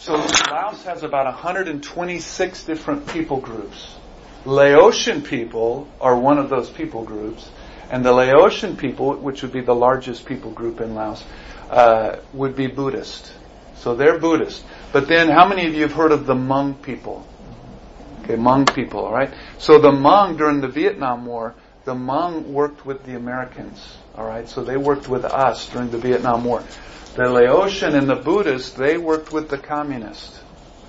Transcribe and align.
So 0.00 0.14
Laos 0.14 0.82
has 0.84 1.02
about 1.02 1.26
126 1.26 2.64
different 2.64 3.06
people 3.08 3.38
groups. 3.38 3.96
Laotian 4.46 5.20
people 5.20 5.88
are 6.00 6.18
one 6.18 6.38
of 6.38 6.48
those 6.48 6.70
people 6.70 7.04
groups, 7.04 7.50
and 7.90 8.02
the 8.02 8.10
Laotian 8.10 8.78
people, 8.78 9.14
which 9.16 9.42
would 9.42 9.52
be 9.52 9.60
the 9.60 9.74
largest 9.74 10.24
people 10.24 10.52
group 10.52 10.80
in 10.80 10.94
Laos, 10.94 11.22
uh, 11.68 12.16
would 12.32 12.56
be 12.56 12.66
Buddhist. 12.66 13.30
So 13.76 13.94
they're 13.94 14.18
Buddhist. 14.18 14.64
But 14.90 15.06
then, 15.06 15.28
how 15.28 15.46
many 15.46 15.66
of 15.66 15.74
you 15.74 15.82
have 15.82 15.92
heard 15.92 16.12
of 16.12 16.24
the 16.24 16.34
Hmong 16.34 16.80
people? 16.80 17.26
Okay, 18.22 18.36
Hmong 18.36 18.74
people, 18.74 19.00
alright? 19.00 19.34
So 19.58 19.78
the 19.78 19.90
Hmong 19.90 20.38
during 20.38 20.62
the 20.62 20.68
Vietnam 20.68 21.26
War, 21.26 21.54
the 21.84 21.92
Hmong 21.92 22.46
worked 22.46 22.86
with 22.86 23.04
the 23.04 23.16
Americans, 23.16 23.98
alright? 24.16 24.48
So 24.48 24.64
they 24.64 24.78
worked 24.78 25.10
with 25.10 25.26
us 25.26 25.68
during 25.68 25.90
the 25.90 25.98
Vietnam 25.98 26.44
War. 26.44 26.64
The 27.14 27.24
Laotian 27.24 27.96
and 27.96 28.08
the 28.08 28.14
Buddhists, 28.14 28.70
they 28.70 28.96
worked 28.96 29.32
with 29.32 29.48
the 29.48 29.58
communists. 29.58 30.40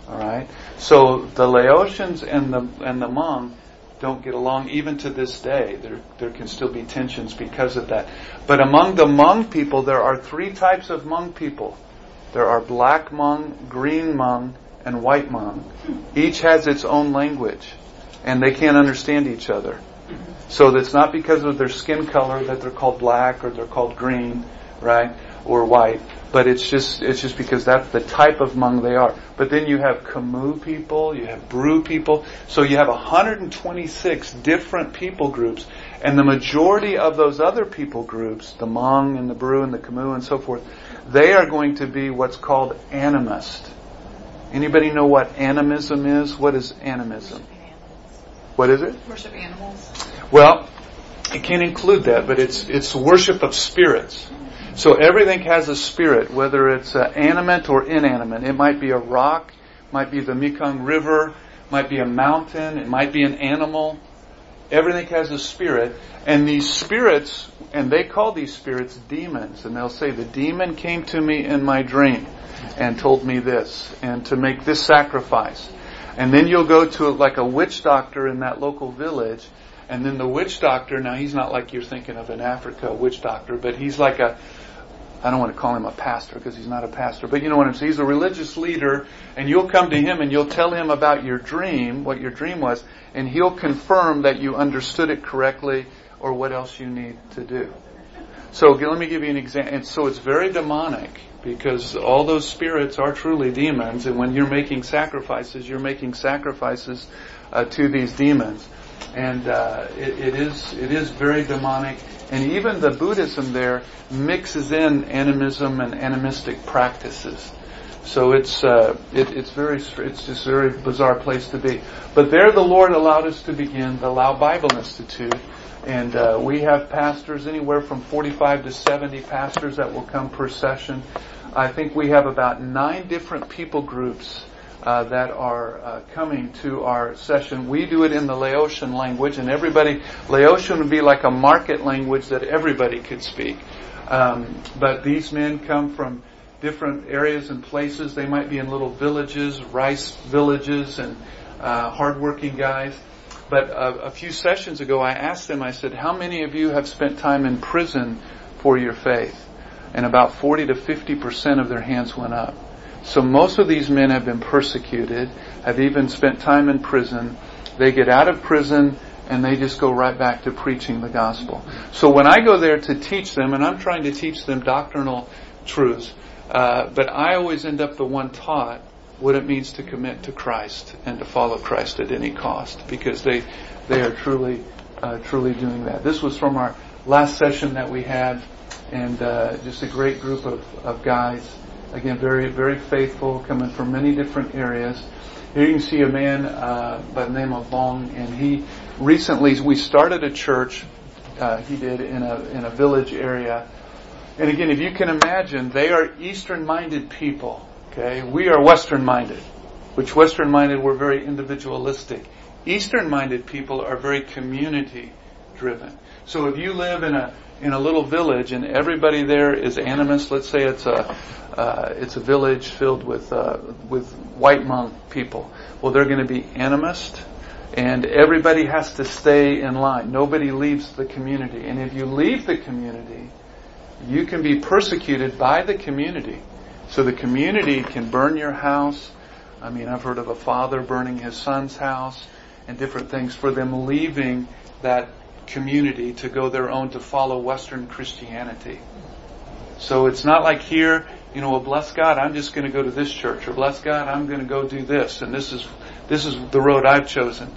Alright? 0.08 0.50
So 0.78 1.26
the 1.36 1.48
Laotians 1.48 2.22
and 2.24 2.54
the 2.54 2.68
and 2.86 3.02
the 3.02 3.08
Hmong 3.08 3.54
don't 4.00 4.24
get 4.24 4.34
along 4.34 4.70
even 4.70 4.98
to 5.00 5.10
this 5.10 5.42
day. 5.42 5.78
There 5.82 6.00
there 6.20 6.32
can 6.32 6.48
still 6.48 6.72
be 6.72 6.84
tensions 6.84 7.34
because 7.34 7.78
of 7.78 7.88
that. 7.88 8.08
But 8.46 8.60
among 8.60 8.96
the 8.96 9.06
Hmong 9.06 9.50
people 9.50 9.84
there 9.84 10.02
are 10.02 10.18
three 10.18 10.52
types 10.54 10.90
of 10.90 11.04
Hmong 11.04 11.34
people. 11.34 11.78
There 12.34 12.46
are 12.46 12.62
black 12.62 13.10
Hmong, 13.10 13.70
green 13.70 14.14
Hmong, 14.14 14.54
and 14.86 15.02
white 15.02 15.30
Hmong. 15.30 15.64
Each 16.16 16.42
has 16.42 16.68
its 16.68 16.86
own 16.86 17.14
language. 17.14 17.68
And 18.24 18.42
they 18.44 18.52
can't 18.54 18.78
understand 18.78 19.28
each 19.28 19.50
other. 19.50 19.80
So 20.50 20.76
it's 20.76 20.94
not 20.94 21.12
because 21.12 21.44
of 21.44 21.58
their 21.58 21.70
skin 21.70 22.06
color 22.06 22.44
that 22.44 22.62
they're 22.62 22.70
called 22.70 23.00
black 23.00 23.44
or 23.44 23.50
they're 23.50 23.66
called 23.66 23.96
green, 23.96 24.46
right? 24.82 25.16
Or 25.46 25.66
white 25.66 26.02
but 26.32 26.48
it's 26.48 26.68
just 26.68 27.02
it's 27.02 27.22
just 27.22 27.38
because 27.38 27.66
that's 27.66 27.90
the 27.90 28.00
type 28.00 28.40
of 28.40 28.52
Hmong 28.52 28.82
they 28.82 28.96
are. 28.96 29.16
But 29.38 29.50
then 29.50 29.68
you 29.68 29.78
have 29.78 30.04
Khmu 30.04 30.62
people, 30.62 31.16
you 31.16 31.26
have 31.26 31.50
Bru 31.50 31.84
people, 31.84 32.26
so 32.48 32.62
you 32.62 32.78
have 32.78 32.88
126 32.88 34.34
different 34.34 34.94
people 34.94 35.30
groups, 35.30 35.66
and 36.02 36.18
the 36.18 36.24
majority 36.24 36.98
of 36.98 37.18
those 37.18 37.40
other 37.40 37.66
people 37.66 38.04
groups, 38.04 38.54
the 38.54 38.66
Hmong 38.66 39.18
and 39.18 39.30
the 39.30 39.36
Bru 39.36 39.64
and 39.64 39.74
the 39.74 39.80
Khmu 39.80 40.14
and 40.14 40.24
so 40.24 40.38
forth, 40.38 40.64
they 41.08 41.34
are 41.34 41.46
going 41.46 41.76
to 41.76 41.88
be 41.88 42.10
what's 42.10 42.38
called 42.38 42.78
animist. 42.92 43.70
Anybody 44.54 44.92
know 44.92 45.06
what 45.06 45.38
animism 45.38 46.06
is? 46.06 46.36
What 46.36 46.56
is 46.56 46.74
animism? 46.82 47.44
What 48.56 48.70
is 48.70 48.82
it? 48.82 48.96
Worship 49.08 49.34
animals. 49.34 49.92
Well, 50.30 50.70
it 51.34 51.44
can 51.44 51.62
include 51.62 52.04
that, 52.04 52.28
but 52.28 52.40
it's 52.40 52.68
it's 52.68 52.94
worship 52.94 53.44
of 53.44 53.56
spirits. 53.56 54.30
So 54.76 54.94
everything 54.94 55.42
has 55.42 55.68
a 55.68 55.76
spirit, 55.76 56.32
whether 56.32 56.70
it's 56.70 56.96
uh, 56.96 57.04
animate 57.16 57.70
or 57.70 57.84
inanimate. 57.84 58.44
It 58.44 58.54
might 58.54 58.80
be 58.80 58.92
a 58.92 58.98
rock, 58.98 59.54
might 59.92 60.12
be 60.12 60.22
the 60.22 60.34
Mekong 60.34 60.84
River, 60.84 61.34
might 61.70 61.90
be 61.90 62.00
a 62.00 62.06
mountain, 62.06 62.78
it 62.78 62.88
might 62.88 63.12
be 63.12 63.24
an 63.24 63.36
animal. 63.36 64.00
Everything 64.72 65.08
has 65.08 65.30
a 65.30 65.38
spirit, 65.38 65.96
and 66.26 66.48
these 66.48 66.72
spirits, 66.72 67.52
and 67.74 67.92
they 67.92 68.06
call 68.06 68.32
these 68.32 68.56
spirits 68.56 68.96
demons, 69.10 69.66
and 69.66 69.76
they'll 69.76 69.90
say, 69.90 70.12
the 70.12 70.24
demon 70.24 70.78
came 70.78 71.04
to 71.04 71.20
me 71.20 71.44
in 71.44 71.64
my 71.64 71.82
dream 71.82 72.26
and 72.78 72.98
told 72.98 73.26
me 73.26 73.40
this, 73.40 73.94
and 74.02 74.26
to 74.28 74.38
make 74.38 74.64
this 74.64 74.82
sacrifice. 74.82 75.70
And 76.16 76.34
then 76.34 76.48
you'll 76.48 76.66
go 76.66 76.86
to 76.86 77.10
like 77.10 77.38
a 77.38 77.46
witch 77.46 77.84
doctor 77.84 78.28
in 78.28 78.40
that 78.40 78.62
local 78.62 78.92
village, 78.92 79.46
and 79.90 80.06
then 80.06 80.18
the 80.18 80.28
witch 80.28 80.62
doctor, 80.62 81.02
now 81.02 81.16
he's 81.16 81.34
not 81.34 81.52
like 81.52 81.74
you're 81.74 81.84
thinking 81.84 82.16
of 82.16 82.30
in 82.30 82.40
Africa, 82.40 82.88
a 82.88 82.94
witch 82.94 83.22
doctor, 83.22 83.58
but 83.58 83.76
he's 83.76 84.00
like 84.00 84.20
a, 84.20 84.38
I 85.24 85.30
don't 85.30 85.40
want 85.40 85.54
to 85.54 85.60
call 85.60 85.76
him 85.76 85.86
a 85.86 85.92
pastor 85.92 86.36
because 86.36 86.56
he's 86.56 86.68
not 86.68 86.84
a 86.84 86.88
pastor, 86.88 87.28
but 87.28 87.44
you 87.44 87.50
know 87.50 87.58
what 87.58 87.68
I'm 87.68 87.76
saying? 87.76 87.92
He's 87.92 88.00
a 88.00 88.06
religious 88.06 88.58
leader 88.58 89.06
and 89.38 89.48
you'll 89.48 89.70
come 89.70 89.92
to 89.92 89.98
him 89.98 90.20
and 90.20 90.32
you'll 90.32 90.48
tell 90.48 90.74
him 90.74 90.90
about 90.90 91.24
your 91.24 91.38
dream, 91.38 92.04
what 92.04 92.20
your 92.20 92.32
dream 92.32 92.60
was, 92.60 92.84
and 93.14 93.30
he'll 93.30 93.52
confirm 93.52 94.24
that 94.24 94.40
you 94.40 94.56
understood 94.56 95.12
it 95.12 95.22
correctly 95.24 95.86
or 96.20 96.34
what 96.34 96.52
else 96.52 96.80
you 96.80 96.88
need 96.88 97.18
to 97.32 97.44
do. 97.44 97.72
So 98.52 98.72
let 98.72 98.98
me 98.98 99.08
give 99.08 99.24
you 99.24 99.30
an 99.30 99.38
example. 99.38 99.76
And 99.76 99.88
so 99.88 100.08
it's 100.08 100.18
very 100.18 100.52
demonic 100.52 101.20
because 101.44 101.96
all 101.96 102.24
those 102.24 102.48
spirits 102.48 102.98
are 102.98 103.14
truly 103.14 103.52
demons 103.52 104.08
and 104.08 104.18
when 104.18 104.34
you're 104.34 104.50
making 104.50 104.84
sacrifices, 104.84 105.70
you're 105.70 105.80
making 105.80 106.16
sacrifices 106.16 107.06
uh, 107.54 107.66
to 107.66 107.88
these 107.88 108.14
demons. 108.14 108.68
And 109.16 109.48
uh, 109.48 109.88
it, 109.98 110.20
it 110.20 110.36
is 110.36 110.74
it 110.74 110.92
is 110.92 111.10
very 111.12 111.44
demonic 111.44 111.98
and 112.32 112.54
even 112.54 112.80
the 112.80 112.92
Buddhism 112.92 113.52
there 113.52 113.84
mixes 114.10 114.72
in 114.72 115.04
animism 115.04 115.82
and 115.82 115.94
animistic 115.94 116.66
practices. 116.66 117.52
So 118.06 118.32
it's 118.32 118.64
uh, 118.64 118.98
it, 119.14 119.30
it's 119.32 119.52
very 119.52 119.78
it's 119.78 120.26
just 120.26 120.48
a 120.48 120.50
very 120.50 120.82
bizarre 120.82 121.20
place 121.20 121.50
to 121.50 121.58
be. 121.58 121.82
But 122.16 122.32
there, 122.32 122.52
the 122.52 122.64
Lord 122.64 122.94
allowed 122.94 123.28
us 123.28 123.44
to 123.44 123.54
begin 123.54 124.00
the 124.00 124.10
Lao 124.10 124.34
Bible 124.34 124.74
Institute, 124.76 125.36
and 125.86 126.16
uh, 126.16 126.40
we 126.42 126.62
have 126.62 126.90
pastors 126.90 127.48
anywhere 127.48 127.82
from 127.82 128.02
45 128.02 128.64
to 128.64 128.72
70 128.72 129.22
pastors 129.24 129.76
that 129.76 129.94
will 129.94 130.04
come 130.04 130.30
per 130.30 130.48
session. 130.48 131.04
I 131.54 131.68
think 131.68 131.96
we 131.96 132.10
have 132.10 132.26
about 132.26 132.62
nine 132.62 133.08
different 133.08 133.50
people 133.50 133.82
groups 133.82 134.46
uh, 134.84 135.04
that 135.06 135.32
are 135.32 135.80
uh, 135.80 136.02
coming 136.14 136.52
to 136.54 136.84
our 136.84 137.16
session. 137.16 137.70
We 137.70 137.86
do 137.86 138.04
it 138.04 138.12
in 138.12 138.28
the 138.28 138.36
Laotian 138.36 138.94
language, 138.94 139.38
and 139.38 139.50
everybody, 139.50 140.02
Laotian 140.30 140.80
would 140.80 140.90
be 140.90 141.02
like 141.02 141.24
a 141.24 141.32
market 141.32 141.86
language 141.86 142.28
that 142.28 142.44
everybody 142.44 143.00
could 143.00 143.22
speak. 143.22 143.58
Um, 144.08 144.62
but 144.80 145.04
these 145.04 145.32
men 145.32 145.60
come 145.60 145.96
from 145.96 146.24
different 146.62 147.10
areas 147.10 147.50
and 147.50 147.64
places. 147.64 148.16
They 148.16 148.26
might 148.26 148.50
be 148.50 148.58
in 148.58 148.70
little 148.70 148.90
villages, 148.90 149.64
rice 149.64 150.12
villages, 150.12 151.00
and 151.00 151.16
uh, 151.60 151.90
hardworking 151.92 152.56
guys. 152.56 152.98
But 153.50 153.70
a, 153.70 154.06
a 154.06 154.12
few 154.12 154.32
sessions 154.32 154.82
ago, 154.82 155.00
I 155.00 155.12
asked 155.12 155.48
them, 155.48 155.62
I 155.62 155.72
said, 155.72 155.94
how 155.94 156.16
many 156.16 156.44
of 156.44 156.56
you 156.56 156.70
have 156.70 156.88
spent 156.88 157.20
time 157.20 157.46
in 157.46 157.60
prison 157.60 158.20
for 158.60 158.78
your 158.78 158.94
faith? 158.94 159.38
And 159.94 160.06
about 160.06 160.36
40 160.36 160.68
to 160.68 160.76
50 160.76 161.16
percent 161.16 161.60
of 161.60 161.68
their 161.68 161.82
hands 161.82 162.16
went 162.16 162.34
up. 162.34 162.56
So 163.04 163.22
most 163.22 163.58
of 163.58 163.68
these 163.68 163.90
men 163.90 164.10
have 164.12 164.26
been 164.26 164.40
persecuted, 164.40 165.30
have 165.64 165.80
even 165.80 166.10
spent 166.10 166.40
time 166.40 166.70
in 166.70 166.80
prison. 166.80 167.38
They 167.78 167.92
get 167.92 168.10
out 168.10 168.28
of 168.28 168.42
prison 168.42 168.98
and 169.28 169.44
they 169.44 169.56
just 169.56 169.80
go 169.80 169.92
right 169.92 170.18
back 170.18 170.44
to 170.44 170.52
preaching 170.52 171.02
the 171.02 171.10
gospel. 171.10 171.64
So 171.94 172.10
when 172.10 172.28
I 172.28 172.42
go 172.42 172.58
there 172.58 172.80
to 172.80 172.96
teach 172.96 173.34
them, 173.34 173.54
and 173.54 173.64
I'm 173.64 173.80
trying 173.80 174.04
to 174.04 174.12
teach 174.12 174.46
them 174.46 174.60
doctrinal 174.60 175.30
truths, 175.66 176.14
uh, 176.50 176.90
but 176.90 177.10
I 177.10 177.36
always 177.36 177.66
end 177.66 177.80
up 177.80 177.96
the 177.96 178.06
one 178.06 178.30
taught 178.32 178.82
what 179.20 179.36
it 179.36 179.46
means 179.46 179.74
to 179.74 179.84
commit 179.84 180.24
to 180.24 180.32
Christ 180.32 180.96
and 181.06 181.20
to 181.20 181.26
follow 181.26 181.58
Christ 181.58 182.00
at 182.00 182.12
any 182.12 182.32
cost, 182.32 182.88
because 182.88 183.22
they 183.24 183.44
they 183.88 184.02
are 184.02 184.12
truly 184.12 184.64
uh, 185.02 185.20
truly 185.20 185.54
doing 185.54 185.86
that. 185.86 186.04
This 186.04 186.22
was 186.22 186.38
from 186.38 186.58
our 186.58 186.76
last 187.06 187.38
session 187.38 187.76
that 187.76 187.90
we 187.90 188.04
had, 188.04 188.42
and 188.92 189.22
uh, 189.22 189.58
just 189.60 189.84
a 189.84 189.88
great 189.88 190.20
group 190.20 190.46
of, 190.46 190.66
of 190.84 191.04
guys 191.04 191.48
Again, 191.94 192.20
very, 192.20 192.48
very 192.50 192.80
faithful, 192.80 193.40
coming 193.40 193.70
from 193.70 193.92
many 193.92 194.16
different 194.16 194.56
areas. 194.56 195.04
Here 195.54 195.66
you 195.66 195.74
can 195.74 195.82
see 195.82 196.02
a 196.02 196.08
man 196.08 196.46
uh, 196.46 197.04
by 197.14 197.26
the 197.26 197.34
name 197.34 197.52
of 197.52 197.74
Long, 197.74 198.10
and 198.16 198.34
he 198.34 198.64
recently 198.98 199.60
we 199.60 199.76
started 199.76 200.24
a 200.24 200.32
church. 200.32 200.86
Uh, 201.38 201.58
he 201.58 201.76
did 201.76 202.00
in 202.00 202.24
a 202.24 202.40
in 202.52 202.64
a 202.64 202.70
village 202.70 203.12
area, 203.12 203.68
and 204.38 204.50
again, 204.50 204.72
if 204.72 204.80
you 204.80 204.92
can 204.92 205.10
imagine, 205.10 205.70
they 205.70 205.90
are 205.90 206.14
Eastern-minded 206.18 207.10
people. 207.10 207.68
Okay, 207.92 208.24
we 208.24 208.48
are 208.48 208.64
Western-minded, 208.64 209.44
which 209.96 210.16
Western-minded 210.16 210.82
we're 210.82 210.96
very 210.96 211.26
individualistic. 211.26 212.26
Eastern-minded 212.66 213.46
people 213.48 213.82
are 213.82 213.98
very 213.98 214.22
community-driven. 215.62 215.98
So 216.26 216.48
if 216.48 216.58
you 216.58 216.74
live 216.74 217.04
in 217.04 217.16
a 217.16 217.34
in 217.62 217.74
a 217.74 217.80
little 217.80 218.04
village 218.04 218.52
and 218.54 218.66
everybody 218.66 219.24
there 219.24 219.54
is 219.54 219.78
animist, 219.78 220.32
let's 220.32 220.50
say 220.50 220.64
it's 220.64 220.86
a 220.86 221.16
uh, 221.56 221.94
it's 221.98 222.16
a 222.16 222.20
village 222.20 222.68
filled 222.68 223.04
with 223.04 223.32
uh, 223.32 223.58
with 223.90 224.12
white 224.38 224.62
Hmong 224.62 224.94
people. 225.10 225.52
Well, 225.82 225.92
they're 225.92 226.06
going 226.06 226.26
to 226.26 226.34
be 226.34 226.42
animist, 226.42 227.22
and 227.74 228.06
everybody 228.06 228.66
has 228.66 228.94
to 228.96 229.06
stay 229.06 229.62
in 229.62 229.76
line. 229.76 230.12
Nobody 230.12 230.52
leaves 230.52 230.92
the 230.94 231.06
community, 231.06 231.68
and 231.68 231.80
if 231.80 231.94
you 231.94 232.06
leave 232.06 232.46
the 232.46 232.58
community, 232.58 233.30
you 234.08 234.26
can 234.26 234.42
be 234.42 234.60
persecuted 234.60 235.38
by 235.38 235.64
the 235.64 235.76
community. 235.76 236.40
So 236.90 237.04
the 237.04 237.14
community 237.14 237.84
can 237.84 238.10
burn 238.10 238.38
your 238.38 238.52
house. 238.52 239.12
I 239.62 239.70
mean, 239.70 239.88
I've 239.88 240.02
heard 240.02 240.18
of 240.18 240.28
a 240.28 240.36
father 240.36 240.82
burning 240.82 241.20
his 241.20 241.38
son's 241.38 241.78
house 241.78 242.26
and 242.68 242.78
different 242.78 243.10
things 243.10 243.36
for 243.36 243.52
them 243.52 243.86
leaving 243.86 244.48
that 244.82 245.10
community 245.52 246.14
to 246.14 246.30
go 246.30 246.50
their 246.50 246.70
own 246.70 246.90
to 246.90 247.00
follow 247.00 247.40
Western 247.40 247.88
Christianity. 247.88 248.80
So 249.80 250.08
it's 250.08 250.24
not 250.24 250.44
like 250.44 250.62
here 250.62 251.08
you 251.34 251.40
know, 251.40 251.52
well, 251.52 251.60
bless 251.62 251.94
God, 251.94 252.18
I'm 252.18 252.34
just 252.34 252.54
going 252.54 252.66
to 252.66 252.72
go 252.72 252.84
to 252.84 252.92
this 252.92 253.12
church, 253.12 253.48
or 253.48 253.54
bless 253.54 253.80
God, 253.80 254.08
I'm 254.08 254.28
going 254.28 254.40
to 254.40 254.46
go 254.46 254.68
do 254.68 254.82
this, 254.82 255.22
and 255.22 255.34
this 255.34 255.54
is 255.54 255.66
this 256.08 256.26
is 256.26 256.36
the 256.50 256.60
road 256.60 256.86
I've 256.86 257.08
chosen. 257.08 257.50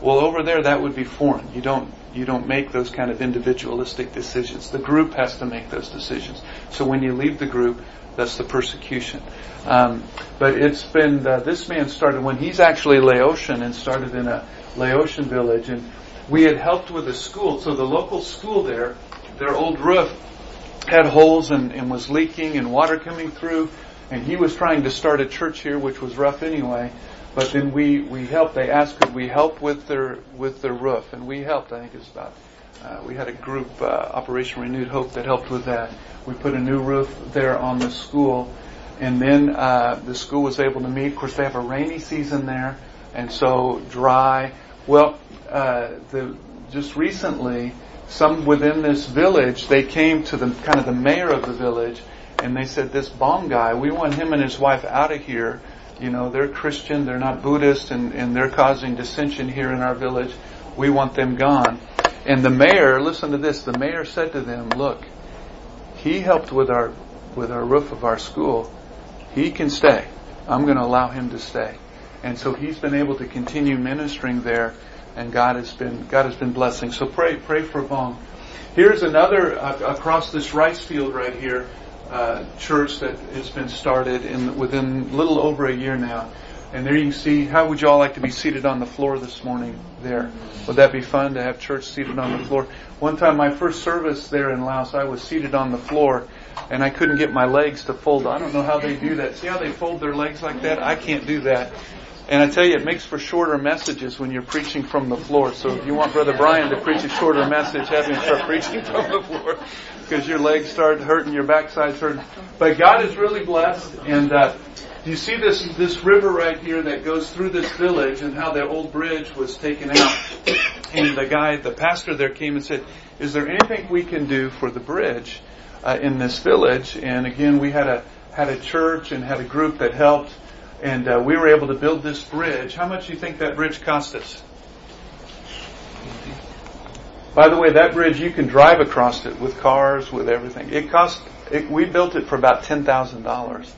Well, 0.00 0.18
over 0.18 0.42
there, 0.42 0.62
that 0.62 0.82
would 0.82 0.96
be 0.96 1.04
foreign. 1.04 1.52
You 1.54 1.60
don't 1.60 1.92
you 2.12 2.24
don't 2.24 2.48
make 2.48 2.72
those 2.72 2.90
kind 2.90 3.10
of 3.10 3.22
individualistic 3.22 4.12
decisions. 4.12 4.70
The 4.70 4.78
group 4.78 5.14
has 5.14 5.38
to 5.38 5.46
make 5.46 5.70
those 5.70 5.90
decisions. 5.90 6.42
So 6.70 6.84
when 6.84 7.02
you 7.02 7.14
leave 7.14 7.38
the 7.38 7.46
group, 7.46 7.80
that's 8.16 8.36
the 8.36 8.42
persecution. 8.42 9.22
Um, 9.64 10.02
but 10.40 10.58
it's 10.58 10.82
been 10.82 11.24
uh, 11.24 11.40
this 11.40 11.68
man 11.68 11.88
started 11.88 12.22
when 12.22 12.36
he's 12.36 12.58
actually 12.58 12.98
Laotian 12.98 13.62
and 13.62 13.74
started 13.74 14.16
in 14.16 14.26
a 14.26 14.44
Laotian 14.76 15.26
village, 15.26 15.68
and 15.68 15.88
we 16.30 16.44
had 16.44 16.56
helped 16.56 16.90
with 16.90 17.08
a 17.08 17.14
school. 17.14 17.60
So 17.60 17.74
the 17.74 17.84
local 17.84 18.22
school 18.22 18.62
there, 18.62 18.96
their 19.38 19.54
old 19.54 19.80
roof 19.80 20.10
had 20.86 21.06
holes 21.06 21.50
and, 21.50 21.72
and 21.72 21.90
was 21.90 22.08
leaking 22.08 22.56
and 22.56 22.72
water 22.72 22.98
coming 22.98 23.30
through, 23.30 23.68
and 24.10 24.22
he 24.22 24.36
was 24.36 24.54
trying 24.54 24.84
to 24.84 24.90
start 24.90 25.20
a 25.20 25.26
church 25.26 25.60
here, 25.60 25.78
which 25.78 26.00
was 26.00 26.16
rough 26.16 26.42
anyway. 26.42 26.90
But 27.34 27.52
then 27.52 27.72
we, 27.72 28.00
we 28.00 28.26
helped. 28.26 28.54
They 28.54 28.70
asked, 28.70 29.00
could 29.00 29.14
we 29.14 29.28
help 29.28 29.60
with 29.60 29.86
their 29.86 30.18
with 30.36 30.62
their 30.62 30.72
roof, 30.72 31.12
and 31.12 31.26
we 31.26 31.40
helped. 31.40 31.72
I 31.72 31.80
think 31.80 31.94
it's 31.94 32.08
about. 32.08 32.32
Uh, 32.82 33.02
we 33.06 33.14
had 33.14 33.28
a 33.28 33.32
group, 33.32 33.68
uh, 33.82 33.84
Operation 33.84 34.62
Renewed 34.62 34.88
Hope, 34.88 35.12
that 35.12 35.26
helped 35.26 35.50
with 35.50 35.66
that. 35.66 35.92
We 36.26 36.34
put 36.34 36.54
a 36.54 36.58
new 36.58 36.80
roof 36.80 37.14
there 37.32 37.58
on 37.58 37.78
the 37.78 37.90
school, 37.90 38.52
and 38.98 39.20
then 39.20 39.50
uh, 39.50 40.00
the 40.04 40.14
school 40.14 40.42
was 40.42 40.58
able 40.58 40.80
to 40.80 40.88
meet. 40.88 41.08
Of 41.08 41.16
course, 41.16 41.34
they 41.34 41.44
have 41.44 41.56
a 41.56 41.60
rainy 41.60 41.98
season 41.98 42.46
there, 42.46 42.78
and 43.14 43.30
so 43.30 43.82
dry. 43.90 44.52
Well, 44.86 45.18
uh, 45.50 45.98
the 46.10 46.36
just 46.70 46.96
recently, 46.96 47.72
some 48.08 48.46
within 48.46 48.82
this 48.82 49.06
village, 49.06 49.66
they 49.68 49.82
came 49.82 50.22
to 50.24 50.36
the 50.36 50.50
kind 50.62 50.78
of 50.78 50.86
the 50.86 50.92
mayor 50.92 51.30
of 51.30 51.46
the 51.46 51.52
village, 51.52 52.00
and 52.42 52.56
they 52.56 52.64
said, 52.64 52.92
"This 52.92 53.08
Bong 53.08 53.48
guy, 53.48 53.74
we 53.74 53.90
want 53.90 54.14
him 54.14 54.32
and 54.32 54.42
his 54.42 54.58
wife 54.58 54.84
out 54.84 55.12
of 55.12 55.20
here." 55.20 55.60
you 56.00 56.10
know, 56.10 56.30
they're 56.30 56.48
Christian, 56.48 57.04
they're 57.04 57.18
not 57.18 57.42
Buddhist, 57.42 57.90
and, 57.90 58.14
and 58.14 58.34
they're 58.34 58.48
causing 58.48 58.94
dissension 58.94 59.48
here 59.48 59.70
in 59.70 59.80
our 59.80 59.94
village. 59.94 60.32
We 60.76 60.88
want 60.88 61.14
them 61.14 61.36
gone. 61.36 61.78
And 62.24 62.42
the 62.42 62.50
mayor, 62.50 63.00
listen 63.00 63.32
to 63.32 63.38
this, 63.38 63.62
the 63.62 63.78
mayor 63.78 64.04
said 64.04 64.32
to 64.32 64.40
them, 64.40 64.70
look, 64.70 65.04
he 65.96 66.20
helped 66.20 66.52
with 66.52 66.70
our, 66.70 66.92
with 67.36 67.50
our 67.50 67.64
roof 67.64 67.92
of 67.92 68.04
our 68.04 68.18
school. 68.18 68.72
He 69.34 69.50
can 69.50 69.68
stay. 69.68 70.06
I'm 70.48 70.64
going 70.64 70.76
to 70.76 70.82
allow 70.82 71.08
him 71.08 71.30
to 71.30 71.38
stay. 71.38 71.76
And 72.22 72.38
so 72.38 72.54
he's 72.54 72.78
been 72.78 72.94
able 72.94 73.16
to 73.16 73.26
continue 73.26 73.76
ministering 73.76 74.42
there, 74.42 74.74
and 75.16 75.32
God 75.32 75.56
has 75.56 75.72
been, 75.72 76.06
God 76.06 76.26
has 76.26 76.34
been 76.36 76.52
blessing. 76.52 76.92
So 76.92 77.06
pray, 77.06 77.36
pray 77.36 77.62
for 77.62 77.82
Bong. 77.82 78.18
Here's 78.74 79.02
another, 79.02 79.58
uh, 79.58 79.94
across 79.94 80.30
this 80.30 80.54
rice 80.54 80.80
field 80.80 81.14
right 81.14 81.34
here, 81.34 81.66
uh, 82.10 82.44
church 82.58 83.00
that 83.00 83.16
has 83.34 83.50
been 83.50 83.68
started 83.68 84.24
in 84.24 84.58
within 84.58 85.16
little 85.16 85.40
over 85.40 85.66
a 85.66 85.74
year 85.74 85.96
now. 85.96 86.30
And 86.72 86.86
there 86.86 86.96
you 86.96 87.10
can 87.10 87.12
see, 87.12 87.46
how 87.46 87.68
would 87.68 87.80
you 87.80 87.88
all 87.88 87.98
like 87.98 88.14
to 88.14 88.20
be 88.20 88.30
seated 88.30 88.64
on 88.64 88.78
the 88.78 88.86
floor 88.86 89.18
this 89.18 89.42
morning 89.42 89.76
there? 90.02 90.30
Would 90.68 90.76
that 90.76 90.92
be 90.92 91.00
fun 91.00 91.34
to 91.34 91.42
have 91.42 91.58
church 91.58 91.84
seated 91.86 92.16
on 92.18 92.38
the 92.38 92.44
floor? 92.44 92.68
One 93.00 93.16
time, 93.16 93.36
my 93.36 93.50
first 93.50 93.82
service 93.82 94.28
there 94.28 94.52
in 94.52 94.64
Laos, 94.64 94.94
I 94.94 95.02
was 95.02 95.20
seated 95.20 95.54
on 95.54 95.72
the 95.72 95.78
floor 95.78 96.28
and 96.70 96.84
I 96.84 96.90
couldn't 96.90 97.16
get 97.16 97.32
my 97.32 97.46
legs 97.46 97.84
to 97.86 97.94
fold. 97.94 98.28
I 98.28 98.38
don't 98.38 98.54
know 98.54 98.62
how 98.62 98.78
they 98.78 98.94
do 98.94 99.16
that. 99.16 99.36
See 99.36 99.48
how 99.48 99.58
they 99.58 99.72
fold 99.72 100.00
their 100.00 100.14
legs 100.14 100.42
like 100.42 100.62
that? 100.62 100.80
I 100.80 100.94
can't 100.94 101.26
do 101.26 101.40
that. 101.40 101.72
And 102.30 102.40
I 102.40 102.48
tell 102.48 102.64
you, 102.64 102.76
it 102.76 102.84
makes 102.84 103.04
for 103.04 103.18
shorter 103.18 103.58
messages 103.58 104.20
when 104.20 104.30
you're 104.30 104.42
preaching 104.42 104.84
from 104.84 105.08
the 105.08 105.16
floor. 105.16 105.52
So 105.52 105.74
if 105.74 105.84
you 105.84 105.94
want 105.94 106.12
Brother 106.12 106.36
Brian 106.36 106.70
to 106.70 106.80
preach 106.80 107.02
a 107.02 107.08
shorter 107.08 107.44
message, 107.48 107.88
have 107.88 108.06
him 108.06 108.14
start 108.14 108.42
preaching 108.44 108.84
from 108.84 109.10
the 109.10 109.20
floor 109.20 109.58
because 110.02 110.28
your 110.28 110.38
legs 110.38 110.68
start 110.68 111.00
hurting, 111.00 111.32
your 111.32 111.42
backside's 111.42 111.98
hurting. 111.98 112.22
But 112.56 112.78
God 112.78 113.04
is 113.04 113.16
really 113.16 113.44
blessed, 113.44 113.92
and 114.06 114.32
uh, 114.32 114.56
you 115.04 115.16
see 115.16 115.38
this 115.38 115.74
this 115.76 116.04
river 116.04 116.30
right 116.30 116.56
here 116.60 116.80
that 116.80 117.04
goes 117.04 117.28
through 117.32 117.48
this 117.48 117.68
village, 117.72 118.22
and 118.22 118.32
how 118.32 118.52
the 118.52 118.64
old 118.64 118.92
bridge 118.92 119.34
was 119.34 119.56
taken 119.56 119.90
out. 119.90 120.16
And 120.94 121.16
the 121.16 121.26
guy, 121.26 121.56
the 121.56 121.72
pastor 121.72 122.14
there, 122.14 122.30
came 122.30 122.54
and 122.54 122.64
said, 122.64 122.84
"Is 123.18 123.32
there 123.32 123.48
anything 123.48 123.88
we 123.88 124.04
can 124.04 124.28
do 124.28 124.50
for 124.50 124.70
the 124.70 124.78
bridge 124.78 125.40
uh, 125.82 125.98
in 126.00 126.18
this 126.18 126.38
village?" 126.38 126.96
And 126.96 127.26
again, 127.26 127.58
we 127.58 127.72
had 127.72 127.88
a 127.88 128.04
had 128.32 128.50
a 128.50 128.60
church 128.60 129.10
and 129.10 129.24
had 129.24 129.40
a 129.40 129.44
group 129.44 129.78
that 129.78 129.94
helped 129.94 130.32
and 130.82 131.08
uh, 131.08 131.22
we 131.24 131.36
were 131.36 131.48
able 131.48 131.68
to 131.68 131.74
build 131.74 132.02
this 132.02 132.22
bridge. 132.22 132.74
How 132.74 132.86
much 132.86 133.06
do 133.06 133.12
you 133.12 133.18
think 133.18 133.38
that 133.38 133.56
bridge 133.56 133.82
cost 133.82 134.14
us? 134.14 134.42
By 137.34 137.48
the 137.48 137.56
way, 137.56 137.72
that 137.72 137.92
bridge 137.92 138.18
you 138.20 138.30
can 138.30 138.46
drive 138.46 138.80
across 138.80 139.24
it 139.24 139.38
with 139.40 139.58
cars, 139.58 140.10
with 140.10 140.28
everything. 140.28 140.72
It 140.72 140.90
cost. 140.90 141.22
It, 141.50 141.70
we 141.70 141.84
built 141.84 142.16
it 142.16 142.26
for 142.26 142.36
about 142.36 142.64
ten 142.64 142.84
thousand 142.84 143.22
dollars. 143.22 143.72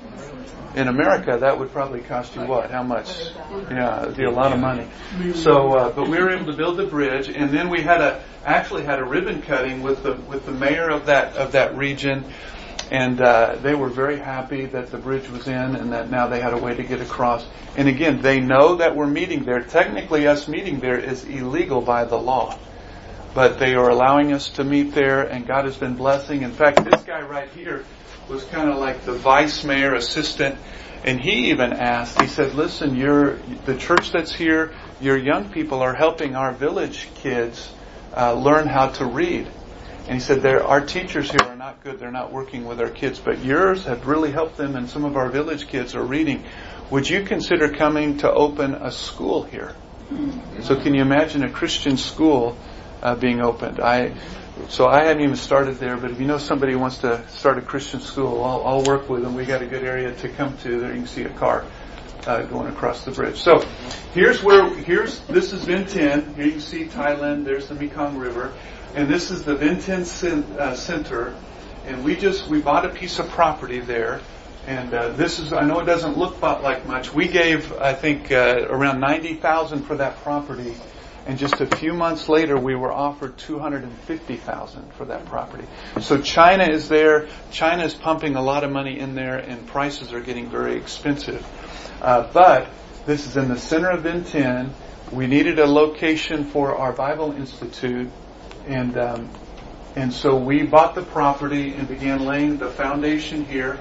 In 0.74 0.88
America, 0.88 1.36
that 1.38 1.58
would 1.58 1.70
probably 1.70 2.00
cost 2.00 2.34
you 2.34 2.46
what? 2.46 2.70
How 2.70 2.82
much? 2.82 3.26
Yeah, 3.70 4.04
it'd 4.04 4.16
be 4.16 4.24
a 4.24 4.30
lot 4.30 4.54
of 4.54 4.58
money. 4.58 4.88
So, 5.34 5.74
uh, 5.74 5.92
but 5.92 6.08
we 6.08 6.18
were 6.18 6.30
able 6.30 6.46
to 6.46 6.56
build 6.56 6.78
the 6.78 6.86
bridge, 6.86 7.28
and 7.28 7.50
then 7.50 7.68
we 7.68 7.82
had 7.82 8.00
a 8.00 8.24
actually 8.46 8.84
had 8.84 8.98
a 8.98 9.04
ribbon 9.04 9.42
cutting 9.42 9.82
with 9.82 10.02
the 10.02 10.14
with 10.14 10.46
the 10.46 10.52
mayor 10.52 10.88
of 10.88 11.06
that 11.06 11.36
of 11.36 11.52
that 11.52 11.76
region 11.76 12.24
and 12.92 13.22
uh, 13.22 13.56
they 13.62 13.74
were 13.74 13.88
very 13.88 14.18
happy 14.18 14.66
that 14.66 14.90
the 14.90 14.98
bridge 14.98 15.26
was 15.30 15.48
in 15.48 15.76
and 15.76 15.92
that 15.94 16.10
now 16.10 16.26
they 16.26 16.40
had 16.40 16.52
a 16.52 16.58
way 16.58 16.74
to 16.74 16.82
get 16.82 17.00
across. 17.00 17.42
And 17.74 17.88
again, 17.88 18.20
they 18.20 18.38
know 18.38 18.76
that 18.76 18.94
we're 18.94 19.06
meeting 19.06 19.44
there. 19.44 19.62
Technically, 19.62 20.26
us 20.26 20.46
meeting 20.46 20.78
there 20.78 20.98
is 20.98 21.24
illegal 21.24 21.80
by 21.80 22.04
the 22.04 22.18
law, 22.18 22.58
but 23.34 23.58
they 23.58 23.74
are 23.76 23.88
allowing 23.88 24.34
us 24.34 24.50
to 24.50 24.64
meet 24.64 24.92
there, 24.92 25.22
and 25.22 25.46
God 25.46 25.64
has 25.64 25.78
been 25.78 25.94
blessing. 25.94 26.42
In 26.42 26.52
fact, 26.52 26.84
this 26.84 27.02
guy 27.04 27.22
right 27.22 27.48
here 27.52 27.86
was 28.28 28.44
kind 28.44 28.68
of 28.68 28.76
like 28.76 29.06
the 29.06 29.14
vice 29.14 29.64
mayor 29.64 29.94
assistant, 29.94 30.58
and 31.02 31.18
he 31.18 31.48
even 31.48 31.72
asked. 31.72 32.20
He 32.20 32.28
said, 32.28 32.54
"Listen, 32.54 32.94
you're 32.94 33.36
the 33.64 33.78
church 33.78 34.12
that's 34.12 34.34
here. 34.34 34.74
Your 35.00 35.16
young 35.16 35.48
people 35.48 35.80
are 35.80 35.94
helping 35.94 36.36
our 36.36 36.52
village 36.52 37.08
kids 37.14 37.72
uh, 38.14 38.34
learn 38.34 38.66
how 38.66 38.88
to 38.88 39.06
read." 39.06 39.48
And 40.12 40.20
he 40.20 40.26
said, 40.26 40.42
there, 40.42 40.62
our 40.62 40.84
teachers 40.84 41.30
here 41.30 41.40
are 41.40 41.56
not 41.56 41.82
good. 41.82 41.98
They're 41.98 42.10
not 42.10 42.34
working 42.34 42.66
with 42.66 42.82
our 42.82 42.90
kids, 42.90 43.18
but 43.18 43.42
yours 43.42 43.86
have 43.86 44.06
really 44.06 44.30
helped 44.30 44.58
them 44.58 44.76
and 44.76 44.86
some 44.90 45.06
of 45.06 45.16
our 45.16 45.30
village 45.30 45.68
kids 45.68 45.94
are 45.94 46.04
reading. 46.04 46.44
Would 46.90 47.08
you 47.08 47.24
consider 47.24 47.72
coming 47.72 48.18
to 48.18 48.30
open 48.30 48.74
a 48.74 48.92
school 48.92 49.42
here? 49.42 49.74
So 50.64 50.78
can 50.78 50.92
you 50.92 51.00
imagine 51.00 51.42
a 51.44 51.50
Christian 51.50 51.96
school 51.96 52.58
uh, 53.00 53.14
being 53.14 53.40
opened? 53.40 53.80
I, 53.80 54.14
so 54.68 54.86
I 54.86 55.06
haven't 55.06 55.22
even 55.22 55.36
started 55.36 55.76
there, 55.76 55.96
but 55.96 56.10
if 56.10 56.20
you 56.20 56.26
know 56.26 56.36
somebody 56.36 56.74
who 56.74 56.78
wants 56.78 56.98
to 56.98 57.26
start 57.30 57.56
a 57.56 57.62
Christian 57.62 58.00
school, 58.00 58.44
I'll, 58.44 58.66
I'll 58.66 58.84
work 58.84 59.08
with 59.08 59.22
them. 59.22 59.34
We 59.34 59.46
got 59.46 59.62
a 59.62 59.66
good 59.66 59.82
area 59.82 60.14
to 60.14 60.28
come 60.28 60.58
to. 60.58 60.78
There 60.78 60.90
you 60.90 60.98
can 60.98 61.06
see 61.06 61.22
a 61.22 61.30
car 61.30 61.64
uh, 62.26 62.42
going 62.42 62.66
across 62.70 63.06
the 63.06 63.12
bridge. 63.12 63.40
So 63.40 63.64
here's 64.12 64.42
where 64.42 64.68
here's 64.74 65.20
this 65.20 65.54
is 65.54 65.64
Vientiane. 65.64 66.34
Here 66.34 66.44
you 66.44 66.52
can 66.52 66.60
see 66.60 66.84
Thailand. 66.84 67.46
There's 67.46 67.68
the 67.68 67.74
Mekong 67.76 68.18
River 68.18 68.52
and 68.94 69.08
this 69.08 69.30
is 69.30 69.44
the 69.44 69.56
Vientiane 69.56 70.42
uh, 70.58 70.74
Center, 70.74 71.34
and 71.86 72.04
we 72.04 72.16
just 72.16 72.48
we 72.48 72.60
bought 72.60 72.84
a 72.84 72.90
piece 72.90 73.18
of 73.18 73.28
property 73.30 73.80
there, 73.80 74.20
and 74.66 74.92
uh, 74.92 75.08
this 75.10 75.38
is 75.38 75.52
I 75.52 75.64
know 75.64 75.80
it 75.80 75.86
doesn't 75.86 76.18
look 76.18 76.40
like 76.42 76.86
much. 76.86 77.12
We 77.12 77.28
gave 77.28 77.72
I 77.72 77.94
think 77.94 78.30
uh, 78.30 78.66
around 78.68 79.00
ninety 79.00 79.34
thousand 79.34 79.84
for 79.84 79.96
that 79.96 80.18
property, 80.18 80.74
and 81.26 81.38
just 81.38 81.60
a 81.60 81.66
few 81.76 81.94
months 81.94 82.28
later 82.28 82.58
we 82.58 82.74
were 82.74 82.92
offered 82.92 83.38
two 83.38 83.58
hundred 83.58 83.84
and 83.84 83.92
fifty 84.00 84.36
thousand 84.36 84.92
for 84.94 85.06
that 85.06 85.24
property. 85.26 85.66
So 86.00 86.20
China 86.20 86.64
is 86.70 86.88
there. 86.88 87.28
China 87.50 87.84
is 87.84 87.94
pumping 87.94 88.36
a 88.36 88.42
lot 88.42 88.62
of 88.62 88.70
money 88.70 88.98
in 88.98 89.14
there, 89.14 89.38
and 89.38 89.66
prices 89.66 90.12
are 90.12 90.20
getting 90.20 90.50
very 90.50 90.76
expensive. 90.76 91.46
Uh, 92.02 92.30
but 92.32 92.68
this 93.06 93.26
is 93.26 93.36
in 93.36 93.48
the 93.48 93.58
center 93.58 93.90
of 93.90 94.02
Vientiane. 94.02 94.70
We 95.10 95.26
needed 95.26 95.58
a 95.58 95.66
location 95.66 96.44
for 96.44 96.76
our 96.76 96.92
Bible 96.92 97.32
Institute 97.32 98.10
and 98.66 98.96
um, 98.96 99.28
and 99.94 100.12
so 100.12 100.36
we 100.36 100.62
bought 100.62 100.94
the 100.94 101.02
property 101.02 101.74
and 101.74 101.86
began 101.86 102.24
laying 102.24 102.56
the 102.56 102.70
foundation 102.70 103.44
here. 103.44 103.78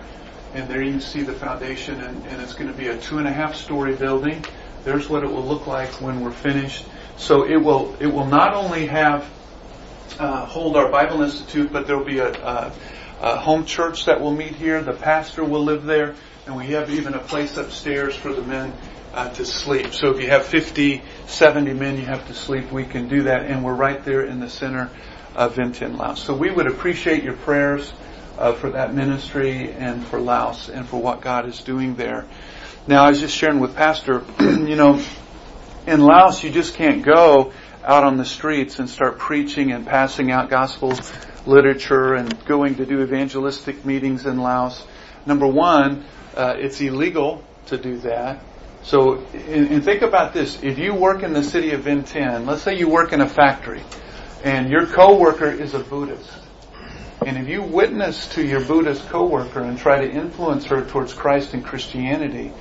And 0.54 0.68
there 0.68 0.82
you 0.82 0.92
can 0.92 1.02
see 1.02 1.22
the 1.22 1.34
foundation, 1.34 2.02
and, 2.02 2.26
and 2.26 2.42
it's 2.42 2.54
going 2.54 2.70
to 2.70 2.78
be 2.78 2.90
a 2.90 2.98
two 2.98 3.20
and 3.20 3.28
a 3.28 3.32
half 3.32 3.56
story 3.56 3.96
building. 3.96 4.44
There's 4.84 5.08
what 5.08 5.24
it 5.24 5.32
will 5.32 5.46
look 5.46 5.68
like 5.68 5.90
when 6.02 6.20
we're 6.20 6.32
finished. 6.32 6.86
So 7.16 7.46
it 7.48 7.56
will 7.56 7.96
it 8.00 8.08
will 8.08 8.26
not 8.26 8.54
only 8.54 8.88
have 8.88 9.30
uh, 10.20 10.46
hold 10.46 10.76
our 10.76 10.90
Bible 10.90 11.22
Institute, 11.22 11.72
but 11.72 11.88
there 11.88 11.98
will 11.98 12.06
be 12.06 12.20
a, 12.20 12.34
a, 12.34 12.74
a 13.22 13.38
home 13.38 13.66
church 13.66 14.06
that 14.06 14.20
will 14.20 14.34
meet 14.36 14.56
here. 14.56 14.82
The 14.82 14.94
pastor 14.94 15.46
will 15.46 15.64
live 15.64 15.86
there, 15.86 16.16
and 16.46 16.58
we 16.58 16.68
have 16.68 16.90
even 16.90 17.14
a 17.14 17.20
place 17.20 17.56
upstairs 17.56 18.14
for 18.16 18.34
the 18.34 18.42
men 18.42 18.74
uh, 19.14 19.30
to 19.30 19.46
sleep. 19.46 19.94
So 19.94 20.12
if 20.12 20.22
you 20.22 20.30
have 20.30 20.46
50, 20.46 21.02
70 21.28 21.74
men 21.74 21.98
you 21.98 22.06
have 22.06 22.28
to 22.28 22.34
sleep, 22.34 22.72
we 22.72 22.86
can 22.86 23.08
do 23.08 23.24
that. 23.24 23.46
And 23.46 23.64
we're 23.64 23.76
right 23.76 24.04
there 24.04 24.24
in 24.24 24.40
the 24.40 24.50
center 24.50 24.90
of 25.36 25.56
Vientiane, 25.56 25.98
Laos. 25.98 26.22
So 26.22 26.36
we 26.36 26.52
would 26.52 26.68
appreciate 26.68 27.24
your 27.24 27.36
prayers 27.36 27.92
uh, 28.38 28.54
for 28.54 28.72
that 28.72 28.94
ministry 28.94 29.72
and 29.72 30.06
for 30.06 30.20
Laos 30.20 30.70
and 30.70 30.88
for 30.88 31.02
what 31.02 31.22
God 31.22 31.48
is 31.48 31.62
doing 31.62 31.96
there. 31.96 32.26
Now, 32.88 33.06
I 33.06 33.10
was 33.10 33.20
just 33.20 33.36
sharing 33.36 33.60
with 33.60 33.76
Pastor, 33.76 34.24
you 34.40 34.76
know, 34.76 35.02
in 35.88 36.02
Laos 36.02 36.44
you 36.44 36.50
just 36.50 36.76
can't 36.76 37.04
go 37.04 37.54
out 37.84 38.04
on 38.04 38.18
the 38.18 38.26
streets 38.26 38.80
and 38.80 38.90
start 38.90 39.18
preaching 39.18 39.72
and 39.72 39.86
passing 39.86 40.32
out 40.32 40.50
gospel 40.50 40.94
literature 41.46 42.14
and 42.14 42.46
going 42.46 42.76
to 42.76 42.86
do 42.86 43.02
evangelistic 43.02 43.86
meetings 43.86 44.26
in 44.26 44.38
Laos. 44.38 44.86
Number 45.26 45.48
one, 45.48 46.06
uh, 46.36 46.56
it's 46.58 46.80
illegal 46.82 47.44
to 47.68 47.78
do 47.78 47.98
that. 48.00 48.44
So, 48.84 49.20
and, 49.34 49.84
think 49.84 50.02
about 50.02 50.34
this. 50.34 50.62
If 50.64 50.80
you 50.80 50.94
work 50.94 51.24
in 51.24 51.34
the 51.34 51.44
city 51.44 51.72
of 51.72 51.82
Vientiane, 51.82 52.48
let's 52.48 52.64
say 52.64 52.78
you 52.78 52.90
work 52.90 53.14
in 53.14 53.22
a 53.22 53.30
factory, 53.30 53.84
and 54.44 54.70
your 54.70 54.88
coworker 54.88 55.52
is 55.52 55.74
a 55.76 55.80
Buddhist, 55.80 56.30
and 57.26 57.38
if 57.38 57.48
you 57.48 57.62
witness 57.62 58.28
to 58.30 58.44
your 58.44 58.62
Buddhist 58.62 59.08
coworker 59.10 59.62
and 59.62 59.78
try 59.78 60.04
to 60.04 60.12
influence 60.12 60.66
her 60.66 60.84
towards 60.84 61.14
Christ 61.14 61.54
and 61.54 61.64
Christianity, 61.64 62.52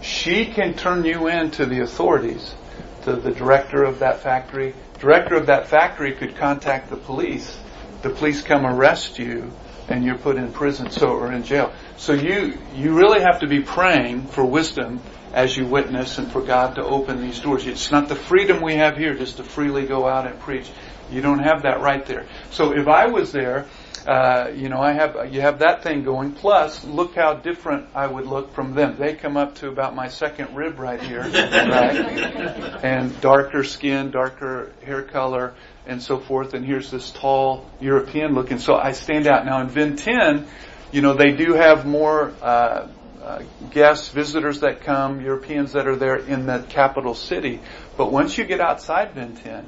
she 0.00 0.46
can 0.46 0.74
turn 0.74 1.04
you 1.04 1.26
in 1.26 1.50
to 1.52 1.66
the 1.66 1.80
authorities, 1.80 2.54
to 3.02 3.16
the 3.16 3.32
director 3.32 3.82
of 3.82 3.98
that 3.98 4.20
factory. 4.20 4.74
Director 5.00 5.34
of 5.34 5.46
that 5.46 5.66
factory 5.66 6.12
could 6.12 6.36
contact 6.36 6.90
the 6.90 6.96
police. 6.96 7.58
The 8.02 8.10
police 8.10 8.42
come 8.42 8.64
arrest 8.64 9.18
you 9.18 9.52
and 9.88 10.04
you're 10.04 10.18
put 10.18 10.36
in 10.36 10.52
prison 10.52 10.90
so 10.90 11.10
or 11.10 11.32
in 11.32 11.44
jail. 11.44 11.72
So 11.96 12.12
you 12.12 12.58
you 12.74 12.94
really 12.94 13.20
have 13.20 13.40
to 13.40 13.46
be 13.46 13.60
praying 13.60 14.26
for 14.26 14.44
wisdom 14.44 15.00
as 15.32 15.56
you 15.56 15.66
witness 15.66 16.18
and 16.18 16.30
for 16.30 16.40
God 16.40 16.76
to 16.76 16.84
open 16.84 17.20
these 17.20 17.40
doors. 17.40 17.66
It's 17.66 17.90
not 17.90 18.08
the 18.08 18.16
freedom 18.16 18.62
we 18.62 18.76
have 18.76 18.96
here 18.96 19.14
just 19.14 19.36
to 19.36 19.44
freely 19.44 19.86
go 19.86 20.08
out 20.08 20.26
and 20.26 20.38
preach. 20.40 20.70
You 21.10 21.20
don't 21.20 21.40
have 21.40 21.62
that 21.62 21.80
right 21.80 22.04
there. 22.06 22.26
So 22.50 22.72
if 22.72 22.88
I 22.88 23.06
was 23.06 23.32
there 23.32 23.66
uh, 24.06 24.52
you 24.54 24.68
know, 24.68 24.80
I 24.80 24.92
have 24.92 25.32
you 25.32 25.40
have 25.40 25.60
that 25.60 25.82
thing 25.82 26.02
going. 26.02 26.32
Plus, 26.32 26.84
look 26.84 27.14
how 27.14 27.34
different 27.34 27.86
I 27.94 28.06
would 28.06 28.26
look 28.26 28.52
from 28.54 28.74
them. 28.74 28.96
They 28.98 29.14
come 29.14 29.36
up 29.36 29.56
to 29.56 29.68
about 29.68 29.94
my 29.94 30.08
second 30.08 30.56
rib 30.56 30.78
right 30.78 31.00
here, 31.00 31.20
right? 31.22 32.84
and 32.84 33.20
darker 33.20 33.62
skin, 33.62 34.10
darker 34.10 34.72
hair 34.84 35.02
color, 35.02 35.54
and 35.86 36.02
so 36.02 36.18
forth. 36.18 36.54
And 36.54 36.64
here's 36.64 36.90
this 36.90 37.10
tall 37.10 37.70
European 37.80 38.34
looking. 38.34 38.58
So 38.58 38.74
I 38.74 38.92
stand 38.92 39.26
out. 39.26 39.46
Now 39.46 39.60
in 39.60 39.68
Vientiane, 39.68 40.46
you 40.92 41.02
know, 41.02 41.14
they 41.14 41.32
do 41.32 41.54
have 41.54 41.86
more 41.86 42.32
uh, 42.42 42.88
uh, 43.22 43.42
guests, 43.70 44.08
visitors 44.08 44.60
that 44.60 44.82
come, 44.82 45.20
Europeans 45.20 45.72
that 45.72 45.86
are 45.86 45.96
there 45.96 46.16
in 46.16 46.46
the 46.46 46.64
capital 46.68 47.14
city. 47.14 47.60
But 47.96 48.12
once 48.12 48.38
you 48.38 48.44
get 48.44 48.60
outside 48.60 49.14
Vientiane, 49.14 49.66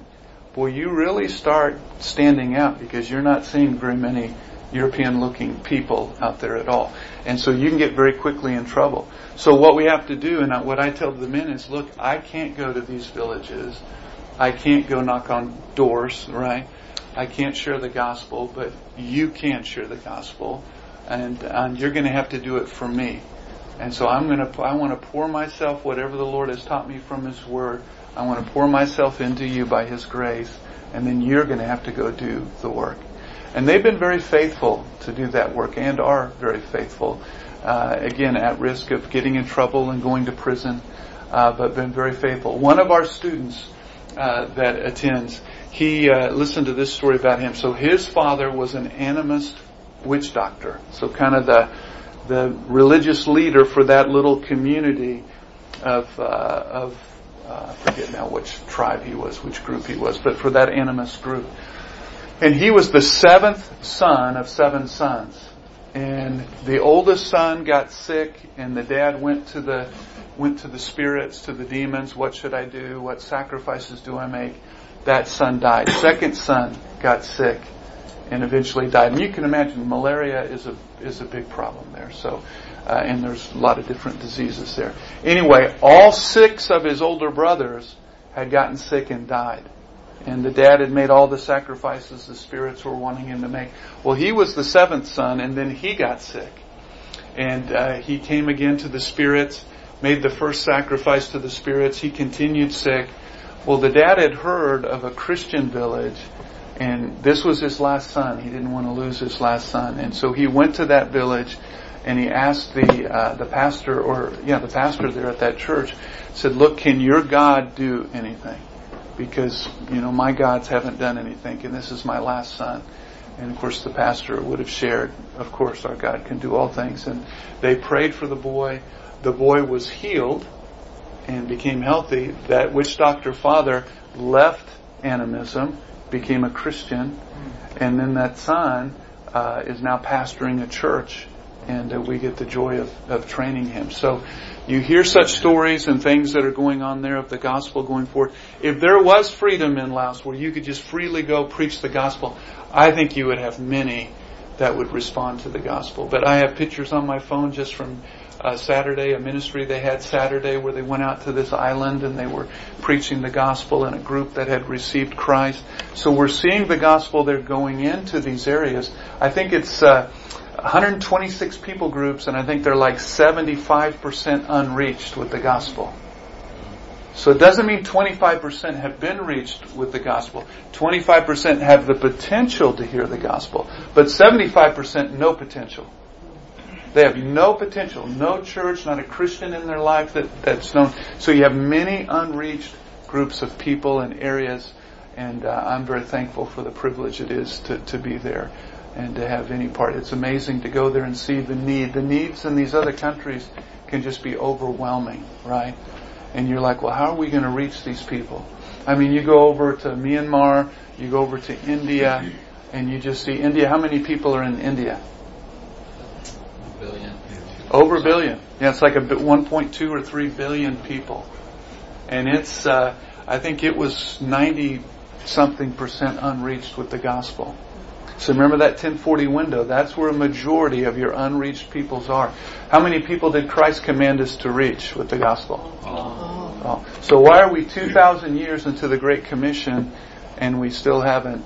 will 0.56 0.68
you 0.68 0.90
really 0.90 1.28
start 1.28 1.78
standing 2.00 2.56
out 2.56 2.78
because 2.78 3.10
you're 3.10 3.22
not 3.22 3.44
seeing 3.44 3.78
very 3.78 3.96
many 3.96 4.34
European 4.72 5.20
looking 5.20 5.58
people 5.60 6.14
out 6.20 6.40
there 6.40 6.56
at 6.56 6.68
all. 6.68 6.92
And 7.24 7.40
so 7.40 7.50
you 7.50 7.68
can 7.68 7.78
get 7.78 7.94
very 7.94 8.12
quickly 8.12 8.54
in 8.54 8.64
trouble. 8.66 9.08
So 9.36 9.54
what 9.54 9.76
we 9.76 9.84
have 9.84 10.08
to 10.08 10.16
do 10.16 10.40
and 10.40 10.64
what 10.64 10.78
I 10.78 10.90
tell 10.90 11.10
the 11.10 11.28
men 11.28 11.50
is, 11.50 11.70
look, 11.70 11.88
I 11.98 12.18
can't 12.18 12.56
go 12.56 12.72
to 12.72 12.80
these 12.80 13.06
villages. 13.06 13.80
I 14.38 14.52
can't 14.52 14.86
go 14.86 15.00
knock 15.00 15.30
on 15.30 15.56
doors, 15.74 16.28
right? 16.28 16.66
I 17.16 17.26
can't 17.26 17.56
share 17.56 17.78
the 17.78 17.88
gospel, 17.88 18.50
but 18.54 18.72
you 18.96 19.30
can 19.30 19.62
share 19.64 19.86
the 19.86 19.96
gospel 19.96 20.62
and, 21.08 21.42
and 21.42 21.78
you're 21.78 21.90
going 21.90 22.04
to 22.04 22.12
have 22.12 22.30
to 22.30 22.38
do 22.38 22.58
it 22.58 22.68
for 22.68 22.86
me. 22.86 23.20
And 23.80 23.94
so 23.94 24.06
I'm 24.06 24.26
going 24.26 24.40
to, 24.40 24.62
I 24.62 24.74
want 24.74 25.00
to 25.00 25.06
pour 25.08 25.28
myself 25.28 25.84
whatever 25.84 26.16
the 26.16 26.26
Lord 26.26 26.48
has 26.50 26.64
taught 26.64 26.88
me 26.88 26.98
from 26.98 27.24
His 27.24 27.44
Word 27.46 27.82
I 28.18 28.22
want 28.26 28.44
to 28.44 28.52
pour 28.52 28.66
myself 28.66 29.20
into 29.20 29.46
you 29.46 29.64
by 29.64 29.84
His 29.84 30.04
grace, 30.04 30.52
and 30.92 31.06
then 31.06 31.22
you're 31.22 31.44
going 31.44 31.60
to 31.60 31.64
have 31.64 31.84
to 31.84 31.92
go 31.92 32.10
do 32.10 32.44
the 32.62 32.68
work. 32.68 32.98
And 33.54 33.68
they've 33.68 33.82
been 33.82 33.98
very 33.98 34.18
faithful 34.18 34.84
to 35.02 35.12
do 35.12 35.28
that 35.28 35.54
work 35.54 35.78
and 35.78 36.00
are 36.00 36.26
very 36.40 36.58
faithful. 36.58 37.22
Uh, 37.62 37.94
again, 38.00 38.36
at 38.36 38.58
risk 38.58 38.90
of 38.90 39.08
getting 39.10 39.36
in 39.36 39.44
trouble 39.44 39.90
and 39.90 40.02
going 40.02 40.24
to 40.24 40.32
prison, 40.32 40.82
uh, 41.30 41.52
but 41.52 41.76
been 41.76 41.92
very 41.92 42.12
faithful. 42.12 42.58
One 42.58 42.80
of 42.80 42.90
our 42.90 43.04
students 43.04 43.70
uh, 44.16 44.46
that 44.54 44.84
attends, 44.84 45.40
he 45.70 46.10
uh, 46.10 46.32
listened 46.32 46.66
to 46.66 46.72
this 46.72 46.92
story 46.92 47.14
about 47.14 47.38
him. 47.38 47.54
So 47.54 47.72
his 47.72 48.04
father 48.04 48.50
was 48.50 48.74
an 48.74 48.90
animist 48.90 49.54
witch 50.04 50.32
doctor. 50.32 50.80
So 50.90 51.08
kind 51.08 51.36
of 51.36 51.46
the 51.46 51.68
the 52.26 52.50
religious 52.66 53.28
leader 53.28 53.64
for 53.64 53.84
that 53.84 54.08
little 54.08 54.40
community 54.40 55.22
of 55.82 56.18
uh, 56.18 56.22
of 56.22 57.07
uh, 57.48 57.66
I 57.70 57.90
forget 57.90 58.12
now 58.12 58.28
which 58.28 58.54
tribe 58.66 59.04
he 59.04 59.14
was, 59.14 59.42
which 59.42 59.64
group 59.64 59.86
he 59.86 59.96
was, 59.96 60.18
but 60.18 60.36
for 60.36 60.50
that 60.50 60.68
animist 60.68 61.22
group. 61.22 61.46
And 62.40 62.54
he 62.54 62.70
was 62.70 62.90
the 62.92 63.00
seventh 63.00 63.84
son 63.84 64.36
of 64.36 64.48
seven 64.48 64.86
sons. 64.86 65.48
And 65.94 66.44
the 66.64 66.80
oldest 66.80 67.26
son 67.26 67.64
got 67.64 67.90
sick 67.90 68.38
and 68.56 68.76
the 68.76 68.82
dad 68.82 69.20
went 69.20 69.48
to 69.48 69.60
the, 69.60 69.90
went 70.36 70.60
to 70.60 70.68
the 70.68 70.78
spirits, 70.78 71.42
to 71.42 71.52
the 71.52 71.64
demons. 71.64 72.14
What 72.14 72.34
should 72.34 72.54
I 72.54 72.66
do? 72.66 73.00
What 73.00 73.22
sacrifices 73.22 74.00
do 74.02 74.16
I 74.18 74.26
make? 74.26 74.54
That 75.04 75.26
son 75.26 75.58
died. 75.58 75.88
Second 75.88 76.36
son 76.36 76.76
got 77.00 77.24
sick 77.24 77.60
and 78.30 78.42
eventually 78.42 78.88
died. 78.88 79.12
And 79.12 79.20
you 79.20 79.30
can 79.30 79.44
imagine 79.44 79.88
malaria 79.88 80.42
is 80.42 80.66
a, 80.66 80.76
is 81.00 81.20
a 81.20 81.24
big 81.24 81.48
problem 81.48 81.92
there. 81.92 82.10
So, 82.12 82.42
uh, 82.86 83.02
and 83.04 83.22
there's 83.22 83.52
a 83.52 83.58
lot 83.58 83.78
of 83.78 83.86
different 83.86 84.20
diseases 84.20 84.74
there. 84.76 84.94
Anyway, 85.24 85.76
all 85.82 86.12
six 86.12 86.70
of 86.70 86.84
his 86.84 87.02
older 87.02 87.30
brothers 87.30 87.96
had 88.32 88.50
gotten 88.50 88.76
sick 88.76 89.10
and 89.10 89.26
died. 89.26 89.64
And 90.26 90.44
the 90.44 90.50
dad 90.50 90.80
had 90.80 90.90
made 90.90 91.10
all 91.10 91.28
the 91.28 91.38
sacrifices 91.38 92.26
the 92.26 92.34
spirits 92.34 92.84
were 92.84 92.94
wanting 92.94 93.26
him 93.26 93.42
to 93.42 93.48
make. 93.48 93.70
Well, 94.02 94.14
he 94.14 94.32
was 94.32 94.54
the 94.54 94.64
seventh 94.64 95.06
son, 95.06 95.40
and 95.40 95.54
then 95.54 95.70
he 95.70 95.94
got 95.94 96.20
sick. 96.20 96.52
And 97.36 97.72
uh, 97.74 98.00
he 98.00 98.18
came 98.18 98.48
again 98.48 98.78
to 98.78 98.88
the 98.88 99.00
spirits, 99.00 99.64
made 100.02 100.22
the 100.22 100.30
first 100.30 100.64
sacrifice 100.64 101.28
to 101.28 101.38
the 101.38 101.50
spirits. 101.50 101.98
He 101.98 102.10
continued 102.10 102.72
sick. 102.72 103.08
Well, 103.64 103.78
the 103.78 103.90
dad 103.90 104.18
had 104.18 104.34
heard 104.34 104.84
of 104.84 105.04
a 105.04 105.10
Christian 105.10 105.70
village, 105.70 106.18
and 106.80 107.22
this 107.22 107.44
was 107.44 107.60
his 107.60 107.80
last 107.80 108.10
son. 108.10 108.40
He 108.40 108.50
didn't 108.50 108.70
want 108.70 108.86
to 108.86 108.92
lose 108.92 109.18
his 109.18 109.40
last 109.40 109.68
son. 109.68 109.98
And 109.98 110.14
so 110.14 110.32
he 110.32 110.46
went 110.46 110.76
to 110.76 110.86
that 110.86 111.10
village 111.10 111.58
and 112.04 112.18
he 112.18 112.28
asked 112.28 112.74
the 112.74 113.12
uh, 113.12 113.34
the 113.34 113.44
pastor 113.44 114.00
or 114.00 114.32
yeah 114.44 114.58
the 114.60 114.68
pastor 114.68 115.10
there 115.10 115.28
at 115.28 115.40
that 115.40 115.58
church 115.58 115.94
said, 116.34 116.54
"Look, 116.54 116.78
can 116.78 117.00
your 117.00 117.22
God 117.22 117.74
do 117.74 118.08
anything? 118.14 118.60
Because 119.16 119.68
you 119.90 120.00
know 120.00 120.12
my 120.12 120.32
gods 120.32 120.68
haven't 120.68 120.98
done 120.98 121.18
anything, 121.18 121.64
and 121.66 121.74
this 121.74 121.90
is 121.90 122.04
my 122.04 122.20
last 122.20 122.54
son." 122.54 122.82
And 123.38 123.50
of 123.50 123.58
course, 123.58 123.82
the 123.84 123.90
pastor 123.90 124.40
would 124.40 124.58
have 124.60 124.70
shared, 124.70 125.12
"Of 125.36 125.52
course, 125.52 125.84
our 125.84 125.96
God 125.96 126.24
can 126.24 126.38
do 126.38 126.54
all 126.54 126.68
things." 126.68 127.06
And 127.06 127.26
they 127.60 127.74
prayed 127.74 128.14
for 128.14 128.26
the 128.26 128.36
boy. 128.36 128.80
The 129.22 129.32
boy 129.32 129.64
was 129.64 129.90
healed 129.90 130.46
and 131.26 131.48
became 131.48 131.82
healthy. 131.82 132.28
That 132.46 132.72
witch 132.72 132.96
doctor 132.96 133.32
father 133.32 133.84
left 134.14 134.66
animism, 135.02 135.78
became 136.10 136.44
a 136.44 136.50
Christian, 136.50 137.18
and 137.76 137.98
then 137.98 138.14
that 138.14 138.38
son 138.38 138.94
uh, 139.32 139.62
is 139.66 139.82
now 139.82 139.98
pastoring 139.98 140.62
a 140.62 140.66
church 140.66 141.26
and 141.68 141.92
uh, 141.92 142.00
we 142.00 142.18
get 142.18 142.36
the 142.36 142.46
joy 142.46 142.80
of, 142.80 143.10
of 143.10 143.28
training 143.28 143.66
him. 143.66 143.90
So 143.90 144.24
you 144.66 144.80
hear 144.80 145.04
such 145.04 145.34
stories 145.34 145.86
and 145.86 146.02
things 146.02 146.32
that 146.32 146.44
are 146.44 146.50
going 146.50 146.82
on 146.82 147.02
there 147.02 147.16
of 147.16 147.28
the 147.28 147.38
gospel 147.38 147.82
going 147.82 148.06
forward. 148.06 148.32
If 148.62 148.80
there 148.80 149.00
was 149.00 149.30
freedom 149.30 149.78
in 149.78 149.92
Laos 149.92 150.24
where 150.24 150.34
you 150.34 150.50
could 150.50 150.64
just 150.64 150.82
freely 150.82 151.22
go 151.22 151.44
preach 151.44 151.80
the 151.80 151.88
gospel, 151.88 152.36
I 152.72 152.90
think 152.90 153.16
you 153.16 153.26
would 153.26 153.38
have 153.38 153.60
many 153.60 154.10
that 154.56 154.76
would 154.76 154.92
respond 154.92 155.40
to 155.40 155.50
the 155.50 155.60
gospel. 155.60 156.06
But 156.06 156.26
I 156.26 156.38
have 156.38 156.56
pictures 156.56 156.92
on 156.92 157.06
my 157.06 157.18
phone 157.20 157.52
just 157.52 157.74
from 157.74 158.02
uh, 158.40 158.56
Saturday, 158.56 159.12
a 159.14 159.18
ministry 159.18 159.64
they 159.64 159.80
had 159.80 160.02
Saturday 160.02 160.56
where 160.56 160.72
they 160.72 160.82
went 160.82 161.02
out 161.02 161.22
to 161.22 161.32
this 161.32 161.52
island 161.52 162.04
and 162.04 162.18
they 162.18 162.26
were 162.26 162.48
preaching 162.80 163.22
the 163.22 163.30
gospel 163.30 163.84
in 163.86 163.94
a 163.94 163.98
group 163.98 164.34
that 164.34 164.48
had 164.48 164.68
received 164.68 165.16
Christ. 165.16 165.62
So 165.94 166.12
we're 166.12 166.28
seeing 166.28 166.68
the 166.68 166.76
gospel 166.76 167.24
there 167.24 167.40
going 167.40 167.80
into 167.80 168.20
these 168.20 168.46
areas. 168.46 168.90
I 169.20 169.30
think 169.30 169.52
it's 169.52 169.82
uh, 169.82 170.10
126 170.54 171.56
people 171.58 171.88
groups, 171.88 172.26
and 172.26 172.36
I 172.36 172.42
think 172.44 172.64
they're 172.64 172.76
like 172.76 172.96
75% 172.96 174.46
unreached 174.48 175.16
with 175.16 175.30
the 175.30 175.38
gospel. 175.38 175.92
So 177.14 177.32
it 177.32 177.38
doesn't 177.38 177.66
mean 177.66 177.82
25% 177.82 178.76
have 178.76 179.00
been 179.00 179.24
reached 179.26 179.74
with 179.74 179.90
the 179.90 179.98
gospel. 179.98 180.46
25% 180.72 181.60
have 181.60 181.86
the 181.86 181.94
potential 181.94 182.74
to 182.74 182.86
hear 182.86 183.08
the 183.08 183.18
gospel, 183.18 183.68
but 183.94 184.06
75% 184.06 185.10
no 185.18 185.34
potential. 185.34 185.88
They 186.94 187.02
have 187.02 187.16
no 187.16 187.54
potential, 187.54 188.06
no 188.06 188.42
church, 188.42 188.86
not 188.86 188.98
a 188.98 189.04
Christian 189.04 189.52
in 189.54 189.66
their 189.66 189.80
life 189.80 190.14
that, 190.14 190.42
that's 190.42 190.74
known. 190.74 190.92
So 191.18 191.32
you 191.32 191.42
have 191.42 191.54
many 191.54 192.06
unreached 192.08 192.74
groups 193.06 193.42
of 193.42 193.58
people 193.58 194.00
and 194.00 194.20
areas, 194.20 194.72
and 195.16 195.44
uh, 195.44 195.64
I'm 195.66 195.84
very 195.84 196.02
thankful 196.02 196.46
for 196.46 196.62
the 196.62 196.70
privilege 196.70 197.20
it 197.20 197.30
is 197.30 197.60
to, 197.60 197.78
to 197.78 197.98
be 197.98 198.16
there 198.16 198.50
and 198.94 199.14
to 199.16 199.28
have 199.28 199.50
any 199.50 199.68
part. 199.68 199.96
It's 199.96 200.12
amazing 200.12 200.62
to 200.62 200.68
go 200.68 200.90
there 200.90 201.04
and 201.04 201.16
see 201.16 201.40
the 201.40 201.54
need. 201.54 201.92
The 201.92 202.02
needs 202.02 202.44
in 202.44 202.56
these 202.56 202.74
other 202.74 202.92
countries 202.92 203.48
can 203.86 204.02
just 204.02 204.22
be 204.22 204.36
overwhelming, 204.36 205.24
right? 205.44 205.74
And 206.34 206.48
you're 206.48 206.60
like, 206.60 206.82
well, 206.82 206.94
how 206.94 207.12
are 207.12 207.16
we 207.16 207.30
going 207.30 207.44
to 207.44 207.50
reach 207.50 207.84
these 207.84 208.02
people? 208.02 208.44
I 208.86 208.94
mean, 208.94 209.12
you 209.12 209.22
go 209.22 209.48
over 209.48 209.74
to 209.76 209.88
Myanmar, 209.90 210.70
you 210.98 211.10
go 211.10 211.18
over 211.18 211.38
to 211.38 211.60
India, 211.62 212.24
and 212.72 212.90
you 212.90 212.98
just 212.98 213.24
see 213.24 213.34
India. 213.34 213.68
How 213.68 213.78
many 213.78 214.00
people 214.00 214.34
are 214.34 214.42
in 214.42 214.60
India? 214.60 215.00
Over 217.70 217.96
a 217.96 218.02
billion. 218.02 218.40
Yeah, 218.60 218.70
it's 218.70 218.82
like 218.82 218.96
a 218.96 219.00
1.2 219.00 219.90
or 219.90 220.02
3 220.02 220.28
billion 220.30 220.76
people. 220.76 221.26
And 222.08 222.28
it's, 222.28 222.66
uh, 222.66 222.94
I 223.26 223.38
think 223.38 223.62
it 223.62 223.76
was 223.76 224.20
90 224.20 224.82
something 225.26 225.72
percent 225.72 226.18
unreached 226.22 226.78
with 226.78 226.90
the 226.90 226.98
gospel. 226.98 227.54
So 228.16 228.32
remember 228.32 228.58
that 228.58 228.72
1040 228.72 229.26
window. 229.28 229.64
That's 229.64 229.96
where 229.96 230.08
a 230.08 230.12
majority 230.12 230.84
of 230.84 230.98
your 230.98 231.12
unreached 231.12 231.70
peoples 231.70 232.08
are. 232.08 232.32
How 232.70 232.82
many 232.82 233.02
people 233.02 233.30
did 233.30 233.48
Christ 233.48 233.84
command 233.84 234.20
us 234.20 234.38
to 234.38 234.50
reach 234.50 234.96
with 234.96 235.08
the 235.08 235.18
gospel? 235.18 235.78
Oh. 235.84 236.84
So 237.02 237.20
why 237.20 237.42
are 237.42 237.52
we 237.52 237.64
2,000 237.64 238.36
years 238.36 238.66
into 238.66 238.88
the 238.88 238.98
Great 238.98 239.26
Commission 239.26 239.92
and 240.38 240.58
we 240.58 240.70
still 240.70 241.00
haven't 241.00 241.44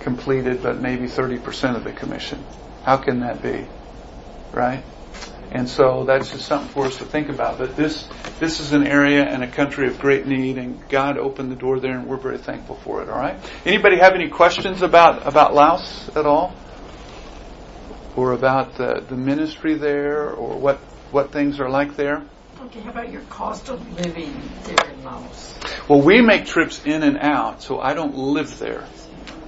completed 0.00 0.62
but 0.62 0.80
maybe 0.80 1.06
30% 1.06 1.76
of 1.76 1.82
the 1.82 1.92
commission? 1.92 2.44
How 2.84 2.98
can 2.98 3.20
that 3.20 3.42
be? 3.42 3.66
Right? 4.52 4.84
And 5.52 5.68
so 5.68 6.04
that's 6.04 6.30
just 6.32 6.46
something 6.46 6.68
for 6.70 6.86
us 6.86 6.98
to 6.98 7.04
think 7.04 7.28
about. 7.28 7.58
But 7.58 7.76
this, 7.76 8.08
this 8.40 8.60
is 8.60 8.72
an 8.72 8.86
area 8.86 9.24
and 9.24 9.42
a 9.42 9.46
country 9.46 9.86
of 9.86 9.98
great 9.98 10.26
need 10.26 10.58
and 10.58 10.86
God 10.88 11.18
opened 11.18 11.50
the 11.50 11.56
door 11.56 11.80
there 11.80 11.96
and 11.96 12.06
we're 12.06 12.16
very 12.16 12.38
thankful 12.38 12.76
for 12.76 13.02
it, 13.02 13.08
alright? 13.08 13.36
Anybody 13.64 13.98
have 13.98 14.14
any 14.14 14.28
questions 14.28 14.82
about, 14.82 15.26
about 15.26 15.54
Laos 15.54 16.08
at 16.16 16.26
all? 16.26 16.54
Or 18.16 18.32
about 18.32 18.76
the, 18.76 19.04
the 19.08 19.16
ministry 19.16 19.74
there 19.74 20.30
or 20.30 20.58
what, 20.58 20.78
what 21.10 21.32
things 21.32 21.60
are 21.60 21.68
like 21.68 21.96
there? 21.96 22.22
Okay, 22.60 22.80
how 22.80 22.90
about 22.90 23.12
your 23.12 23.22
cost 23.22 23.68
of 23.68 24.00
living 24.00 24.34
there 24.64 24.90
in 24.90 25.04
Laos? 25.04 25.54
Well, 25.88 26.00
we 26.00 26.20
make 26.20 26.46
trips 26.46 26.84
in 26.84 27.02
and 27.02 27.18
out, 27.18 27.62
so 27.62 27.78
I 27.78 27.94
don't 27.94 28.16
live 28.16 28.58
there. 28.58 28.84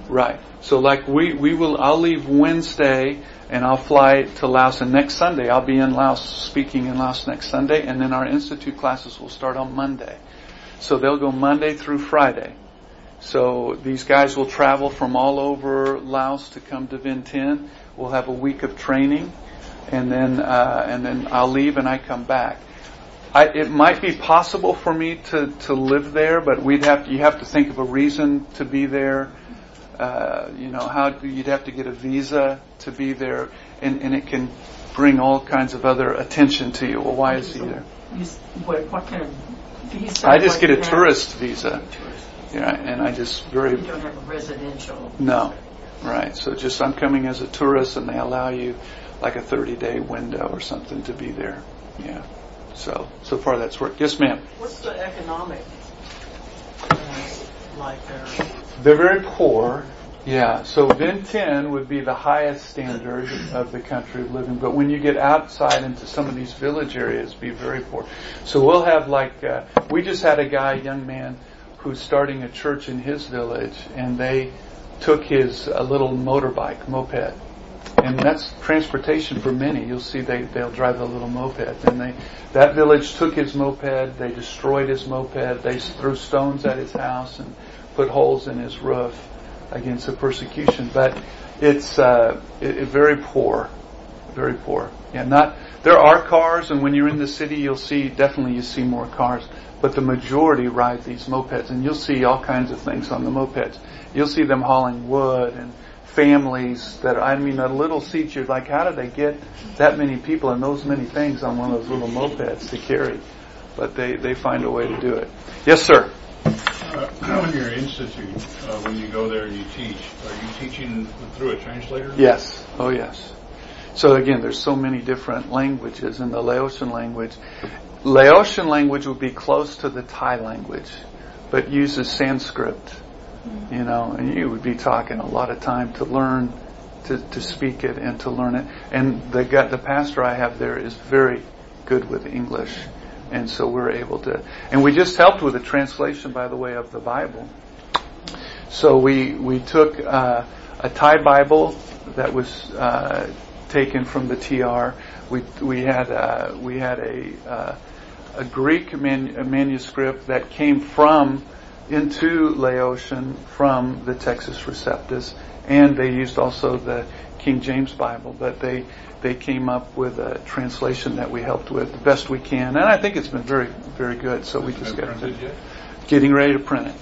Right. 0.07 0.39
So 0.61 0.79
like 0.79 1.07
we, 1.07 1.33
we 1.33 1.53
will, 1.53 1.79
I'll 1.79 1.99
leave 1.99 2.27
Wednesday 2.27 3.19
and 3.49 3.65
I'll 3.65 3.77
fly 3.77 4.23
to 4.23 4.47
Laos 4.47 4.81
and 4.81 4.91
next 4.91 5.15
Sunday 5.15 5.49
I'll 5.49 5.65
be 5.65 5.77
in 5.77 5.93
Laos 5.93 6.23
speaking 6.23 6.85
in 6.85 6.97
Laos 6.97 7.27
next 7.27 7.49
Sunday 7.49 7.85
and 7.85 7.99
then 7.99 8.13
our 8.13 8.25
institute 8.25 8.77
classes 8.77 9.19
will 9.19 9.29
start 9.29 9.57
on 9.57 9.75
Monday. 9.75 10.17
So 10.79 10.97
they'll 10.97 11.17
go 11.17 11.31
Monday 11.31 11.73
through 11.73 11.99
Friday. 11.99 12.53
So 13.21 13.77
these 13.83 14.03
guys 14.03 14.37
will 14.37 14.45
travel 14.45 14.89
from 14.89 15.15
all 15.15 15.39
over 15.39 15.99
Laos 15.99 16.49
to 16.51 16.59
come 16.59 16.87
to 16.87 16.97
Vientiane. 16.97 17.67
We'll 17.97 18.11
have 18.11 18.27
a 18.27 18.33
week 18.33 18.63
of 18.63 18.77
training 18.77 19.33
and 19.91 20.11
then, 20.11 20.39
uh, 20.39 20.85
and 20.87 21.05
then 21.05 21.27
I'll 21.31 21.49
leave 21.49 21.77
and 21.77 21.89
I 21.89 21.97
come 21.97 22.23
back. 22.23 22.57
I, 23.33 23.45
it 23.45 23.69
might 23.69 24.01
be 24.01 24.15
possible 24.15 24.73
for 24.73 24.93
me 24.93 25.15
to, 25.25 25.47
to 25.47 25.73
live 25.73 26.13
there, 26.13 26.41
but 26.41 26.63
we'd 26.63 26.85
have 26.85 27.05
to, 27.05 27.11
you 27.11 27.19
have 27.19 27.39
to 27.39 27.45
think 27.45 27.69
of 27.69 27.77
a 27.77 27.83
reason 27.83 28.45
to 28.55 28.65
be 28.65 28.85
there. 28.85 29.31
Uh, 29.99 30.49
you 30.57 30.69
know, 30.69 30.87
how 30.87 31.09
you'd 31.21 31.47
have 31.47 31.65
to 31.65 31.71
get 31.71 31.85
a 31.85 31.91
visa 31.91 32.61
to 32.79 32.91
be 32.91 33.11
there, 33.11 33.49
and, 33.81 34.01
and 34.01 34.15
it 34.15 34.27
can 34.27 34.49
bring 34.95 35.19
all 35.19 35.41
kinds 35.41 35.73
of 35.73 35.85
other 35.85 36.13
attention 36.13 36.71
to 36.71 36.87
you. 36.87 37.01
Well, 37.01 37.15
why 37.15 37.35
is 37.35 37.53
he 37.53 37.59
there? 37.59 37.83
What, 38.65 38.89
what 38.91 39.07
kind 39.07 39.23
of 39.23 39.29
visa? 39.91 40.29
I 40.29 40.37
just 40.39 40.61
get 40.61 40.69
a 40.69 40.75
have? 40.77 40.89
tourist 40.89 41.35
visa. 41.35 41.85
Tourist. 41.91 42.25
Yeah, 42.53 42.73
and 42.73 43.01
I 43.01 43.11
just 43.11 43.43
very 43.47 43.71
You 43.71 43.77
don't 43.85 43.99
have 43.99 44.15
a 44.17 44.21
residential. 44.21 45.11
no, 45.19 45.53
right. 46.01 46.35
So 46.35 46.55
just 46.55 46.81
I'm 46.81 46.93
coming 46.93 47.25
as 47.27 47.41
a 47.41 47.47
tourist, 47.47 47.97
and 47.97 48.07
they 48.07 48.17
allow 48.17 48.49
you 48.49 48.75
like 49.21 49.35
a 49.35 49.41
30 49.41 49.75
day 49.75 49.99
window 49.99 50.47
or 50.51 50.61
something 50.61 51.03
to 51.03 51.13
be 51.13 51.31
there. 51.31 51.61
Yeah. 51.99 52.23
So 52.73 53.07
so 53.23 53.37
far 53.37 53.57
that's 53.59 53.81
worked. 53.81 53.99
Yes, 53.99 54.17
ma'am. 54.17 54.39
What's 54.59 54.79
the 54.79 54.97
economic 54.97 55.61
like 57.77 58.05
there? 58.07 58.25
They're 58.81 58.97
very 58.97 59.21
poor. 59.21 59.85
Yeah, 60.25 60.63
so 60.63 60.87
Vientiane 60.87 61.71
would 61.71 61.87
be 61.87 62.01
the 62.01 62.13
highest 62.13 62.69
standard 62.69 63.29
of 63.53 63.71
the 63.71 63.79
country 63.79 64.21
of 64.21 64.33
living, 64.33 64.55
but 64.55 64.75
when 64.75 64.89
you 64.89 64.99
get 64.99 65.17
outside 65.17 65.83
into 65.83 66.05
some 66.05 66.27
of 66.27 66.35
these 66.35 66.53
village 66.53 66.97
areas, 66.97 67.33
be 67.33 67.49
very 67.49 67.79
poor. 67.79 68.05
So 68.43 68.63
we'll 68.63 68.83
have 68.83 69.07
like, 69.07 69.43
uh, 69.43 69.63
we 69.89 70.01
just 70.01 70.21
had 70.21 70.39
a 70.39 70.47
guy, 70.47 70.73
a 70.73 70.83
young 70.83 71.07
man, 71.07 71.39
who's 71.77 71.99
starting 71.99 72.43
a 72.43 72.49
church 72.49 72.89
in 72.89 72.99
his 72.99 73.25
village, 73.25 73.77
and 73.95 74.17
they 74.17 74.51
took 74.99 75.23
his 75.23 75.67
a 75.67 75.81
little 75.81 76.09
motorbike, 76.09 76.87
moped, 76.87 77.33
and 78.03 78.19
that's 78.19 78.53
transportation 78.61 79.39
for 79.39 79.51
many. 79.51 79.85
You'll 79.85 79.99
see 79.99 80.21
they 80.21 80.43
they'll 80.43 80.71
drive 80.71 80.99
a 80.99 81.05
little 81.05 81.27
moped, 81.27 81.85
and 81.85 81.99
they 81.99 82.13
that 82.53 82.75
village 82.75 83.15
took 83.15 83.35
his 83.35 83.53
moped, 83.53 84.17
they 84.17 84.31
destroyed 84.31 84.89
his 84.89 85.05
moped, 85.05 85.63
they 85.63 85.79
threw 85.79 86.15
stones 86.15 86.65
at 86.65 86.77
his 86.77 86.91
house 86.91 87.39
and 87.39 87.55
put 87.95 88.09
holes 88.09 88.47
in 88.47 88.57
his 88.57 88.79
roof 88.79 89.27
against 89.71 90.07
the 90.07 90.13
persecution. 90.13 90.89
But 90.93 91.21
it's 91.61 91.99
uh, 91.99 92.41
it, 92.61 92.77
it 92.77 92.85
very 92.85 93.17
poor, 93.17 93.69
very 94.33 94.55
poor. 94.55 94.91
Yeah, 95.13 95.25
not 95.25 95.57
there 95.83 95.97
are 95.97 96.23
cars, 96.23 96.71
and 96.71 96.81
when 96.81 96.93
you're 96.93 97.09
in 97.09 97.19
the 97.19 97.27
city, 97.27 97.57
you'll 97.57 97.75
see 97.75 98.09
definitely 98.09 98.55
you 98.55 98.61
see 98.61 98.83
more 98.83 99.07
cars. 99.07 99.47
But 99.81 99.95
the 99.95 100.01
majority 100.01 100.67
ride 100.67 101.03
these 101.03 101.25
mopeds, 101.27 101.69
and 101.69 101.83
you'll 101.83 101.95
see 101.95 102.25
all 102.25 102.43
kinds 102.43 102.71
of 102.71 102.81
things 102.81 103.11
on 103.11 103.23
the 103.23 103.31
mopeds. 103.31 103.77
You'll 104.13 104.27
see 104.27 104.43
them 104.43 104.61
hauling 104.61 105.07
wood 105.07 105.53
and 105.53 105.71
families 106.19 106.99
that 106.99 107.17
I 107.17 107.37
mean 107.37 107.59
a 107.59 107.67
little 107.67 108.01
seat. 108.01 108.35
You're 108.35 108.45
like, 108.45 108.67
how 108.67 108.89
do 108.89 108.95
they 108.95 109.07
get 109.07 109.37
that 109.77 109.97
many 109.97 110.17
people 110.17 110.49
and 110.49 110.61
those 110.61 110.83
many 110.83 111.05
things 111.05 111.43
on 111.43 111.57
one 111.57 111.71
of 111.71 111.79
those 111.79 111.89
little 111.89 112.09
mopeds 112.09 112.69
to 112.71 112.77
carry? 112.77 113.19
But 113.77 113.95
they 113.95 114.17
they 114.17 114.33
find 114.33 114.65
a 114.65 114.71
way 114.71 114.87
to 114.87 114.99
do 114.99 115.13
it. 115.13 115.29
Yes, 115.65 115.81
sir. 115.81 116.11
Uh, 116.45 117.45
in 117.49 117.57
your 117.57 117.71
institute, 117.71 118.35
uh, 118.35 118.81
when 118.81 118.97
you 118.97 119.07
go 119.07 119.29
there 119.29 119.45
and 119.45 119.55
you 119.55 119.63
teach, 119.75 119.97
are 120.25 120.33
you 120.33 120.49
teaching 120.59 121.05
through 121.35 121.51
a 121.51 121.57
translator? 121.57 122.13
Yes. 122.17 122.65
Oh, 122.77 122.89
yes. 122.89 123.33
So 123.95 124.15
again, 124.15 124.41
there's 124.41 124.59
so 124.59 124.75
many 124.75 124.99
different 124.99 125.51
languages 125.51 126.19
in 126.19 126.31
the 126.31 126.41
Laotian 126.41 126.89
language. 126.89 127.35
Laotian 128.03 128.67
language 128.67 129.05
would 129.07 129.19
be 129.19 129.31
close 129.31 129.77
to 129.77 129.89
the 129.89 130.01
Thai 130.01 130.37
language, 130.37 130.89
but 131.51 131.69
uses 131.69 132.09
Sanskrit. 132.09 132.79
You 133.71 133.83
know, 133.83 134.15
and 134.17 134.33
you 134.33 134.49
would 134.49 134.63
be 134.63 134.75
talking 134.75 135.19
a 135.19 135.25
lot 135.25 135.51
of 135.51 135.59
time 135.59 135.93
to 135.93 136.05
learn 136.05 136.53
to, 137.05 137.17
to 137.17 137.41
speak 137.41 137.83
it 137.83 137.97
and 137.97 138.19
to 138.21 138.29
learn 138.29 138.55
it. 138.55 138.65
And 138.91 139.31
the 139.31 139.43
the 139.43 139.77
pastor 139.77 140.23
I 140.23 140.33
have 140.33 140.59
there 140.59 140.77
is 140.77 140.93
very 140.93 141.43
good 141.85 142.09
with 142.09 142.25
English. 142.25 142.77
And 143.31 143.49
so 143.49 143.67
we're 143.67 143.91
able 143.91 144.19
to, 144.19 144.41
and 144.71 144.83
we 144.83 144.91
just 144.91 145.17
helped 145.17 145.41
with 145.41 145.55
a 145.55 145.59
translation, 145.59 146.31
by 146.31 146.47
the 146.47 146.55
way, 146.55 146.75
of 146.75 146.91
the 146.91 146.99
Bible. 146.99 147.47
So 148.69 148.97
we, 148.97 149.33
we 149.33 149.59
took, 149.59 149.99
uh, 149.99 150.45
a 150.79 150.89
Thai 150.89 151.21
Bible 151.21 151.75
that 152.15 152.33
was, 152.33 152.71
uh, 152.73 153.31
taken 153.69 154.05
from 154.05 154.27
the 154.27 154.35
TR. 154.35 154.97
We, 155.29 155.41
we 155.61 155.81
had, 155.81 156.11
uh, 156.11 156.55
we 156.59 156.79
had 156.79 156.99
a, 156.99 157.33
uh, 157.47 157.75
a 158.35 158.45
Greek 158.45 158.97
man, 158.97 159.35
a 159.35 159.43
manuscript 159.43 160.27
that 160.27 160.49
came 160.49 160.79
from, 160.79 161.45
into 161.89 162.55
Laotian 162.55 163.33
from 163.55 164.03
the 164.05 164.13
Textus 164.13 164.63
Receptus, 164.65 165.33
and 165.67 165.97
they 165.97 166.11
used 166.11 166.37
also 166.37 166.77
the 166.77 167.05
King 167.39 167.61
James 167.61 167.93
Bible, 167.93 168.35
but 168.37 168.59
they, 168.59 168.85
they 169.21 169.33
came 169.33 169.69
up 169.69 169.95
with 169.95 170.19
a 170.19 170.39
translation 170.45 171.15
that 171.17 171.31
we 171.31 171.41
helped 171.41 171.71
with 171.71 171.91
the 171.91 171.97
best 171.99 172.29
we 172.29 172.39
can, 172.39 172.75
and 172.75 172.85
I 172.85 172.97
think 172.97 173.15
it's 173.15 173.27
been 173.27 173.43
very, 173.43 173.67
very 173.97 174.15
good. 174.15 174.45
So 174.45 174.59
we 174.59 174.73
just 174.73 174.95
got 174.95 175.19
yet? 175.21 175.55
getting 176.07 176.33
ready 176.33 176.53
to 176.53 176.59
print 176.59 176.87
it. 176.87 176.95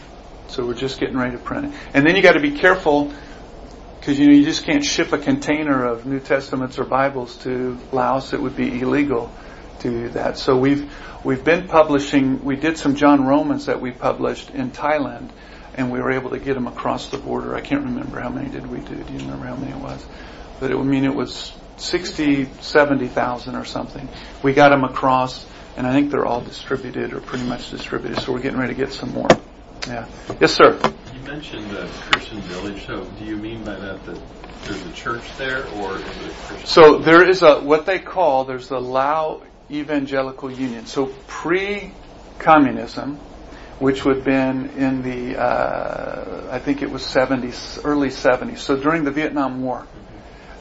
So 0.50 0.66
we're 0.66 0.76
just 0.76 1.00
getting 1.00 1.18
ready 1.18 1.32
to 1.32 1.44
print 1.44 1.66
it, 1.66 1.72
and 1.94 2.06
then 2.06 2.16
you 2.16 2.22
got 2.22 2.34
to 2.34 2.40
be 2.40 2.52
careful 2.52 3.14
because 4.00 4.18
you 4.18 4.28
know 4.28 4.34
you 4.34 4.46
just 4.46 4.64
can't 4.64 4.86
ship 4.86 5.12
a 5.12 5.18
container 5.18 5.86
of 5.86 6.06
New 6.06 6.22
Testaments 6.22 6.80
or 6.80 6.86
Bibles 6.86 7.36
to 7.40 7.78
Laos. 7.92 8.32
It 8.32 8.42
would 8.42 8.56
be 8.56 8.80
illegal 8.80 9.28
to 9.28 9.47
do 9.80 10.10
that. 10.10 10.38
So 10.38 10.58
we've 10.58 10.92
we've 11.24 11.44
been 11.44 11.68
publishing. 11.68 12.44
We 12.44 12.56
did 12.56 12.78
some 12.78 12.96
John 12.96 13.26
Romans 13.26 13.66
that 13.68 13.82
we 13.82 13.92
published 13.92 14.50
in 14.52 14.72
Thailand, 14.72 15.30
and 15.76 15.92
we 15.92 16.00
were 16.00 16.12
able 16.12 16.32
to 16.32 16.40
get 16.40 16.56
them 16.56 16.68
across 16.68 17.10
the 17.10 17.18
border. 17.18 17.56
I 17.56 17.62
can't 17.62 17.84
remember 17.84 18.20
how 18.20 18.30
many 18.30 18.50
did 18.50 18.68
we 18.68 18.80
do. 18.80 18.96
Do 18.96 19.14
you 19.14 19.20
remember 19.20 19.46
how 19.46 19.56
many 19.56 19.72
it 19.72 19.78
was? 19.78 20.04
But 20.60 20.72
it 20.72 20.78
would 20.78 20.88
mean 20.88 21.06
it 21.06 21.14
was 21.14 21.54
60, 21.78 22.50
70,000 22.62 23.56
or 23.56 23.66
something. 23.66 24.10
We 24.42 24.54
got 24.54 24.70
them 24.70 24.84
across, 24.84 25.46
and 25.76 25.86
I 25.86 25.94
think 25.94 26.12
they're 26.12 26.26
all 26.26 26.42
distributed 26.42 27.14
or 27.14 27.22
pretty 27.22 27.46
much 27.46 27.70
distributed. 27.70 28.20
So 28.22 28.34
we're 28.34 28.42
getting 28.42 28.60
ready 28.60 28.74
to 28.74 28.80
get 28.80 28.94
some 28.94 29.14
more. 29.14 29.30
Yeah. 29.88 30.08
Yes, 30.42 30.54
sir. 30.54 30.80
You 31.14 31.20
mentioned 31.22 31.70
the 31.70 31.88
Christian 32.12 32.42
village, 32.42 32.86
so 32.86 33.06
do 33.06 33.26
you 33.26 33.38
mean 33.38 33.64
by 33.64 33.76
that 33.76 34.04
that 34.06 34.20
there's 34.64 34.86
a 34.86 34.92
church 34.94 35.24
there, 35.38 35.66
or 35.76 35.96
is 35.96 36.02
it 36.02 36.08
a 36.08 36.34
Christian? 36.46 36.66
So 36.66 36.98
there 36.98 37.28
is 37.28 37.44
a 37.44 37.62
what 37.62 37.86
they 37.86 38.00
call 38.00 38.46
there's 38.46 38.68
the 38.68 38.82
Lao 38.82 39.44
Evangelical 39.70 40.52
Union. 40.52 40.86
So 40.86 41.08
pre-communism, 41.28 43.18
which 43.80 44.06
would 44.06 44.18
have 44.18 44.26
been 44.26 44.70
in 44.78 45.02
the 45.04 45.38
uh, 45.40 46.50
I 46.52 46.60
think 46.60 46.82
it 46.82 46.90
was 46.90 47.04
70s, 47.04 47.80
early 47.84 48.10
70s. 48.10 48.60
So 48.60 48.76
during 48.78 49.04
the 49.04 49.12
Vietnam 49.12 49.62
War, 49.62 49.86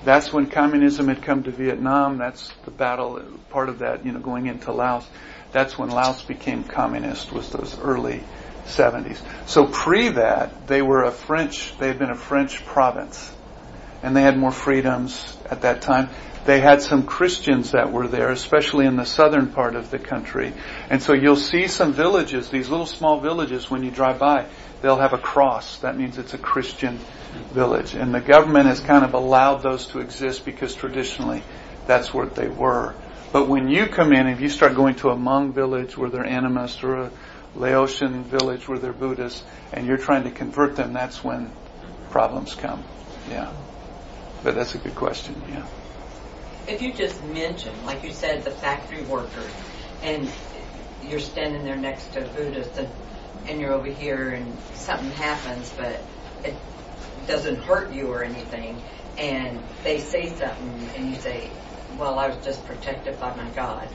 that's 0.04 0.32
when 0.32 0.46
communism 0.46 1.08
had 1.08 1.22
come 1.22 1.42
to 1.44 1.50
Vietnam. 1.50 2.18
That's 2.18 2.52
the 2.64 2.70
battle, 2.70 3.22
part 3.50 3.68
of 3.68 3.80
that, 3.80 4.04
you 4.04 4.12
know, 4.12 4.20
going 4.20 4.46
into 4.46 4.72
Laos. 4.72 5.06
That's 5.52 5.78
when 5.78 5.90
Laos 5.90 6.22
became 6.22 6.64
communist. 6.64 7.32
Was 7.32 7.50
those 7.50 7.78
early 7.80 8.22
70s. 8.66 9.20
So 9.46 9.66
pre 9.66 10.10
that, 10.10 10.66
they 10.66 10.82
were 10.82 11.04
a 11.04 11.10
French. 11.10 11.76
They 11.78 11.88
had 11.88 11.98
been 11.98 12.10
a 12.10 12.16
French 12.16 12.64
province. 12.66 13.32
and 14.02 14.14
they 14.14 14.22
had 14.22 14.36
more 14.36 14.52
freedoms 14.52 15.36
at 15.50 15.62
that 15.62 15.82
time. 15.82 16.10
They 16.46 16.60
had 16.60 16.80
some 16.80 17.04
Christians 17.04 17.72
that 17.72 17.90
were 17.90 18.06
there, 18.06 18.30
especially 18.30 18.86
in 18.86 18.94
the 18.94 19.04
southern 19.04 19.48
part 19.48 19.74
of 19.74 19.90
the 19.90 19.98
country. 19.98 20.52
And 20.88 21.02
so 21.02 21.12
you'll 21.12 21.34
see 21.34 21.66
some 21.66 21.92
villages, 21.92 22.48
these 22.48 22.68
little 22.68 22.86
small 22.86 23.20
villages 23.20 23.68
when 23.68 23.82
you 23.82 23.90
drive 23.90 24.20
by, 24.20 24.46
they'll 24.80 24.96
have 24.96 25.12
a 25.12 25.18
cross. 25.18 25.78
That 25.78 25.96
means 25.96 26.18
it's 26.18 26.34
a 26.34 26.38
Christian 26.38 27.00
village. 27.52 27.94
And 27.94 28.14
the 28.14 28.20
government 28.20 28.66
has 28.66 28.78
kind 28.78 29.04
of 29.04 29.14
allowed 29.14 29.62
those 29.62 29.88
to 29.88 29.98
exist 29.98 30.44
because 30.44 30.74
traditionally 30.74 31.42
that's 31.88 32.14
what 32.14 32.36
they 32.36 32.48
were. 32.48 32.94
But 33.32 33.48
when 33.48 33.68
you 33.68 33.86
come 33.86 34.12
in, 34.12 34.28
if 34.28 34.40
you 34.40 34.48
start 34.48 34.76
going 34.76 34.94
to 34.96 35.10
a 35.10 35.16
Hmong 35.16 35.52
village 35.52 35.98
where 35.98 36.10
they're 36.10 36.22
animists 36.22 36.82
or 36.84 36.94
a 36.94 37.10
Laotian 37.56 38.22
village 38.22 38.68
where 38.68 38.78
they're 38.78 38.92
Buddhists, 38.92 39.42
and 39.72 39.84
you're 39.86 39.96
trying 39.96 40.24
to 40.24 40.30
convert 40.30 40.76
them, 40.76 40.92
that's 40.92 41.24
when 41.24 41.50
problems 42.10 42.54
come. 42.54 42.84
Yeah. 43.28 43.52
But 44.44 44.54
that's 44.54 44.76
a 44.76 44.78
good 44.78 44.94
question, 44.94 45.42
yeah. 45.48 45.66
If 46.68 46.82
you 46.82 46.92
just 46.92 47.22
mention, 47.22 47.84
like 47.84 48.02
you 48.02 48.12
said, 48.12 48.42
the 48.42 48.50
factory 48.50 49.04
workers, 49.04 49.52
and 50.02 50.32
you're 51.00 51.20
standing 51.20 51.64
there 51.64 51.76
next 51.76 52.12
to 52.14 52.24
a 52.24 52.28
Buddhist, 52.28 52.76
and, 52.78 52.92
and 53.48 53.60
you're 53.60 53.72
over 53.72 53.86
here, 53.86 54.30
and 54.30 54.58
something 54.72 55.10
happens, 55.10 55.70
but 55.70 56.04
it 56.42 56.58
doesn't 57.26 57.56
hurt 57.56 57.92
you 57.92 58.10
or 58.10 58.24
anything, 58.24 58.82
and 59.16 59.62
they 59.84 59.98
say 60.00 60.34
something, 60.36 60.90
and 60.96 61.08
you 61.08 61.14
say, 61.20 61.52
well, 61.96 62.18
I 62.18 62.28
was 62.28 62.44
just 62.44 62.64
protected 62.66 63.20
by 63.20 63.34
my 63.34 63.50
God. 63.50 63.88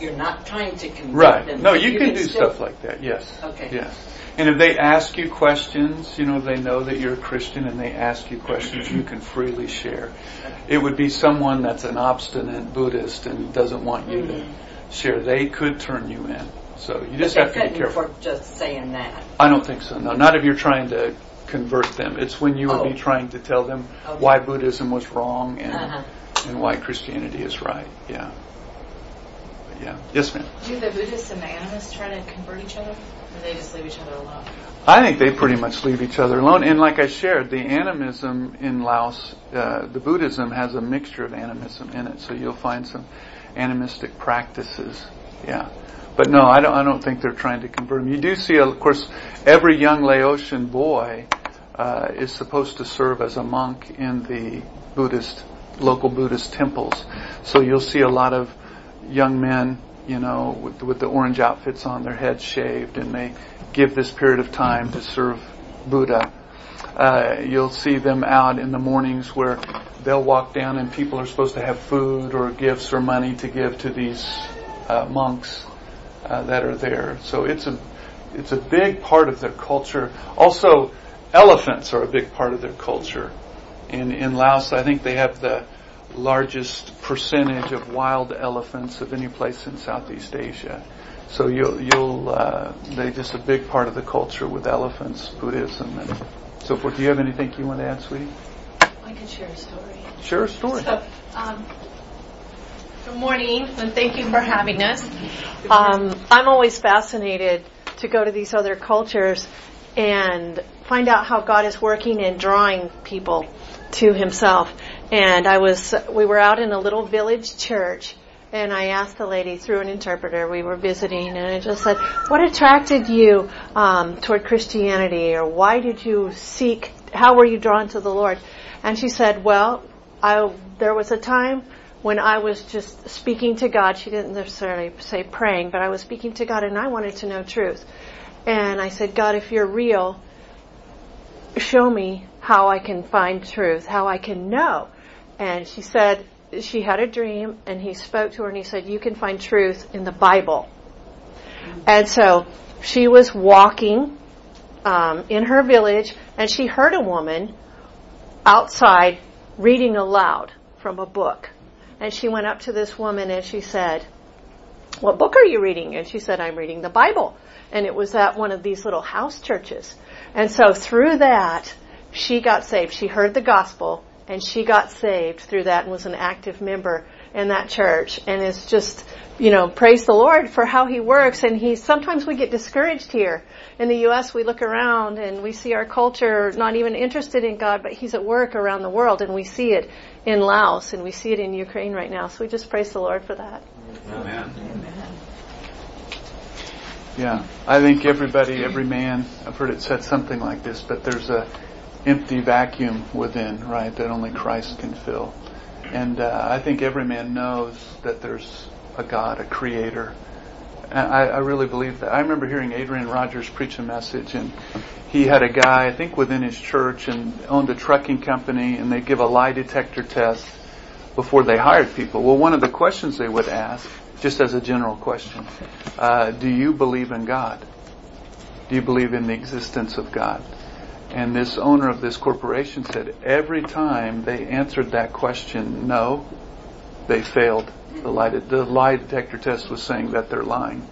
You're 0.00 0.16
not 0.16 0.46
trying 0.46 0.76
to 0.76 0.88
convince 0.88 1.14
Right. 1.14 1.46
them. 1.46 1.54
Right. 1.56 1.62
No, 1.62 1.72
you 1.74 1.98
can 1.98 2.14
do 2.14 2.24
still- 2.24 2.44
stuff 2.50 2.60
like 2.60 2.82
that, 2.82 3.02
yes. 3.02 3.30
Okay. 3.42 3.70
Yes. 3.72 3.94
And 4.38 4.50
if 4.50 4.58
they 4.58 4.76
ask 4.76 5.16
you 5.16 5.30
questions, 5.30 6.18
you 6.18 6.26
know, 6.26 6.40
they 6.40 6.56
know 6.56 6.80
that 6.84 6.98
you're 7.00 7.14
a 7.14 7.16
Christian 7.18 7.66
and 7.66 7.80
they 7.80 7.92
ask 7.92 8.30
you 8.30 8.36
questions, 8.38 8.90
you 8.90 9.02
can 9.02 9.20
freely 9.20 9.66
share. 9.66 10.10
It 10.68 10.76
would 10.78 10.96
be 10.96 11.08
someone 11.08 11.62
that's 11.62 11.84
an 11.84 11.96
obstinate 11.96 12.74
Buddhist 12.74 13.24
and 13.26 13.52
doesn't 13.54 13.82
want 13.84 14.10
you 14.10 14.26
to 14.26 14.44
share. 14.90 15.20
They 15.20 15.46
could 15.46 15.80
turn 15.80 16.10
you 16.10 16.26
in. 16.26 16.46
So 16.76 17.00
you 17.10 17.16
just 17.16 17.34
have 17.36 17.54
to 17.54 17.60
be 17.70 17.78
careful. 17.78 18.02
for 18.02 18.10
just 18.20 18.58
saying 18.58 18.92
that. 18.92 19.22
I 19.40 19.48
don't 19.48 19.64
think 19.64 19.80
so. 19.80 19.98
No, 19.98 20.12
not 20.12 20.36
if 20.36 20.44
you're 20.44 20.54
trying 20.54 20.90
to 20.90 21.14
convert 21.46 21.86
them. 21.92 22.18
It's 22.18 22.38
when 22.38 22.58
you 22.58 22.68
would 22.68 22.80
Oh. 22.80 22.84
be 22.84 22.92
trying 22.92 23.28
to 23.30 23.38
tell 23.38 23.64
them 23.64 23.88
Okay. 24.06 24.18
why 24.22 24.38
Buddhism 24.40 24.90
was 24.90 25.10
wrong 25.12 25.58
and 25.60 25.72
Uh-huh. 25.72 26.02
and 26.48 26.60
why 26.60 26.76
Christianity 26.76 27.42
is 27.42 27.62
right. 27.62 27.86
Yeah. 28.08 28.30
Yeah. 29.80 29.98
Yes, 30.12 30.34
ma'am. 30.34 30.46
Do 30.64 30.80
the 30.80 30.90
Buddhists 30.90 31.30
and 31.30 31.42
the 31.42 31.46
animists 31.46 31.92
try 31.92 32.08
to 32.08 32.32
convert 32.32 32.64
each 32.64 32.76
other? 32.76 32.90
Or 32.90 33.40
they 33.42 33.54
just 33.54 33.74
leave 33.74 33.86
each 33.86 33.98
other 33.98 34.14
alone? 34.14 34.44
I 34.86 35.02
think 35.02 35.18
they 35.18 35.32
pretty 35.32 35.56
much 35.56 35.84
leave 35.84 36.00
each 36.00 36.18
other 36.18 36.38
alone. 36.38 36.62
And 36.62 36.78
like 36.78 36.98
I 36.98 37.08
shared, 37.08 37.50
the 37.50 37.58
animism 37.58 38.56
in 38.60 38.82
Laos, 38.82 39.34
uh, 39.52 39.86
the 39.86 40.00
Buddhism 40.00 40.50
has 40.52 40.74
a 40.74 40.80
mixture 40.80 41.24
of 41.24 41.34
animism 41.34 41.90
in 41.90 42.06
it. 42.06 42.20
So 42.20 42.34
you'll 42.34 42.52
find 42.52 42.86
some 42.86 43.04
animistic 43.56 44.16
practices. 44.18 45.04
Yeah. 45.46 45.68
But 46.16 46.30
no, 46.30 46.42
I 46.42 46.60
don't, 46.60 46.72
I 46.72 46.82
don't 46.82 47.02
think 47.02 47.20
they're 47.20 47.32
trying 47.32 47.60
to 47.60 47.68
convert 47.68 48.02
them. 48.02 48.12
You 48.12 48.18
do 48.18 48.36
see, 48.36 48.58
of 48.58 48.80
course, 48.80 49.06
every 49.44 49.78
young 49.78 50.02
Laotian 50.02 50.66
boy 50.66 51.26
uh, 51.74 52.08
is 52.14 52.32
supposed 52.32 52.78
to 52.78 52.84
serve 52.84 53.20
as 53.20 53.36
a 53.36 53.42
monk 53.42 53.98
in 53.98 54.22
the 54.22 54.62
Buddhist, 54.94 55.44
local 55.78 56.08
Buddhist 56.08 56.54
temples. 56.54 57.04
So 57.42 57.60
you'll 57.60 57.80
see 57.80 58.00
a 58.00 58.08
lot 58.08 58.32
of 58.32 58.54
young 59.08 59.40
men, 59.40 59.78
you 60.06 60.18
know, 60.18 60.56
with, 60.60 60.82
with 60.82 61.00
the 61.00 61.06
orange 61.06 61.40
outfits 61.40 61.86
on, 61.86 62.02
their 62.02 62.14
heads 62.14 62.42
shaved, 62.42 62.98
and 62.98 63.14
they 63.14 63.34
give 63.72 63.94
this 63.94 64.10
period 64.10 64.40
of 64.40 64.52
time 64.52 64.92
to 64.92 65.00
serve 65.00 65.40
Buddha. 65.86 66.32
Uh, 66.96 67.42
you'll 67.46 67.70
see 67.70 67.98
them 67.98 68.24
out 68.24 68.58
in 68.58 68.70
the 68.72 68.78
mornings 68.78 69.34
where 69.34 69.58
they'll 70.02 70.22
walk 70.22 70.54
down 70.54 70.78
and 70.78 70.92
people 70.92 71.18
are 71.18 71.26
supposed 71.26 71.54
to 71.54 71.64
have 71.64 71.78
food 71.78 72.34
or 72.34 72.50
gifts 72.52 72.92
or 72.92 73.00
money 73.00 73.34
to 73.34 73.48
give 73.48 73.78
to 73.78 73.90
these 73.90 74.24
uh, 74.88 75.04
monks 75.10 75.64
uh, 76.24 76.42
that 76.44 76.64
are 76.64 76.76
there. 76.76 77.18
So 77.22 77.44
it's 77.44 77.66
a 77.66 77.78
it's 78.34 78.52
a 78.52 78.56
big 78.56 79.02
part 79.02 79.28
of 79.28 79.40
their 79.40 79.52
culture. 79.52 80.12
Also, 80.36 80.92
elephants 81.32 81.92
are 81.92 82.02
a 82.02 82.06
big 82.06 82.32
part 82.32 82.52
of 82.52 82.60
their 82.60 82.72
culture. 82.72 83.30
In 83.88 84.12
in 84.12 84.34
Laos, 84.34 84.72
I 84.72 84.82
think 84.82 85.02
they 85.02 85.16
have 85.16 85.40
the 85.40 85.64
largest 86.16 87.00
percentage 87.02 87.72
of 87.72 87.92
wild 87.92 88.32
elephants 88.32 89.00
of 89.00 89.12
any 89.12 89.28
place 89.28 89.66
in 89.66 89.76
Southeast 89.76 90.34
Asia. 90.34 90.82
So 91.28 91.48
you'll 91.48 91.80
you'll 91.80 92.28
uh, 92.28 92.72
they 92.90 93.10
just 93.10 93.34
a 93.34 93.38
big 93.38 93.68
part 93.68 93.88
of 93.88 93.94
the 93.94 94.02
culture 94.02 94.46
with 94.46 94.66
elephants, 94.66 95.28
Buddhism, 95.28 95.98
and 95.98 96.16
so 96.60 96.76
forth. 96.76 96.96
Do 96.96 97.02
you 97.02 97.08
have 97.08 97.18
anything 97.18 97.52
you 97.58 97.66
want 97.66 97.80
to 97.80 97.86
add, 97.86 98.00
sweetie? 98.00 98.28
I 99.04 99.12
could 99.12 99.28
share 99.28 99.48
a 99.48 99.56
story. 99.56 99.98
Share 100.22 100.44
a 100.44 100.48
story. 100.48 100.82
So, 100.82 101.02
um, 101.34 101.64
good 103.04 103.16
morning, 103.16 103.68
and 103.76 103.92
thank 103.92 104.16
you 104.16 104.24
for 104.30 104.40
having 104.40 104.82
us. 104.82 105.04
Um, 105.70 106.14
I'm 106.30 106.48
always 106.48 106.78
fascinated 106.78 107.64
to 107.98 108.08
go 108.08 108.24
to 108.24 108.30
these 108.30 108.54
other 108.54 108.76
cultures 108.76 109.46
and 109.96 110.62
find 110.88 111.08
out 111.08 111.26
how 111.26 111.40
God 111.40 111.64
is 111.64 111.80
working 111.80 112.22
and 112.22 112.38
drawing 112.38 112.90
people 113.04 113.46
to 113.92 114.12
Himself. 114.12 114.72
And 115.10 115.46
I 115.46 115.58
was, 115.58 115.94
we 116.10 116.24
were 116.24 116.38
out 116.38 116.58
in 116.58 116.72
a 116.72 116.78
little 116.78 117.06
village 117.06 117.56
church, 117.56 118.16
and 118.52 118.72
I 118.72 118.86
asked 118.86 119.18
the 119.18 119.26
lady 119.26 119.56
through 119.56 119.80
an 119.80 119.88
interpreter. 119.88 120.48
We 120.48 120.64
were 120.64 120.76
visiting, 120.76 121.28
and 121.28 121.46
I 121.46 121.60
just 121.60 121.84
said, 121.84 121.96
"What 122.28 122.42
attracted 122.42 123.08
you 123.08 123.48
um, 123.76 124.16
toward 124.20 124.44
Christianity, 124.44 125.36
or 125.36 125.46
why 125.46 125.78
did 125.78 126.04
you 126.04 126.32
seek? 126.32 126.92
How 127.12 127.36
were 127.36 127.44
you 127.44 127.58
drawn 127.58 127.88
to 127.90 128.00
the 128.00 128.12
Lord?" 128.12 128.38
And 128.82 128.98
she 128.98 129.08
said, 129.08 129.44
"Well, 129.44 129.84
I 130.22 130.50
there 130.78 130.94
was 130.94 131.12
a 131.12 131.16
time 131.16 131.62
when 132.02 132.18
I 132.18 132.38
was 132.38 132.62
just 132.64 133.08
speaking 133.08 133.56
to 133.56 133.68
God. 133.68 133.98
She 133.98 134.10
didn't 134.10 134.32
necessarily 134.32 134.92
say 134.98 135.22
praying, 135.22 135.70
but 135.70 135.82
I 135.82 135.88
was 135.88 136.00
speaking 136.00 136.32
to 136.34 136.46
God, 136.46 136.64
and 136.64 136.76
I 136.76 136.88
wanted 136.88 137.16
to 137.16 137.26
know 137.26 137.44
truth. 137.44 137.84
And 138.44 138.80
I 138.80 138.88
said, 138.90 139.14
God, 139.14 139.34
if 139.34 139.52
you're 139.52 139.66
real, 139.66 140.20
show 141.56 141.88
me 141.88 142.26
how 142.40 142.68
I 142.68 142.78
can 142.78 143.02
find 143.02 143.44
truth, 143.44 143.86
how 143.86 144.06
I 144.06 144.18
can 144.18 144.50
know. 144.50 144.88
And 145.38 145.66
she 145.66 145.82
said 145.82 146.24
she 146.60 146.82
had 146.82 147.00
a 147.00 147.06
dream, 147.06 147.58
and 147.66 147.80
he 147.80 147.94
spoke 147.94 148.32
to 148.32 148.42
her, 148.42 148.48
and 148.48 148.56
he 148.56 148.62
said, 148.62 148.86
You 148.86 148.98
can 148.98 149.14
find 149.14 149.40
truth 149.40 149.94
in 149.94 150.04
the 150.04 150.12
Bible. 150.12 150.68
And 151.86 152.08
so 152.08 152.46
she 152.82 153.08
was 153.08 153.34
walking 153.34 154.16
um, 154.84 155.24
in 155.28 155.44
her 155.46 155.62
village, 155.62 156.14
and 156.38 156.50
she 156.50 156.66
heard 156.66 156.94
a 156.94 157.00
woman 157.00 157.54
outside 158.44 159.18
reading 159.58 159.96
aloud 159.96 160.52
from 160.78 160.98
a 160.98 161.06
book. 161.06 161.50
And 161.98 162.12
she 162.12 162.28
went 162.28 162.46
up 162.46 162.60
to 162.60 162.72
this 162.72 162.98
woman 162.98 163.30
and 163.30 163.44
she 163.44 163.60
said, 163.60 164.06
What 165.00 165.18
book 165.18 165.34
are 165.36 165.44
you 165.44 165.60
reading? 165.60 165.96
And 165.96 166.06
she 166.06 166.18
said, 166.18 166.40
I'm 166.40 166.56
reading 166.56 166.82
the 166.82 166.90
Bible. 166.90 167.36
And 167.72 167.86
it 167.86 167.94
was 167.94 168.14
at 168.14 168.36
one 168.36 168.52
of 168.52 168.62
these 168.62 168.84
little 168.84 169.00
house 169.00 169.40
churches. 169.40 169.94
And 170.34 170.50
so 170.50 170.72
through 170.72 171.18
that, 171.18 171.74
she 172.12 172.40
got 172.40 172.64
saved. 172.64 172.92
She 172.92 173.06
heard 173.06 173.34
the 173.34 173.40
gospel 173.40 174.04
and 174.28 174.42
she 174.42 174.64
got 174.64 174.90
saved 174.90 175.40
through 175.40 175.64
that 175.64 175.84
and 175.84 175.92
was 175.92 176.06
an 176.06 176.14
active 176.14 176.60
member 176.60 177.06
in 177.34 177.48
that 177.48 177.68
church. 177.68 178.20
And 178.26 178.42
it's 178.42 178.66
just, 178.66 179.04
you 179.38 179.50
know, 179.50 179.68
praise 179.68 180.04
the 180.04 180.12
Lord 180.12 180.50
for 180.50 180.64
how 180.64 180.86
He 180.86 180.98
works. 181.00 181.44
And 181.44 181.56
He, 181.56 181.76
sometimes 181.76 182.26
we 182.26 182.34
get 182.34 182.50
discouraged 182.50 183.12
here. 183.12 183.44
In 183.78 183.88
the 183.88 183.98
U.S., 183.98 184.34
we 184.34 184.42
look 184.42 184.62
around 184.62 185.18
and 185.18 185.42
we 185.42 185.52
see 185.52 185.74
our 185.74 185.84
culture 185.84 186.50
not 186.52 186.74
even 186.76 186.94
interested 186.94 187.44
in 187.44 187.56
God, 187.56 187.82
but 187.82 187.92
He's 187.92 188.14
at 188.14 188.24
work 188.24 188.54
around 188.54 188.82
the 188.82 188.90
world 188.90 189.22
and 189.22 189.32
we 189.32 189.44
see 189.44 189.72
it 189.72 189.90
in 190.24 190.40
Laos 190.40 190.92
and 190.92 191.04
we 191.04 191.12
see 191.12 191.32
it 191.32 191.38
in 191.38 191.54
Ukraine 191.54 191.92
right 191.92 192.10
now. 192.10 192.26
So 192.26 192.44
we 192.44 192.48
just 192.48 192.68
praise 192.68 192.92
the 192.92 193.00
Lord 193.00 193.24
for 193.24 193.36
that. 193.36 193.62
Amen. 194.08 194.52
Yeah, 197.16 197.46
I 197.66 197.80
think 197.80 198.04
everybody, 198.04 198.62
every 198.62 198.84
man, 198.84 199.24
I've 199.46 199.56
heard 199.56 199.70
it 199.70 199.80
said 199.80 200.04
something 200.04 200.38
like 200.38 200.62
this, 200.62 200.82
but 200.82 201.02
there's 201.02 201.30
a 201.30 201.48
empty 202.06 202.40
vacuum 202.40 203.04
within, 203.12 203.68
right, 203.68 203.94
that 203.96 204.10
only 204.10 204.30
Christ 204.30 204.78
can 204.78 204.94
fill. 204.94 205.34
And 205.92 206.20
uh, 206.20 206.46
I 206.48 206.60
think 206.60 206.80
every 206.80 207.04
man 207.04 207.34
knows 207.34 207.76
that 208.02 208.22
there's 208.22 208.66
a 208.96 209.02
God, 209.02 209.40
a 209.40 209.44
creator. 209.44 210.14
And 210.90 210.98
I, 210.98 211.26
I 211.26 211.38
really 211.38 211.66
believe 211.66 212.00
that. 212.00 212.12
I 212.12 212.20
remember 212.20 212.46
hearing 212.46 212.72
Adrian 212.72 213.08
Rogers 213.08 213.50
preach 213.50 213.78
a 213.78 213.82
message 213.82 214.34
and 214.34 214.52
he 215.10 215.24
had 215.24 215.42
a 215.42 215.48
guy, 215.48 215.86
I 215.86 215.92
think 215.92 216.16
within 216.16 216.42
his 216.42 216.58
church 216.58 217.08
and 217.08 217.32
owned 217.48 217.70
a 217.70 217.74
trucking 217.74 218.22
company 218.22 218.76
and 218.76 218.90
they 218.90 219.00
give 219.00 219.18
a 219.18 219.26
lie 219.26 219.52
detector 219.52 220.02
test 220.02 220.46
before 221.16 221.42
they 221.42 221.56
hired 221.56 221.94
people. 221.94 222.22
Well, 222.22 222.36
one 222.36 222.52
of 222.52 222.60
the 222.60 222.68
questions 222.68 223.18
they 223.18 223.28
would 223.28 223.48
ask, 223.48 223.88
just 224.20 224.40
as 224.40 224.54
a 224.54 224.60
general 224.60 224.96
question, 224.96 225.44
uh, 225.98 226.30
do 226.30 226.48
you 226.48 226.72
believe 226.72 227.10
in 227.10 227.24
God? 227.24 227.64
Do 228.68 228.74
you 228.74 228.82
believe 228.82 229.12
in 229.12 229.26
the 229.26 229.32
existence 229.34 229.98
of 229.98 230.12
God? 230.12 230.42
And 231.16 231.34
this 231.34 231.56
owner 231.56 231.88
of 231.88 232.02
this 232.02 232.18
corporation 232.18 232.84
said 232.84 233.14
every 233.24 233.62
time 233.62 234.22
they 234.24 234.48
answered 234.48 234.90
that 234.90 235.14
question, 235.14 235.86
no, 235.86 236.26
they 237.08 237.22
failed. 237.22 237.72
The 238.02 238.10
lie, 238.10 238.28
the 238.28 238.66
lie 238.66 238.96
detector 238.96 239.38
test 239.38 239.70
was 239.70 239.82
saying 239.82 240.10
that 240.10 240.28
they're 240.28 240.42
lying. 240.42 240.86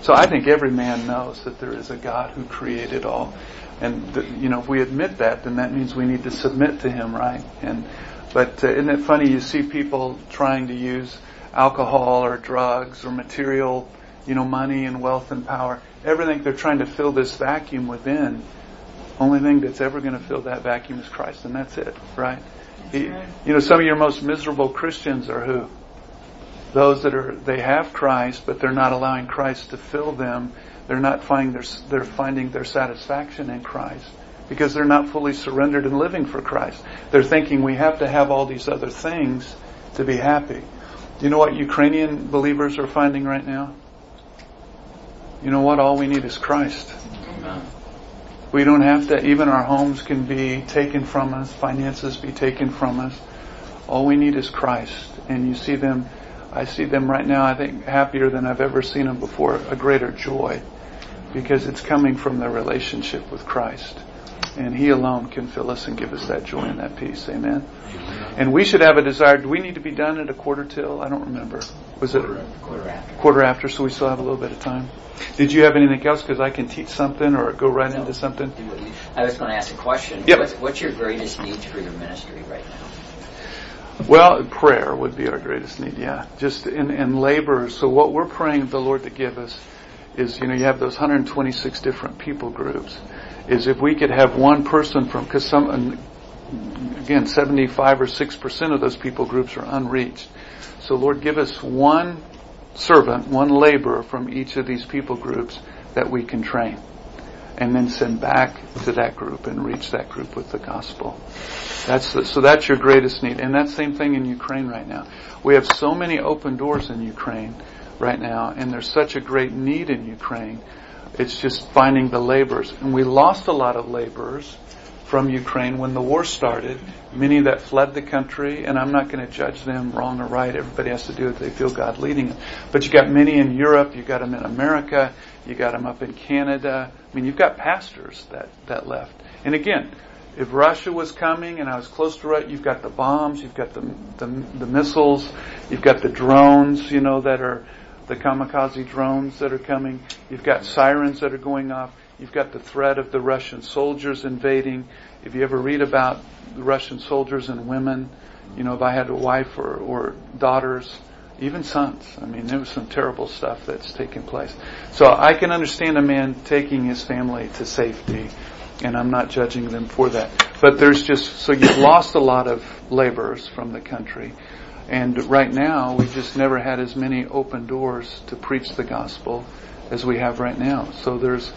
So 0.00 0.14
I 0.14 0.24
think 0.28 0.46
every 0.46 0.70
man 0.70 1.06
knows 1.06 1.44
that 1.44 1.60
there 1.60 1.74
is 1.74 1.90
a 1.90 1.96
God 1.96 2.30
who 2.30 2.44
created 2.44 3.04
all. 3.04 3.34
And, 3.82 4.14
the, 4.14 4.24
you 4.24 4.48
know, 4.48 4.60
if 4.60 4.66
we 4.66 4.80
admit 4.80 5.18
that, 5.18 5.44
then 5.44 5.56
that 5.56 5.74
means 5.74 5.94
we 5.94 6.06
need 6.06 6.22
to 6.22 6.30
submit 6.30 6.80
to 6.80 6.90
Him, 6.90 7.14
right? 7.14 7.44
And, 7.60 7.84
but 8.32 8.64
uh, 8.64 8.68
isn't 8.68 8.88
it 8.88 9.00
funny 9.00 9.28
you 9.28 9.40
see 9.40 9.62
people 9.62 10.18
trying 10.30 10.68
to 10.68 10.74
use 10.74 11.18
alcohol 11.52 12.24
or 12.24 12.38
drugs 12.38 13.04
or 13.04 13.10
material, 13.10 13.86
you 14.26 14.34
know, 14.34 14.44
money 14.46 14.86
and 14.86 15.02
wealth 15.02 15.32
and 15.32 15.46
power. 15.46 15.82
Everything 16.02 16.42
they're 16.42 16.54
trying 16.54 16.78
to 16.78 16.86
fill 16.86 17.12
this 17.12 17.36
vacuum 17.36 17.88
within. 17.88 18.42
Only 19.18 19.40
thing 19.40 19.60
that's 19.60 19.80
ever 19.80 20.00
going 20.00 20.12
to 20.12 20.20
fill 20.20 20.42
that 20.42 20.62
vacuum 20.62 21.00
is 21.00 21.08
Christ, 21.08 21.44
and 21.44 21.54
that's 21.54 21.78
it, 21.78 21.96
right? 22.16 22.42
He, 22.92 23.04
you 23.04 23.52
know, 23.52 23.60
some 23.60 23.80
of 23.80 23.86
your 23.86 23.96
most 23.96 24.22
miserable 24.22 24.68
Christians 24.68 25.30
are 25.30 25.44
who? 25.44 25.68
Those 26.72 27.02
that 27.04 27.14
are 27.14 27.34
they 27.34 27.60
have 27.60 27.92
Christ, 27.92 28.42
but 28.44 28.60
they're 28.60 28.72
not 28.72 28.92
allowing 28.92 29.26
Christ 29.26 29.70
to 29.70 29.78
fill 29.78 30.12
them. 30.12 30.52
They're 30.86 31.00
not 31.00 31.24
finding 31.24 31.52
their 31.52 31.64
they're 31.88 32.04
finding 32.04 32.50
their 32.50 32.64
satisfaction 32.64 33.48
in 33.50 33.62
Christ 33.62 34.06
because 34.48 34.74
they're 34.74 34.84
not 34.84 35.08
fully 35.08 35.32
surrendered 35.32 35.86
and 35.86 35.98
living 35.98 36.26
for 36.26 36.40
Christ. 36.40 36.82
They're 37.10 37.24
thinking 37.24 37.62
we 37.62 37.74
have 37.76 38.00
to 38.00 38.08
have 38.08 38.30
all 38.30 38.46
these 38.46 38.68
other 38.68 38.90
things 38.90 39.56
to 39.94 40.04
be 40.04 40.16
happy. 40.16 40.62
Do 41.18 41.24
you 41.24 41.30
know 41.30 41.38
what 41.38 41.54
Ukrainian 41.56 42.26
believers 42.30 42.78
are 42.78 42.86
finding 42.86 43.24
right 43.24 43.44
now? 43.44 43.74
You 45.42 45.50
know 45.50 45.62
what? 45.62 45.78
All 45.78 45.96
we 45.96 46.06
need 46.06 46.24
is 46.24 46.36
Christ. 46.36 46.92
Amen. 47.38 47.62
We 48.52 48.64
don't 48.64 48.82
have 48.82 49.08
to, 49.08 49.26
even 49.26 49.48
our 49.48 49.64
homes 49.64 50.02
can 50.02 50.24
be 50.24 50.62
taken 50.62 51.04
from 51.04 51.34
us, 51.34 51.52
finances 51.52 52.16
be 52.16 52.32
taken 52.32 52.70
from 52.70 53.00
us. 53.00 53.18
All 53.88 54.06
we 54.06 54.16
need 54.16 54.36
is 54.36 54.50
Christ. 54.50 55.10
And 55.28 55.48
you 55.48 55.54
see 55.54 55.76
them, 55.76 56.08
I 56.52 56.64
see 56.64 56.84
them 56.84 57.10
right 57.10 57.26
now, 57.26 57.44
I 57.44 57.54
think, 57.54 57.84
happier 57.84 58.30
than 58.30 58.46
I've 58.46 58.60
ever 58.60 58.82
seen 58.82 59.06
them 59.06 59.18
before, 59.18 59.56
a 59.68 59.76
greater 59.76 60.10
joy. 60.10 60.62
Because 61.32 61.66
it's 61.66 61.80
coming 61.80 62.16
from 62.16 62.38
their 62.38 62.50
relationship 62.50 63.30
with 63.30 63.44
Christ. 63.44 63.98
And 64.56 64.74
He 64.74 64.88
alone 64.90 65.28
can 65.28 65.46
fill 65.48 65.70
us 65.70 65.86
and 65.86 65.96
give 65.96 66.12
us 66.12 66.26
that 66.28 66.44
joy 66.44 66.62
and 66.62 66.78
that 66.80 66.96
peace. 66.96 67.28
Amen. 67.28 67.66
And 68.36 68.52
we 68.52 68.64
should 68.64 68.80
have 68.80 68.96
a 68.96 69.02
desire. 69.02 69.38
Do 69.38 69.48
we 69.48 69.58
need 69.60 69.74
to 69.74 69.80
be 69.80 69.90
done 69.90 70.18
at 70.20 70.30
a 70.30 70.34
quarter 70.34 70.64
till? 70.64 71.00
I 71.02 71.08
don't 71.08 71.24
remember. 71.26 71.62
Was 72.00 72.14
it 72.14 72.22
Quarter 72.62 72.88
after. 72.88 73.14
quarter 73.16 73.42
after? 73.42 73.68
So 73.68 73.84
we 73.84 73.90
still 73.90 74.08
have 74.08 74.18
a 74.18 74.22
little 74.22 74.36
bit 74.36 74.52
of 74.52 74.60
time. 74.60 74.88
Did 75.36 75.52
you 75.52 75.62
have 75.62 75.76
anything 75.76 76.06
else? 76.06 76.20
Because 76.22 76.40
I 76.40 76.50
can 76.50 76.68
teach 76.68 76.88
something 76.88 77.34
or 77.34 77.52
go 77.52 77.68
right 77.68 77.94
into 77.94 78.12
something. 78.12 78.52
I 79.14 79.24
was 79.24 79.38
going 79.38 79.50
to 79.50 79.56
ask 79.56 79.72
a 79.72 79.76
question. 79.76 80.24
Yep. 80.26 80.38
What's, 80.38 80.52
what's 80.54 80.80
your 80.80 80.92
greatest 80.92 81.40
need 81.40 81.56
for 81.56 81.80
your 81.80 81.92
ministry 81.92 82.42
right 82.50 82.64
now? 82.68 84.06
Well, 84.06 84.44
prayer 84.44 84.94
would 84.94 85.16
be 85.16 85.26
our 85.28 85.38
greatest 85.38 85.80
need. 85.80 85.96
Yeah, 85.96 86.26
just 86.38 86.66
in, 86.66 86.90
in 86.90 87.16
labor. 87.16 87.70
So 87.70 87.88
what 87.88 88.12
we're 88.12 88.28
praying 88.28 88.66
the 88.66 88.80
Lord 88.80 89.04
to 89.04 89.10
give 89.10 89.38
us 89.38 89.58
is, 90.16 90.38
you 90.38 90.46
know, 90.46 90.54
you 90.54 90.64
have 90.64 90.78
those 90.78 90.94
126 90.96 91.80
different 91.80 92.18
people 92.18 92.50
groups. 92.50 92.98
Is 93.48 93.66
if 93.66 93.80
we 93.80 93.94
could 93.94 94.10
have 94.10 94.36
one 94.36 94.64
person 94.64 95.08
from, 95.08 95.24
because 95.24 95.48
some, 95.48 95.98
again, 96.98 97.26
75 97.26 98.00
or 98.00 98.06
6 98.06 98.36
percent 98.36 98.72
of 98.72 98.80
those 98.80 98.96
people 98.96 99.24
groups 99.24 99.56
are 99.56 99.64
unreached. 99.64 100.28
So 100.80 100.96
Lord, 100.96 101.20
give 101.20 101.38
us 101.38 101.62
one 101.62 102.22
servant, 102.74 103.28
one 103.28 103.48
laborer 103.48 104.02
from 104.02 104.32
each 104.32 104.56
of 104.56 104.66
these 104.66 104.84
people 104.84 105.16
groups 105.16 105.58
that 105.94 106.10
we 106.10 106.24
can 106.24 106.42
train. 106.42 106.78
And 107.58 107.74
then 107.74 107.88
send 107.88 108.20
back 108.20 108.60
to 108.84 108.92
that 108.92 109.16
group 109.16 109.46
and 109.46 109.64
reach 109.64 109.92
that 109.92 110.10
group 110.10 110.36
with 110.36 110.52
the 110.52 110.58
gospel. 110.58 111.18
That's 111.86 112.12
the, 112.12 112.24
so 112.26 112.42
that's 112.42 112.68
your 112.68 112.76
greatest 112.76 113.22
need. 113.22 113.40
And 113.40 113.54
that 113.54 113.70
same 113.70 113.94
thing 113.94 114.14
in 114.14 114.26
Ukraine 114.26 114.66
right 114.66 114.86
now. 114.86 115.06
We 115.42 115.54
have 115.54 115.66
so 115.66 115.94
many 115.94 116.18
open 116.18 116.58
doors 116.58 116.90
in 116.90 117.00
Ukraine 117.00 117.54
right 117.98 118.20
now, 118.20 118.50
and 118.50 118.70
there's 118.70 118.90
such 118.90 119.16
a 119.16 119.20
great 119.20 119.52
need 119.52 119.88
in 119.88 120.06
Ukraine. 120.06 120.60
It's 121.18 121.40
just 121.40 121.68
finding 121.70 122.10
the 122.10 122.20
laborers. 122.20 122.72
And 122.80 122.92
we 122.92 123.04
lost 123.04 123.46
a 123.48 123.52
lot 123.52 123.76
of 123.76 123.88
laborers 123.88 124.56
from 125.06 125.30
Ukraine 125.30 125.78
when 125.78 125.94
the 125.94 126.02
war 126.02 126.24
started. 126.24 126.78
Many 127.12 127.42
that 127.42 127.62
fled 127.62 127.94
the 127.94 128.02
country, 128.02 128.66
and 128.66 128.76
I'm 128.78 128.92
not 128.92 129.08
going 129.08 129.24
to 129.24 129.32
judge 129.32 129.62
them 129.64 129.92
wrong 129.92 130.20
or 130.20 130.26
right. 130.26 130.54
Everybody 130.54 130.90
has 130.90 131.06
to 131.06 131.14
do 131.14 131.26
what 131.26 131.38
they 131.38 131.48
feel 131.48 131.70
God 131.70 131.98
leading 131.98 132.28
them. 132.28 132.38
But 132.72 132.84
you 132.84 132.90
got 132.90 133.08
many 133.08 133.38
in 133.38 133.54
Europe, 133.54 133.94
you 133.94 134.02
got 134.02 134.20
them 134.20 134.34
in 134.34 134.42
America, 134.42 135.12
you 135.46 135.54
got 135.54 135.72
them 135.72 135.86
up 135.86 136.02
in 136.02 136.12
Canada. 136.12 136.90
I 136.92 137.16
mean, 137.16 137.24
you've 137.24 137.36
got 137.36 137.56
pastors 137.56 138.26
that, 138.32 138.48
that 138.66 138.86
left. 138.88 139.14
And 139.44 139.54
again, 139.54 139.94
if 140.36 140.52
Russia 140.52 140.92
was 140.92 141.12
coming 141.12 141.60
and 141.60 141.68
I 141.68 141.76
was 141.76 141.86
close 141.86 142.16
to 142.18 142.28
Russia, 142.28 142.50
you've 142.50 142.62
got 142.64 142.82
the 142.82 142.90
bombs, 142.90 143.40
you've 143.40 143.54
got 143.54 143.72
the, 143.72 143.80
the, 144.18 144.26
the 144.26 144.66
missiles, 144.66 145.26
you've 145.70 145.82
got 145.82 146.02
the 146.02 146.10
drones, 146.10 146.90
you 146.90 147.00
know, 147.00 147.22
that 147.22 147.40
are 147.40 147.64
the 148.06 148.16
kamikaze 148.16 148.88
drones 148.88 149.38
that 149.40 149.52
are 149.52 149.58
coming. 149.58 150.00
You've 150.30 150.44
got 150.44 150.64
sirens 150.64 151.20
that 151.20 151.32
are 151.32 151.38
going 151.38 151.72
off. 151.72 151.92
You've 152.18 152.32
got 152.32 152.52
the 152.52 152.60
threat 152.60 152.98
of 152.98 153.10
the 153.12 153.20
Russian 153.20 153.62
soldiers 153.62 154.24
invading. 154.24 154.88
If 155.24 155.34
you 155.34 155.42
ever 155.42 155.58
read 155.58 155.82
about 155.82 156.20
the 156.54 156.62
Russian 156.62 156.98
soldiers 156.98 157.48
and 157.48 157.66
women, 157.66 158.08
you 158.56 158.64
know, 158.64 158.74
if 158.74 158.82
I 158.82 158.92
had 158.92 159.10
a 159.10 159.14
wife 159.14 159.58
or, 159.58 159.76
or 159.76 160.14
daughters, 160.38 160.98
even 161.40 161.64
sons, 161.64 162.06
I 162.20 162.24
mean, 162.24 162.46
there 162.46 162.58
was 162.58 162.70
some 162.70 162.86
terrible 162.86 163.28
stuff 163.28 163.66
that's 163.66 163.92
taking 163.92 164.22
place. 164.22 164.54
So 164.92 165.12
I 165.12 165.34
can 165.34 165.50
understand 165.50 165.98
a 165.98 166.02
man 166.02 166.34
taking 166.44 166.86
his 166.86 167.04
family 167.04 167.50
to 167.56 167.66
safety, 167.66 168.30
and 168.82 168.96
I'm 168.96 169.10
not 169.10 169.28
judging 169.28 169.68
them 169.68 169.86
for 169.86 170.08
that. 170.10 170.30
But 170.62 170.78
there's 170.78 171.02
just, 171.02 171.40
so 171.40 171.52
you've 171.52 171.78
lost 171.78 172.14
a 172.14 172.20
lot 172.20 172.46
of 172.46 172.64
laborers 172.90 173.46
from 173.46 173.72
the 173.72 173.80
country. 173.80 174.32
And 174.88 175.24
right 175.24 175.52
now, 175.52 175.96
we've 175.96 176.12
just 176.14 176.36
never 176.36 176.58
had 176.58 176.78
as 176.78 176.94
many 176.94 177.26
open 177.26 177.66
doors 177.66 178.22
to 178.28 178.36
preach 178.36 178.70
the 178.70 178.84
gospel 178.84 179.44
as 179.90 180.04
we 180.04 180.18
have 180.18 180.38
right 180.38 180.58
now. 180.58 180.90
So 181.02 181.18
there's 181.18 181.52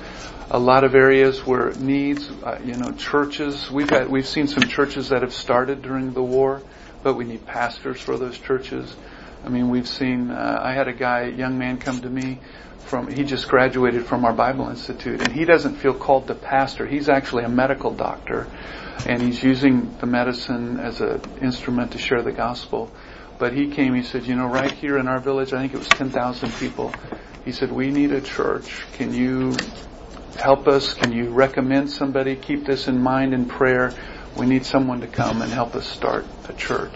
a 0.49 0.59
lot 0.59 0.83
of 0.83 0.95
areas 0.95 1.45
where 1.45 1.71
needs, 1.73 2.29
uh, 2.43 2.59
you 2.63 2.73
know, 2.73 2.91
churches. 2.91 3.69
We've 3.69 3.89
had 3.89 4.09
we've 4.09 4.27
seen 4.27 4.47
some 4.47 4.67
churches 4.67 5.09
that 5.09 5.21
have 5.21 5.33
started 5.33 5.83
during 5.83 6.13
the 6.13 6.23
war, 6.23 6.63
but 7.03 7.13
we 7.13 7.23
need 7.23 7.45
pastors 7.45 8.01
for 8.01 8.17
those 8.17 8.37
churches. 8.37 8.95
I 9.45 9.49
mean, 9.49 9.69
we've 9.69 9.87
seen. 9.87 10.31
Uh, 10.31 10.59
I 10.61 10.73
had 10.73 10.87
a 10.87 10.93
guy, 10.93 11.21
a 11.21 11.31
young 11.31 11.57
man, 11.57 11.77
come 11.77 12.01
to 12.01 12.09
me 12.09 12.39
from. 12.79 13.11
He 13.11 13.23
just 13.23 13.47
graduated 13.47 14.05
from 14.05 14.25
our 14.25 14.33
Bible 14.33 14.69
Institute, 14.69 15.21
and 15.21 15.31
he 15.31 15.45
doesn't 15.45 15.75
feel 15.75 15.93
called 15.93 16.27
to 16.27 16.35
pastor. 16.35 16.87
He's 16.87 17.09
actually 17.09 17.43
a 17.43 17.49
medical 17.49 17.93
doctor, 17.93 18.47
and 19.05 19.21
he's 19.21 19.43
using 19.43 19.95
the 19.99 20.07
medicine 20.07 20.79
as 20.79 20.99
an 20.99 21.21
instrument 21.41 21.91
to 21.91 21.99
share 21.99 22.23
the 22.23 22.31
gospel. 22.31 22.91
But 23.39 23.53
he 23.53 23.71
came. 23.71 23.95
He 23.95 24.03
said, 24.03 24.27
you 24.27 24.35
know, 24.35 24.47
right 24.47 24.71
here 24.71 24.97
in 24.97 25.07
our 25.07 25.19
village, 25.19 25.53
I 25.53 25.61
think 25.61 25.73
it 25.73 25.79
was 25.79 25.87
ten 25.87 26.11
thousand 26.11 26.51
people. 26.53 26.93
He 27.45 27.53
said, 27.53 27.71
we 27.71 27.89
need 27.89 28.11
a 28.11 28.21
church. 28.21 28.85
Can 28.93 29.13
you 29.13 29.55
help 30.37 30.67
us? 30.67 30.93
Can 30.93 31.13
you 31.13 31.29
recommend 31.29 31.89
somebody? 31.89 32.35
Keep 32.35 32.65
this 32.65 32.87
in 32.87 33.01
mind 33.01 33.33
in 33.33 33.45
prayer. 33.45 33.93
We 34.37 34.45
need 34.45 34.65
someone 34.65 35.01
to 35.01 35.07
come 35.07 35.41
and 35.41 35.51
help 35.51 35.75
us 35.75 35.87
start 35.87 36.25
a 36.47 36.53
church. 36.53 36.93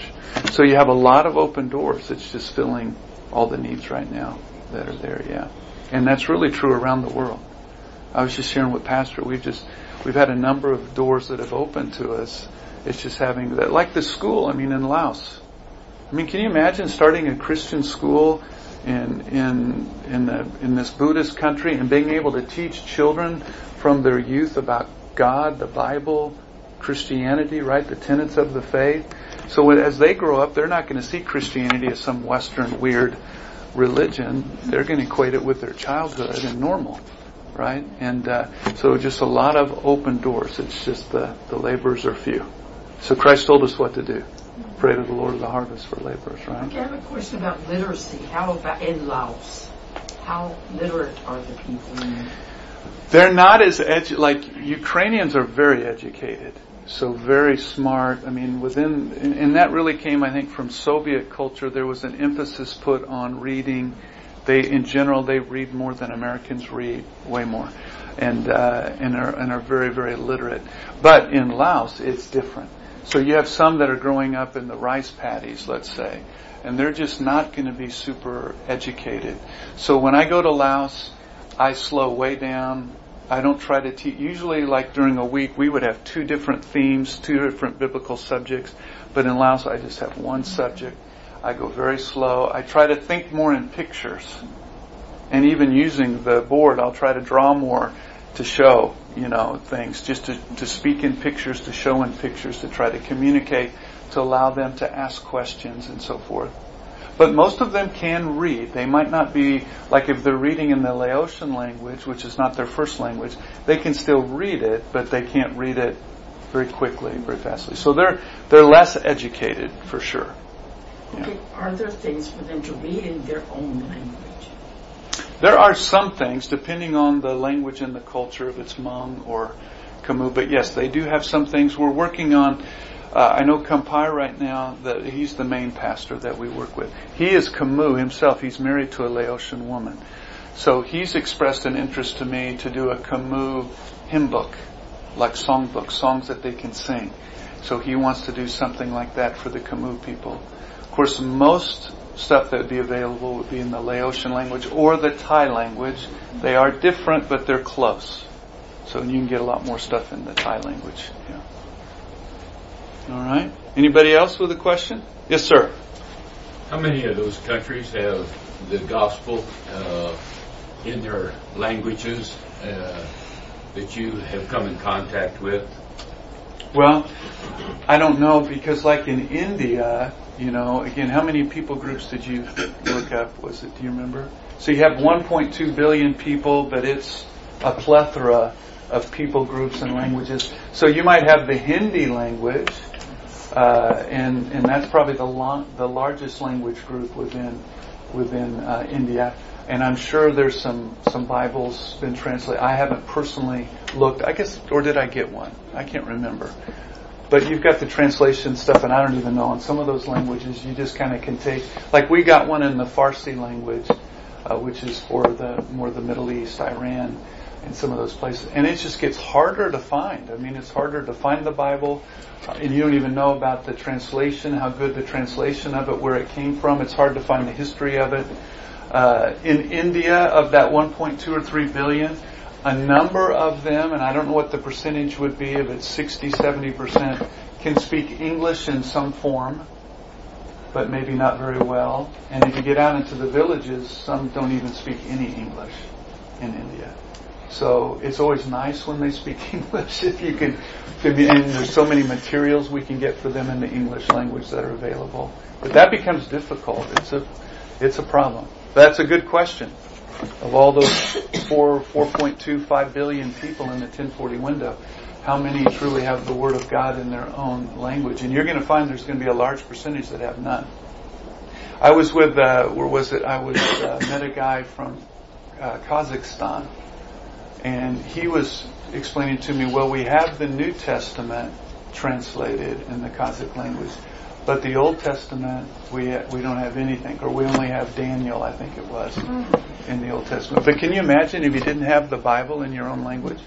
So 0.51 0.63
you 0.63 0.75
have 0.75 0.89
a 0.89 0.93
lot 0.93 1.25
of 1.25 1.37
open 1.37 1.69
doors. 1.69 2.11
It's 2.11 2.31
just 2.31 2.53
filling 2.53 2.95
all 3.31 3.47
the 3.47 3.57
needs 3.57 3.89
right 3.89 4.09
now 4.09 4.37
that 4.71 4.87
are 4.87 4.95
there, 4.95 5.23
yeah. 5.27 5.49
And 5.91 6.05
that's 6.05 6.29
really 6.29 6.51
true 6.51 6.73
around 6.73 7.01
the 7.01 7.13
world. 7.13 7.39
I 8.13 8.23
was 8.23 8.35
just 8.35 8.51
sharing 8.51 8.71
with 8.71 8.83
Pastor, 8.83 9.23
we've 9.23 9.41
just, 9.41 9.65
we've 10.05 10.13
had 10.13 10.29
a 10.29 10.35
number 10.35 10.71
of 10.71 10.93
doors 10.93 11.29
that 11.29 11.39
have 11.39 11.53
opened 11.53 11.93
to 11.95 12.13
us. 12.13 12.47
It's 12.85 13.01
just 13.01 13.17
having 13.17 13.55
that, 13.55 13.71
like 13.71 13.93
the 13.93 14.01
school, 14.01 14.45
I 14.45 14.53
mean, 14.53 14.71
in 14.71 14.83
Laos. 14.83 15.39
I 16.13 16.15
mean, 16.15 16.27
can 16.27 16.41
you 16.41 16.49
imagine 16.51 16.89
starting 16.89 17.27
a 17.27 17.35
Christian 17.35 17.81
school 17.81 18.43
in 18.85 19.21
in 19.31 19.89
in 20.07 20.25
the 20.27 20.45
in 20.61 20.75
this 20.75 20.91
Buddhist 20.91 21.37
country 21.37 21.73
and 21.73 21.89
being 21.89 22.11
able 22.11 22.33
to 22.33 22.43
teach 22.43 22.85
children 22.85 23.41
from 23.79 24.03
their 24.03 24.19
youth 24.19 24.55
about 24.57 24.91
God, 25.15 25.57
the 25.57 25.65
Bible, 25.65 26.37
Christianity, 26.77 27.61
right? 27.61 27.87
The 27.87 27.95
tenets 27.95 28.37
of 28.37 28.53
the 28.53 28.61
faith. 28.61 29.11
So 29.47 29.71
as 29.71 29.97
they 29.97 30.13
grow 30.13 30.39
up, 30.39 30.53
they're 30.53 30.67
not 30.67 30.87
going 30.87 31.01
to 31.01 31.07
see 31.07 31.19
Christianity 31.19 31.87
as 31.87 31.99
some 31.99 32.23
Western 32.23 32.79
weird 32.79 33.17
religion. 33.73 34.43
They're 34.65 34.83
going 34.83 34.99
to 34.99 35.07
equate 35.07 35.33
it 35.33 35.43
with 35.43 35.61
their 35.61 35.73
childhood 35.73 36.45
and 36.45 36.59
normal, 36.59 36.99
right? 37.55 37.83
And 37.99 38.27
uh, 38.27 38.75
so 38.75 38.99
just 38.99 39.21
a 39.21 39.25
lot 39.25 39.55
of 39.55 39.83
open 39.83 40.19
doors. 40.19 40.59
It's 40.59 40.85
just 40.85 41.11
the 41.11 41.33
the 41.49 41.57
laborers 41.57 42.05
are 42.05 42.13
few. 42.13 42.45
So 43.01 43.15
Christ 43.15 43.47
told 43.47 43.63
us 43.63 43.79
what 43.79 43.95
to 43.95 44.03
do. 44.03 44.23
Pray 44.77 44.95
to 44.95 45.03
the 45.03 45.13
Lord 45.13 45.35
of 45.35 45.39
the 45.39 45.49
harvest 45.49 45.87
for 45.87 45.95
laborers, 45.97 46.47
right? 46.47 46.63
Okay, 46.65 46.79
I 46.79 46.83
have 46.83 46.93
a 46.93 47.07
question 47.07 47.39
about 47.39 47.67
literacy. 47.67 48.17
How 48.25 48.53
about 48.53 48.81
in 48.81 49.07
Laos? 49.07 49.69
How 50.23 50.55
literate 50.75 51.17
are 51.25 51.39
the 51.41 51.53
people? 51.63 52.01
In 52.01 52.27
They're 53.09 53.33
not 53.33 53.61
as 53.61 53.79
edu- 53.79 54.17
like 54.17 54.55
Ukrainians 54.57 55.35
are 55.35 55.43
very 55.43 55.85
educated, 55.85 56.53
so 56.85 57.13
very 57.13 57.57
smart. 57.57 58.19
I 58.25 58.29
mean, 58.29 58.61
within 58.61 59.13
and 59.19 59.33
and 59.33 59.55
that 59.55 59.71
really 59.71 59.97
came, 59.97 60.23
I 60.23 60.31
think, 60.31 60.49
from 60.49 60.69
Soviet 60.69 61.29
culture. 61.31 61.69
There 61.69 61.87
was 61.87 62.03
an 62.03 62.21
emphasis 62.21 62.73
put 62.73 63.05
on 63.05 63.39
reading. 63.39 63.95
They, 64.45 64.69
in 64.69 64.83
general, 64.83 65.23
they 65.23 65.39
read 65.39 65.73
more 65.73 65.93
than 65.93 66.11
Americans 66.11 66.69
read, 66.69 67.05
way 67.25 67.45
more, 67.45 67.69
and 68.17 68.49
uh, 68.49 68.91
and 68.99 69.15
are 69.15 69.35
and 69.35 69.51
are 69.51 69.61
very 69.61 69.89
very 69.89 70.15
literate. 70.15 70.61
But 71.01 71.33
in 71.33 71.49
Laos, 71.49 71.99
it's 71.99 72.29
different. 72.29 72.69
So 73.05 73.19
you 73.19 73.35
have 73.35 73.47
some 73.47 73.79
that 73.79 73.89
are 73.89 73.97
growing 73.97 74.35
up 74.35 74.55
in 74.55 74.67
the 74.67 74.75
rice 74.75 75.11
paddies, 75.11 75.67
let's 75.67 75.91
say, 75.91 76.21
and 76.63 76.79
they're 76.79 76.93
just 76.93 77.19
not 77.19 77.53
going 77.53 77.65
to 77.65 77.73
be 77.73 77.89
super 77.89 78.55
educated. 78.67 79.37
So 79.75 79.97
when 79.97 80.15
I 80.15 80.27
go 80.27 80.41
to 80.41 80.49
Laos, 80.49 81.11
I 81.59 81.73
slow 81.73 82.13
way 82.13 82.35
down. 82.35 82.95
I 83.29 83.41
don't 83.41 83.59
try 83.59 83.81
to 83.81 83.91
teach. 83.91 84.15
Usually, 84.15 84.65
like 84.65 84.93
during 84.93 85.17
a 85.17 85.25
week, 85.25 85.57
we 85.57 85.69
would 85.69 85.83
have 85.83 86.03
two 86.03 86.23
different 86.23 86.65
themes, 86.65 87.19
two 87.19 87.39
different 87.39 87.79
biblical 87.79 88.17
subjects. 88.17 88.73
But 89.13 89.25
in 89.25 89.37
Laos, 89.37 89.67
I 89.67 89.77
just 89.77 89.99
have 89.99 90.17
one 90.17 90.43
subject. 90.43 90.97
I 91.43 91.53
go 91.53 91.67
very 91.67 91.99
slow. 91.99 92.49
I 92.53 92.61
try 92.61 92.87
to 92.87 92.95
think 92.95 93.31
more 93.31 93.53
in 93.53 93.69
pictures. 93.69 94.41
And 95.29 95.45
even 95.45 95.71
using 95.71 96.23
the 96.23 96.41
board, 96.41 96.79
I'll 96.79 96.93
try 96.93 97.13
to 97.13 97.21
draw 97.21 97.53
more 97.53 97.91
to 98.35 98.43
show, 98.43 98.95
you 99.15 99.27
know, 99.27 99.61
things, 99.65 100.01
just 100.01 100.25
to, 100.25 100.37
to 100.57 100.65
speak 100.65 101.03
in 101.03 101.17
pictures, 101.17 101.61
to 101.61 101.73
show 101.73 102.03
in 102.03 102.13
pictures, 102.13 102.61
to 102.61 102.67
try 102.67 102.89
to 102.89 102.99
communicate, 102.99 103.71
to 104.11 104.21
allow 104.21 104.51
them 104.51 104.75
to 104.77 104.91
ask 104.91 105.23
questions 105.23 105.87
and 105.87 106.01
so 106.01 106.17
forth. 106.17 106.51
But 107.17 107.33
most 107.33 107.61
of 107.61 107.71
them 107.71 107.91
can 107.91 108.37
read. 108.37 108.73
They 108.73 108.87
might 108.87 109.11
not 109.11 109.33
be, 109.33 109.65
like 109.91 110.09
if 110.09 110.23
they're 110.23 110.35
reading 110.35 110.71
in 110.71 110.81
the 110.81 110.93
Laotian 110.93 111.53
language, 111.53 112.07
which 112.07 112.25
is 112.25 112.37
not 112.37 112.55
their 112.55 112.65
first 112.65 112.99
language, 112.99 113.35
they 113.67 113.77
can 113.77 113.93
still 113.93 114.21
read 114.21 114.63
it, 114.63 114.83
but 114.91 115.11
they 115.11 115.21
can't 115.21 115.55
read 115.55 115.77
it 115.77 115.95
very 116.51 116.67
quickly, 116.67 117.11
very 117.13 117.37
fastly. 117.37 117.75
So 117.75 117.93
they're, 117.93 118.19
they're 118.49 118.63
less 118.63 118.95
educated, 118.95 119.71
for 119.85 119.99
sure. 119.99 120.33
Yeah. 121.13 121.21
Okay, 121.21 121.37
are 121.53 121.71
there 121.75 121.91
things 121.91 122.29
for 122.29 122.43
them 122.45 122.63
to 122.63 122.73
read 122.73 123.03
in 123.03 123.23
their 123.25 123.43
own 123.51 123.87
language? 123.87 124.32
There 125.43 125.59
are 125.59 125.75
some 125.75 126.13
things, 126.15 126.47
depending 126.47 126.95
on 126.95 127.19
the 127.19 127.35
language 127.35 127.81
and 127.81 127.93
the 127.93 127.99
culture, 127.99 128.47
if 128.47 128.59
it's 128.59 128.75
Hmong 128.75 129.27
or 129.27 129.51
Khmu, 130.03 130.33
but 130.33 130.49
yes, 130.49 130.69
they 130.69 130.87
do 130.87 131.01
have 131.03 131.25
some 131.25 131.47
things. 131.47 131.77
We're 131.77 131.91
working 131.91 132.33
on 132.33 132.63
uh, 133.11 133.39
I 133.39 133.43
know 133.43 133.59
Kampai 133.59 134.09
right 134.09 134.39
now, 134.39 134.77
that 134.83 135.05
he's 135.05 135.35
the 135.35 135.43
main 135.43 135.73
pastor 135.73 136.17
that 136.19 136.37
we 136.37 136.47
work 136.47 136.77
with. 136.77 136.93
He 137.17 137.29
is 137.29 137.49
Khmu 137.49 137.99
himself. 137.99 138.39
He's 138.39 138.57
married 138.57 138.93
to 138.93 139.05
a 139.05 139.09
Laotian 139.09 139.67
woman. 139.67 139.97
So 140.55 140.81
he's 140.81 141.13
expressed 141.15 141.65
an 141.65 141.75
interest 141.75 142.19
to 142.19 142.25
me 142.25 142.55
to 142.59 142.69
do 142.69 142.91
a 142.91 142.95
Khmu 142.95 143.67
hymn 144.07 144.29
book, 144.29 144.55
like 145.17 145.33
songbook, 145.33 145.91
songs 145.91 146.29
that 146.29 146.41
they 146.41 146.53
can 146.53 146.71
sing. 146.71 147.11
So 147.63 147.79
he 147.79 147.97
wants 147.97 148.27
to 148.27 148.31
do 148.31 148.47
something 148.47 148.93
like 148.93 149.15
that 149.15 149.35
for 149.35 149.49
the 149.49 149.59
Khmu 149.59 150.05
people. 150.05 150.41
Of 150.79 150.91
course, 150.91 151.19
most 151.19 151.91
stuff 152.15 152.51
that 152.51 152.61
would 152.61 152.69
be 152.69 152.77
available 152.77 153.35
would 153.35 153.49
be 153.49 153.59
in 153.59 153.71
the 153.71 153.81
Laotian 153.81 154.31
language 154.31 154.67
or 154.71 154.97
the 154.97 155.11
Thai 155.11 155.49
language. 155.49 156.07
They 156.41 156.55
are 156.55 156.71
different, 156.71 157.29
but 157.29 157.47
they're 157.47 157.63
close. 157.63 158.23
So 158.85 159.01
you 159.01 159.11
can 159.11 159.27
get 159.27 159.41
a 159.41 159.43
lot 159.43 159.65
more 159.65 159.79
stuff 159.79 160.13
in 160.13 160.25
the 160.25 160.33
Thai 160.33 160.59
language. 160.59 161.09
Yeah. 161.29 161.41
All 163.09 163.23
right. 163.23 163.51
Anybody 163.75 164.13
else 164.13 164.37
with 164.37 164.51
a 164.51 164.55
question? 164.55 165.03
Yes, 165.29 165.43
sir. 165.43 165.71
How 166.69 166.79
many 166.79 167.05
of 167.05 167.15
those 167.15 167.37
countries 167.39 167.91
have 167.91 168.69
the 168.69 168.79
gospel 168.79 169.43
uh, 169.71 170.15
in 170.85 171.01
their 171.01 171.33
languages 171.55 172.35
uh, 172.63 173.05
that 173.73 173.95
you 173.95 174.11
have 174.11 174.47
come 174.47 174.67
in 174.67 174.77
contact 174.77 175.41
with? 175.41 175.67
Well, 176.73 177.07
I 177.87 177.97
don't 177.97 178.19
know 178.19 178.41
because, 178.41 178.83
like 178.83 179.07
in 179.07 179.27
India, 179.29 180.13
you 180.37 180.51
know, 180.51 180.81
again, 180.81 181.09
how 181.09 181.21
many 181.21 181.43
people 181.45 181.75
groups 181.75 182.09
did 182.09 182.25
you 182.25 182.47
look 182.85 183.11
up? 183.11 183.41
Was 183.41 183.63
it? 183.63 183.75
Do 183.77 183.83
you 183.83 183.89
remember? 183.89 184.29
So 184.59 184.71
you 184.71 184.79
have 184.79 184.93
1.2 184.93 185.75
billion 185.75 186.13
people, 186.13 186.63
but 186.63 186.85
it's 186.85 187.25
a 187.61 187.71
plethora 187.71 188.55
of 188.89 189.11
people 189.11 189.45
groups 189.45 189.81
and 189.81 189.93
languages. 189.93 190.53
So 190.71 190.87
you 190.87 191.03
might 191.03 191.23
have 191.29 191.47
the 191.47 191.57
Hindi 191.57 192.07
language, 192.07 192.71
uh, 193.55 194.05
and 194.09 194.51
and 194.51 194.65
that's 194.65 194.89
probably 194.89 195.15
the 195.15 195.25
long, 195.25 195.67
the 195.77 195.87
largest 195.87 196.41
language 196.41 196.83
group 196.85 197.15
within 197.15 197.61
within 198.13 198.59
uh, 198.59 198.87
India. 198.89 199.35
And 199.67 199.81
I'm 199.81 199.95
sure 199.95 200.31
there's 200.31 200.59
some 200.59 200.95
some 201.09 201.25
Bibles 201.25 201.95
been 202.01 202.13
translated. 202.13 202.61
I 202.61 202.75
haven't 202.75 203.05
personally 203.07 203.67
looked. 203.95 204.23
I 204.23 204.33
guess, 204.33 204.59
or 204.71 204.81
did 204.81 204.97
I 204.97 205.07
get 205.07 205.31
one? 205.31 205.51
I 205.73 205.83
can't 205.83 206.05
remember. 206.05 206.53
But 207.33 207.49
you've 207.49 207.63
got 207.63 207.79
the 207.79 207.87
translation 207.87 208.55
stuff, 208.55 208.83
and 208.83 208.93
I 208.93 209.01
don't 209.01 209.17
even 209.17 209.33
know. 209.33 209.53
In 209.53 209.59
some 209.59 209.79
of 209.79 209.87
those 209.87 210.05
languages, 210.05 210.63
you 210.63 210.75
just 210.75 210.95
kind 210.95 211.15
of 211.15 211.23
can 211.23 211.39
take. 211.39 211.63
Like 211.91 212.07
we 212.07 212.21
got 212.21 212.47
one 212.47 212.61
in 212.61 212.77
the 212.77 212.85
Farsi 212.85 213.35
language, 213.35 213.87
uh, 214.45 214.55
which 214.59 214.83
is 214.83 214.99
for 214.99 215.23
the 215.23 215.59
more 215.71 215.89
the 215.89 215.99
Middle 215.99 216.31
East, 216.31 216.61
Iran, 216.61 217.17
and 217.65 217.73
some 217.73 217.91
of 217.91 217.97
those 217.97 218.13
places. 218.13 218.47
And 218.49 218.67
it 218.67 218.77
just 218.77 218.99
gets 218.99 219.17
harder 219.17 219.71
to 219.71 219.79
find. 219.79 220.29
I 220.29 220.37
mean, 220.37 220.55
it's 220.55 220.69
harder 220.69 221.03
to 221.03 221.11
find 221.11 221.43
the 221.43 221.51
Bible 221.51 222.03
and 222.49 222.71
you 222.71 222.83
don't 222.83 222.93
even 222.93 223.15
know 223.15 223.35
about 223.35 223.65
the 223.65 223.73
translation, 223.73 224.53
how 224.53 224.69
good 224.69 224.93
the 224.93 225.01
translation 225.01 225.73
of 225.73 225.89
it, 225.89 225.99
where 225.99 226.17
it 226.17 226.29
came 226.29 226.57
from. 226.57 226.81
It's 226.81 226.93
hard 226.93 227.15
to 227.15 227.21
find 227.21 227.47
the 227.47 227.51
history 227.51 227.97
of 227.97 228.13
it. 228.13 228.27
Uh, 228.91 229.33
in 229.43 229.71
India, 229.71 230.25
of 230.25 230.51
that 230.51 230.71
1.2 230.71 231.35
or 231.35 231.41
3 231.41 231.67
billion, 231.69 232.15
a 232.65 232.73
number 232.73 233.31
of 233.31 233.63
them, 233.63 233.93
and 233.93 234.01
I 234.01 234.13
don't 234.13 234.27
know 234.27 234.33
what 234.33 234.51
the 234.51 234.57
percentage 234.57 235.19
would 235.19 235.37
be, 235.37 235.51
if 235.51 235.69
it's 235.69 235.87
60, 235.87 236.31
70%, 236.31 237.27
can 237.59 237.77
speak 237.77 238.21
English 238.21 238.69
in 238.69 238.83
some 238.83 239.11
form, 239.11 239.65
but 240.73 240.89
maybe 240.89 241.13
not 241.13 241.37
very 241.37 241.59
well. 241.59 242.11
And 242.29 242.43
if 242.45 242.55
you 242.55 242.61
get 242.61 242.77
out 242.77 242.95
into 242.95 243.15
the 243.15 243.27
villages, 243.27 243.89
some 243.89 244.29
don't 244.29 244.51
even 244.51 244.73
speak 244.73 244.97
any 245.07 245.33
English 245.33 245.73
in 246.41 246.53
India. 246.53 246.93
So 247.49 247.99
it's 248.01 248.19
always 248.19 248.47
nice 248.47 248.87
when 248.87 248.99
they 248.99 249.11
speak 249.11 249.37
English 249.53 250.03
if 250.03 250.21
you 250.21 250.33
can, 250.33 250.57
and 251.03 251.17
there's 251.17 251.73
so 251.73 251.85
many 251.85 252.03
materials 252.03 252.69
we 252.69 252.81
can 252.81 252.99
get 252.99 253.15
for 253.17 253.29
them 253.29 253.49
in 253.49 253.59
the 253.59 253.69
English 253.69 254.09
language 254.09 254.49
that 254.49 254.63
are 254.63 254.71
available. 254.71 255.31
But 255.61 255.73
that 255.73 255.91
becomes 255.91 256.27
difficult. 256.27 256.87
It's 256.97 257.13
a, 257.13 257.27
it's 257.79 257.99
a 257.99 258.03
problem. 258.03 258.47
That's 258.73 258.99
a 258.99 259.03
good 259.03 259.27
question. 259.27 259.71
Of 260.41 260.55
all 260.55 260.71
those 260.71 261.15
four, 261.47 261.81
4.25 261.81 262.93
billion 262.93 263.33
people 263.33 263.65
in 263.71 263.79
the 263.79 263.85
1040 263.85 264.37
window, 264.37 264.77
how 265.23 265.37
many 265.37 265.63
truly 265.75 266.03
have 266.03 266.25
the 266.25 266.33
Word 266.33 266.55
of 266.55 266.69
God 266.69 266.99
in 266.99 267.09
their 267.09 267.27
own 267.35 267.77
language? 267.77 268.21
And 268.21 268.31
you're 268.31 268.45
going 268.45 268.59
to 268.59 268.65
find 268.65 268.89
there's 268.89 269.03
going 269.03 269.19
to 269.19 269.25
be 269.25 269.31
a 269.31 269.33
large 269.35 269.67
percentage 269.67 270.09
that 270.09 270.21
have 270.21 270.39
none. 270.39 270.67
I 271.81 271.91
was 271.91 272.13
with, 272.13 272.37
uh, 272.37 272.67
where 272.69 272.87
was 272.87 273.13
it? 273.13 273.23
I 273.23 273.41
was, 273.41 273.57
uh, 273.57 273.99
met 274.09 274.23
a 274.23 274.29
guy 274.29 274.63
from 274.63 275.01
uh, 275.59 275.79
Kazakhstan 275.79 276.67
and 277.63 277.97
he 277.97 278.27
was 278.27 278.65
explaining 278.91 279.37
to 279.39 279.53
me, 279.53 279.65
well, 279.65 279.89
we 279.89 280.03
have 280.03 280.37
the 280.37 280.47
New 280.47 280.73
Testament 280.73 281.53
translated 281.93 282.81
in 282.89 283.01
the 283.01 283.09
Kazakh 283.09 283.55
language, 283.55 283.91
but 284.45 284.61
the 284.61 284.75
Old 284.75 284.99
Testament 284.99 285.69
we 285.91 286.05
we 286.31 286.41
don't 286.41 286.57
have 286.57 286.77
anything, 286.77 287.19
or 287.21 287.29
we 287.29 287.45
only 287.45 287.67
have 287.67 287.95
Daniel, 287.95 288.43
I 288.43 288.51
think 288.51 288.77
it 288.77 288.85
was, 288.87 289.15
mm-hmm. 289.15 289.91
in 289.91 290.01
the 290.01 290.09
Old 290.09 290.25
Testament. 290.25 290.65
But 290.65 290.77
can 290.77 290.91
you 290.91 290.99
imagine 290.99 291.43
if 291.43 291.53
you 291.53 291.61
didn't 291.61 291.83
have 291.83 292.09
the 292.09 292.17
Bible 292.17 292.63
in 292.63 292.73
your 292.73 292.87
own 292.87 293.03
language? 293.03 293.39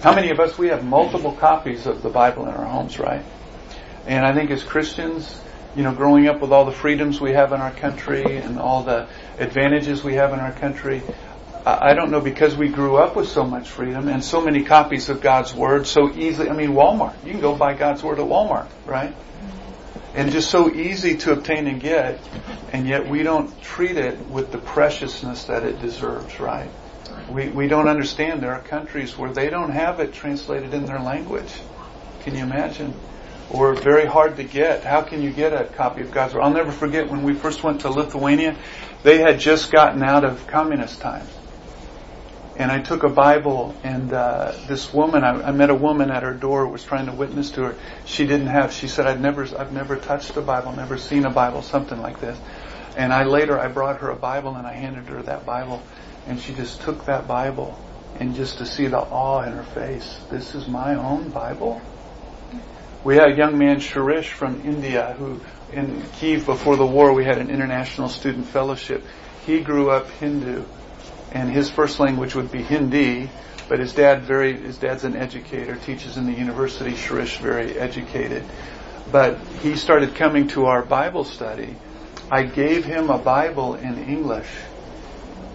How 0.00 0.14
many 0.14 0.30
of 0.30 0.38
us 0.38 0.56
we 0.56 0.68
have 0.68 0.84
multiple 0.84 1.32
copies 1.32 1.86
of 1.86 2.02
the 2.02 2.08
Bible 2.08 2.44
in 2.44 2.54
our 2.54 2.64
homes, 2.64 2.98
right? 2.98 3.24
And 4.06 4.24
I 4.24 4.32
think 4.32 4.50
as 4.50 4.62
Christians, 4.62 5.40
you 5.74 5.82
know, 5.82 5.92
growing 5.92 6.28
up 6.28 6.40
with 6.40 6.52
all 6.52 6.64
the 6.64 6.72
freedoms 6.72 7.20
we 7.20 7.32
have 7.32 7.52
in 7.52 7.60
our 7.60 7.72
country 7.72 8.36
and 8.36 8.58
all 8.58 8.84
the 8.84 9.08
advantages 9.38 10.02
we 10.04 10.14
have 10.14 10.32
in 10.32 10.38
our 10.38 10.52
country, 10.52 11.02
I 11.66 11.94
don't 11.94 12.10
know 12.10 12.20
because 12.20 12.56
we 12.56 12.68
grew 12.68 12.96
up 12.96 13.16
with 13.16 13.28
so 13.28 13.44
much 13.44 13.68
freedom 13.68 14.08
and 14.08 14.24
so 14.24 14.40
many 14.40 14.64
copies 14.64 15.08
of 15.08 15.20
God's 15.20 15.52
Word 15.52 15.86
so 15.86 16.10
easily. 16.14 16.48
I 16.48 16.54
mean, 16.54 16.70
Walmart. 16.70 17.14
You 17.24 17.32
can 17.32 17.40
go 17.40 17.54
buy 17.54 17.74
God's 17.74 18.02
Word 18.02 18.18
at 18.18 18.26
Walmart, 18.26 18.68
right? 18.86 19.14
And 20.18 20.32
just 20.32 20.50
so 20.50 20.68
easy 20.74 21.16
to 21.18 21.30
obtain 21.30 21.68
and 21.68 21.80
get, 21.80 22.18
and 22.72 22.88
yet 22.88 23.08
we 23.08 23.22
don't 23.22 23.62
treat 23.62 23.96
it 23.96 24.18
with 24.26 24.50
the 24.50 24.58
preciousness 24.58 25.44
that 25.44 25.62
it 25.62 25.80
deserves, 25.80 26.40
right? 26.40 26.68
We, 27.30 27.50
we 27.50 27.68
don't 27.68 27.86
understand 27.86 28.42
there 28.42 28.52
are 28.52 28.60
countries 28.60 29.16
where 29.16 29.32
they 29.32 29.48
don't 29.48 29.70
have 29.70 30.00
it 30.00 30.12
translated 30.12 30.74
in 30.74 30.86
their 30.86 30.98
language. 30.98 31.52
Can 32.22 32.34
you 32.34 32.42
imagine? 32.42 32.94
Or 33.48 33.76
very 33.76 34.06
hard 34.06 34.34
to 34.38 34.42
get. 34.42 34.82
How 34.82 35.02
can 35.02 35.22
you 35.22 35.30
get 35.30 35.52
a 35.52 35.66
copy 35.66 36.00
of 36.00 36.10
God's 36.10 36.34
Word? 36.34 36.42
I'll 36.42 36.50
never 36.50 36.72
forget 36.72 37.08
when 37.08 37.22
we 37.22 37.34
first 37.34 37.62
went 37.62 37.82
to 37.82 37.88
Lithuania, 37.88 38.56
they 39.04 39.18
had 39.18 39.38
just 39.38 39.70
gotten 39.70 40.02
out 40.02 40.24
of 40.24 40.48
communist 40.48 41.00
times 41.00 41.30
and 42.58 42.72
I 42.72 42.80
took 42.80 43.04
a 43.04 43.08
Bible, 43.08 43.72
and 43.84 44.12
uh, 44.12 44.52
this 44.66 44.92
woman, 44.92 45.22
I, 45.22 45.48
I 45.48 45.52
met 45.52 45.70
a 45.70 45.74
woman 45.76 46.10
at 46.10 46.24
her 46.24 46.34
door, 46.34 46.66
was 46.66 46.82
trying 46.82 47.06
to 47.06 47.12
witness 47.12 47.52
to 47.52 47.62
her. 47.62 47.74
She 48.04 48.26
didn't 48.26 48.48
have. 48.48 48.72
She 48.72 48.88
said, 48.88 49.06
"I've 49.06 49.20
never, 49.20 49.46
I've 49.56 49.72
never 49.72 49.96
touched 49.96 50.36
a 50.36 50.42
Bible, 50.42 50.72
never 50.72 50.98
seen 50.98 51.24
a 51.24 51.30
Bible, 51.30 51.62
something 51.62 52.02
like 52.02 52.20
this." 52.20 52.36
And 52.96 53.12
I 53.12 53.22
later, 53.22 53.56
I 53.56 53.68
brought 53.68 54.00
her 54.00 54.10
a 54.10 54.16
Bible, 54.16 54.56
and 54.56 54.66
I 54.66 54.72
handed 54.72 55.04
her 55.04 55.22
that 55.22 55.46
Bible, 55.46 55.80
and 56.26 56.40
she 56.40 56.52
just 56.52 56.80
took 56.80 57.04
that 57.04 57.28
Bible, 57.28 57.78
and 58.18 58.34
just 58.34 58.58
to 58.58 58.66
see 58.66 58.88
the 58.88 58.98
awe 58.98 59.42
in 59.42 59.52
her 59.52 59.62
face. 59.62 60.18
This 60.28 60.56
is 60.56 60.66
my 60.66 60.96
own 60.96 61.30
Bible. 61.30 61.80
We 63.04 63.14
had 63.14 63.30
a 63.30 63.36
young 63.36 63.56
man, 63.56 63.78
Sharish, 63.78 64.32
from 64.32 64.62
India, 64.62 65.14
who 65.16 65.40
in 65.72 66.02
Kiev 66.18 66.44
before 66.44 66.74
the 66.74 66.86
war, 66.86 67.12
we 67.12 67.24
had 67.24 67.38
an 67.38 67.50
international 67.50 68.08
student 68.08 68.46
fellowship. 68.46 69.04
He 69.46 69.60
grew 69.60 69.90
up 69.90 70.10
Hindu 70.10 70.64
and 71.32 71.50
his 71.50 71.70
first 71.70 72.00
language 72.00 72.34
would 72.34 72.50
be 72.50 72.62
Hindi, 72.62 73.30
but 73.68 73.80
his 73.80 73.92
dad 73.92 74.22
very 74.22 74.60
his 74.60 74.78
dad's 74.78 75.04
an 75.04 75.16
educator, 75.16 75.76
teaches 75.76 76.16
in 76.16 76.26
the 76.26 76.32
university, 76.32 76.92
Shrish, 76.92 77.38
very 77.38 77.78
educated. 77.78 78.44
But 79.12 79.38
he 79.62 79.76
started 79.76 80.14
coming 80.14 80.48
to 80.48 80.66
our 80.66 80.82
Bible 80.82 81.24
study. 81.24 81.76
I 82.30 82.42
gave 82.44 82.84
him 82.84 83.10
a 83.10 83.18
Bible 83.18 83.74
in 83.74 84.04
English 84.04 84.48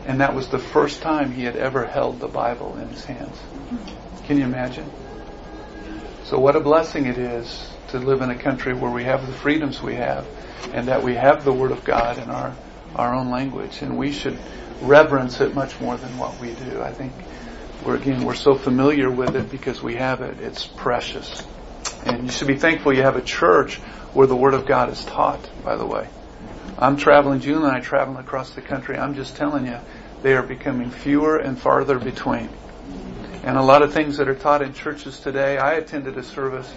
And 0.06 0.20
that 0.20 0.36
was 0.36 0.50
the 0.50 0.60
first 0.60 1.02
time 1.02 1.32
he 1.32 1.44
had 1.44 1.56
ever 1.56 1.86
held 1.86 2.20
the 2.20 2.28
Bible 2.28 2.78
in 2.78 2.90
his 2.90 3.06
hands. 3.06 3.38
Can 4.26 4.38
you 4.38 4.44
imagine? 4.44 4.90
So 6.26 6.40
what 6.40 6.56
a 6.56 6.60
blessing 6.60 7.06
it 7.06 7.18
is 7.18 7.70
to 7.90 8.00
live 8.00 8.22
in 8.22 8.30
a 8.30 8.36
country 8.36 8.74
where 8.74 8.92
we 8.92 9.06
have 9.06 9.26
the 9.26 9.34
freedoms 9.34 9.82
we 9.82 9.96
have 9.96 10.26
and 10.74 10.88
that 10.88 11.04
we 11.04 11.16
have 11.16 11.46
the 11.46 11.54
Word 11.54 11.72
of 11.72 11.84
God 11.86 12.18
in 12.18 12.30
our, 12.30 12.56
our 12.96 13.14
own 13.14 13.30
language. 13.30 13.82
And 13.82 13.98
we 13.98 14.12
should 14.12 14.38
reverence 14.82 15.40
it 15.42 15.54
much 15.54 15.80
more 15.80 15.98
than 15.98 16.18
what 16.18 16.40
we 16.40 16.54
do. 16.54 16.82
I 16.82 16.92
think 16.92 17.14
we're, 17.86 17.96
again, 17.96 18.24
we're 18.24 18.36
so 18.36 18.56
familiar 18.56 19.10
with 19.10 19.36
it 19.36 19.50
because 19.50 19.82
we 19.82 19.96
have 19.96 20.22
it. 20.22 20.40
It's 20.40 20.66
precious. 20.66 21.46
And 22.06 22.26
you 22.26 22.32
should 22.32 22.48
be 22.48 22.58
thankful 22.58 22.94
you 22.94 23.04
have 23.04 23.16
a 23.16 23.22
church 23.22 23.78
where 24.14 24.28
the 24.28 24.36
Word 24.36 24.54
of 24.54 24.66
God 24.66 24.90
is 24.90 25.04
taught, 25.06 25.50
by 25.64 25.76
the 25.76 25.86
way. 25.86 26.08
I'm 26.78 26.98
traveling, 26.98 27.40
June 27.40 27.64
and 27.64 27.72
I 27.72 27.80
traveling 27.80 28.18
across 28.18 28.52
the 28.52 28.62
country. 28.62 28.98
I'm 28.98 29.16
just 29.16 29.36
telling 29.36 29.66
you, 29.66 29.78
they 30.22 30.34
are 30.34 30.44
becoming 30.44 30.90
fewer 30.90 31.38
and 31.38 31.60
farther 31.60 32.00
between. 32.00 32.50
And 33.44 33.58
a 33.58 33.62
lot 33.62 33.82
of 33.82 33.94
things 33.94 34.18
that 34.18 34.28
are 34.28 34.36
taught 34.36 34.62
in 34.62 34.74
churches 34.74 35.20
today. 35.20 35.58
I 35.58 35.74
attended 35.74 36.18
a 36.18 36.24
service 36.24 36.72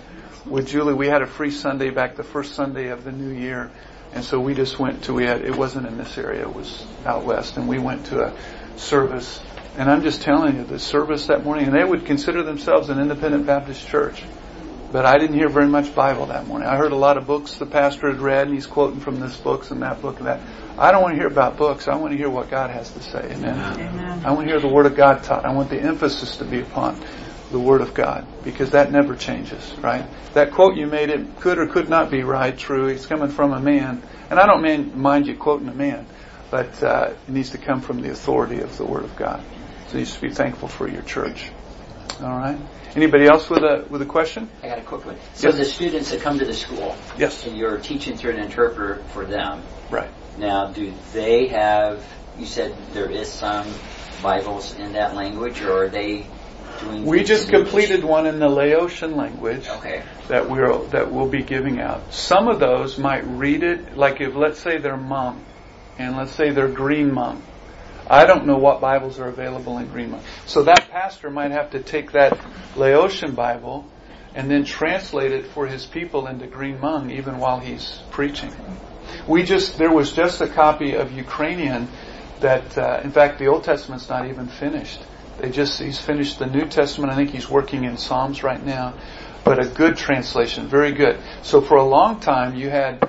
with 0.45 0.69
Julie. 0.69 0.95
We 0.95 1.07
had 1.07 1.23
a 1.23 1.27
free 1.27 1.51
Sunday 1.51 1.91
back 1.91 2.17
the 2.17 2.25
first 2.25 2.55
Sunday 2.55 2.89
of 2.89 3.05
the 3.05 3.13
new 3.13 3.31
year. 3.31 3.71
And 4.13 4.25
so 4.25 4.41
we 4.41 4.55
just 4.55 4.79
went 4.79 5.05
to, 5.05 5.13
we 5.13 5.25
had, 5.25 5.43
it 5.43 5.57
wasn't 5.57 5.87
in 5.87 5.99
this 5.99 6.17
area, 6.17 6.43
it 6.43 6.55
was 6.55 6.87
out 7.05 7.25
west. 7.25 7.57
And 7.57 7.69
we 7.69 7.79
went 7.79 8.07
to 8.07 8.27
a 8.27 8.35
service. 8.79 9.41
And 9.77 9.91
I'm 9.91 10.03
just 10.03 10.23
telling 10.23 10.57
you, 10.57 10.65
the 10.65 10.79
service 10.79 11.27
that 11.27 11.45
morning, 11.45 11.67
and 11.67 11.75
they 11.75 11.85
would 11.85 12.07
consider 12.07 12.43
themselves 12.43 12.89
an 12.89 12.99
independent 12.99 13.47
Baptist 13.47 13.87
church. 13.87 14.23
But 14.93 15.05
I 15.05 15.19
didn't 15.19 15.37
hear 15.37 15.49
very 15.49 15.67
much 15.67 15.95
Bible 15.95 16.27
that 16.27 16.47
morning. 16.47 16.69
I 16.69 16.77
heard 16.77 16.93
a 16.93 16.97
lot 16.97 17.19
of 17.19 17.27
books 17.27 17.57
the 17.57 17.67
pastor 17.67 18.11
had 18.11 18.21
read, 18.21 18.47
and 18.47 18.55
he's 18.55 18.67
quoting 18.67 19.01
from 19.01 19.21
this 19.21 19.37
book 19.37 19.71
and 19.71 19.83
that 19.83 20.01
book 20.01 20.19
and 20.19 20.27
that. 20.27 20.41
I 20.79 20.93
don't 20.93 21.03
want 21.03 21.15
to 21.15 21.19
hear 21.19 21.27
about 21.27 21.57
books. 21.57 21.89
I 21.89 21.97
want 21.97 22.13
to 22.13 22.17
hear 22.17 22.31
what 22.31 22.49
God 22.49 22.71
has 22.71 22.91
to 22.93 23.03
say. 23.03 23.33
Amen. 23.33 23.59
Amen. 23.81 24.25
I 24.25 24.33
want 24.33 24.47
to 24.47 24.53
hear 24.53 24.61
the 24.61 24.69
Word 24.69 24.87
of 24.87 24.95
God 24.95 25.25
taught. 25.25 25.45
I 25.45 25.53
want 25.53 25.71
the 25.71 25.81
emphasis 25.81 26.37
to 26.37 26.45
be 26.45 26.61
upon 26.61 27.03
the 27.51 27.59
Word 27.59 27.81
of 27.81 27.95
God 27.95 28.27
because 28.45 28.71
that 28.71 28.91
never 28.91 29.15
changes, 29.15 29.73
right? 29.79 30.05
That 30.35 30.53
quote 30.53 30.77
you 30.77 30.87
made, 30.87 31.11
it 31.11 31.41
could 31.41 31.59
or 31.59 31.67
could 31.67 31.89
not 31.89 32.11
be 32.11 32.23
right, 32.23 32.57
true. 32.57 32.89
It's 32.89 33.07
coming 33.07 33.29
from 33.29 33.53
a 33.53 33.61
man. 33.61 34.03
And 34.31 34.39
I 34.39 34.47
don't 34.47 34.63
mean, 34.63 34.99
mind 35.01 35.27
you 35.27 35.37
quoting 35.37 35.69
a 35.69 35.75
man, 35.75 36.07
but 36.51 36.83
uh, 36.83 37.11
it 37.11 37.31
needs 37.31 37.51
to 37.51 37.59
come 37.59 37.81
from 37.81 38.03
the 38.03 38.11
authority 38.11 38.61
of 38.61 38.77
the 38.77 38.85
Word 38.85 39.05
of 39.05 39.15
God. 39.17 39.43
So 39.89 39.99
you 39.99 40.05
should 40.05 40.21
be 40.21 40.31
thankful 40.31 40.69
for 40.69 40.89
your 40.89 41.03
church. 41.03 41.51
All 42.21 42.37
right. 42.37 42.59
Anybody 42.97 43.27
else 43.27 43.51
with 43.51 43.63
a 43.63 43.87
with 43.91 44.01
a 44.01 44.07
question? 44.07 44.49
I 44.63 44.69
got 44.69 44.79
a 44.79 44.83
quick 44.83 45.05
one. 45.05 45.19
So 45.35 45.49
yes. 45.49 45.59
the 45.59 45.65
students 45.67 46.11
that 46.13 46.23
come 46.23 46.39
to 46.39 46.47
the 46.47 46.55
school, 46.55 46.97
yes, 47.19 47.47
and 47.47 47.55
you're 47.55 47.77
teaching 47.77 48.17
through 48.17 48.33
an 48.33 48.39
interpreter 48.39 49.03
for 49.09 49.27
them, 49.27 49.63
right? 49.91 50.11
Now, 50.39 50.69
do 50.73 50.95
they 51.13 51.49
have? 51.49 52.03
You 52.39 52.47
said 52.47 52.75
there 52.95 53.11
is 53.11 53.31
some 53.31 53.67
Bibles 54.23 54.75
in 54.79 54.95
that 54.95 55.15
language, 55.15 55.61
or 55.61 55.85
are 55.85 55.89
they? 55.91 56.27
We 57.05 57.25
just 57.25 57.49
completed 57.49 58.05
one 58.05 58.27
in 58.27 58.39
the 58.39 58.49
Laotian 58.49 59.17
language. 59.17 59.69
Okay. 59.69 60.03
That 60.29 60.51
we're 60.51 60.85
that 60.89 61.13
we'll 61.13 61.29
be 61.29 61.43
giving 61.43 61.81
out. 61.81 62.13
Some 62.13 62.49
of 62.49 62.61
those 62.61 62.99
might 62.99 63.27
read 63.27 63.63
it, 63.63 63.97
like 63.97 64.21
if 64.21 64.35
let's 64.35 64.59
say 64.61 64.79
they're 64.79 64.97
Hmong, 64.97 65.39
and 65.99 66.17
let's 66.17 66.33
say 66.33 66.51
they're 66.51 66.69
green 66.69 67.11
Hmong 67.11 67.41
I 68.09 68.25
don't 68.25 68.47
know 68.47 68.59
what 68.59 68.81
Bibles 68.81 69.19
are 69.19 69.27
available 69.27 69.79
in 69.79 69.87
Green 69.87 70.11
Greenland. 70.11 70.25
So 70.47 70.63
that 70.65 70.91
pastor 70.91 71.29
might 71.29 71.51
have 71.51 71.71
to 71.71 71.83
take 71.83 72.13
that 72.13 72.39
Laotian 72.77 73.35
Bible 73.35 73.85
and 74.35 74.49
then 74.49 74.65
translate 74.65 75.33
it 75.33 75.47
for 75.47 75.67
his 75.67 75.85
people 75.87 76.29
into 76.29 76.47
Green 76.47 76.79
Hmong 76.79 77.11
even 77.11 77.39
while 77.39 77.59
he's 77.59 78.01
preaching. 78.13 78.55
We 79.27 79.43
just, 79.43 79.77
there 79.77 79.91
was 79.91 80.13
just 80.13 80.41
a 80.41 80.47
copy 80.47 80.95
of 80.95 81.11
Ukrainian 81.11 81.89
that, 82.41 82.79
uh, 82.79 83.01
in 83.03 83.11
fact, 83.11 83.41
the 83.41 83.47
Old 83.47 83.65
Testament's 83.65 84.09
not 84.09 84.29
even 84.29 84.47
finished. 84.47 85.01
They 85.41 85.51
just, 85.51 85.81
he's 85.81 85.99
finished 85.99 86.39
the 86.39 86.47
New 86.47 86.67
Testament. 86.67 87.13
I 87.13 87.17
think 87.17 87.31
he's 87.31 87.49
working 87.49 87.85
in 87.85 87.97
Psalms 87.97 88.43
right 88.43 88.65
now. 88.65 88.95
But 89.45 89.65
a 89.65 89.69
good 89.69 89.97
translation, 89.97 90.67
very 90.67 90.93
good. 90.93 91.21
So 91.43 91.61
for 91.61 91.77
a 91.77 91.85
long 91.85 92.19
time, 92.21 92.57
you 92.57 92.69
had 92.69 93.09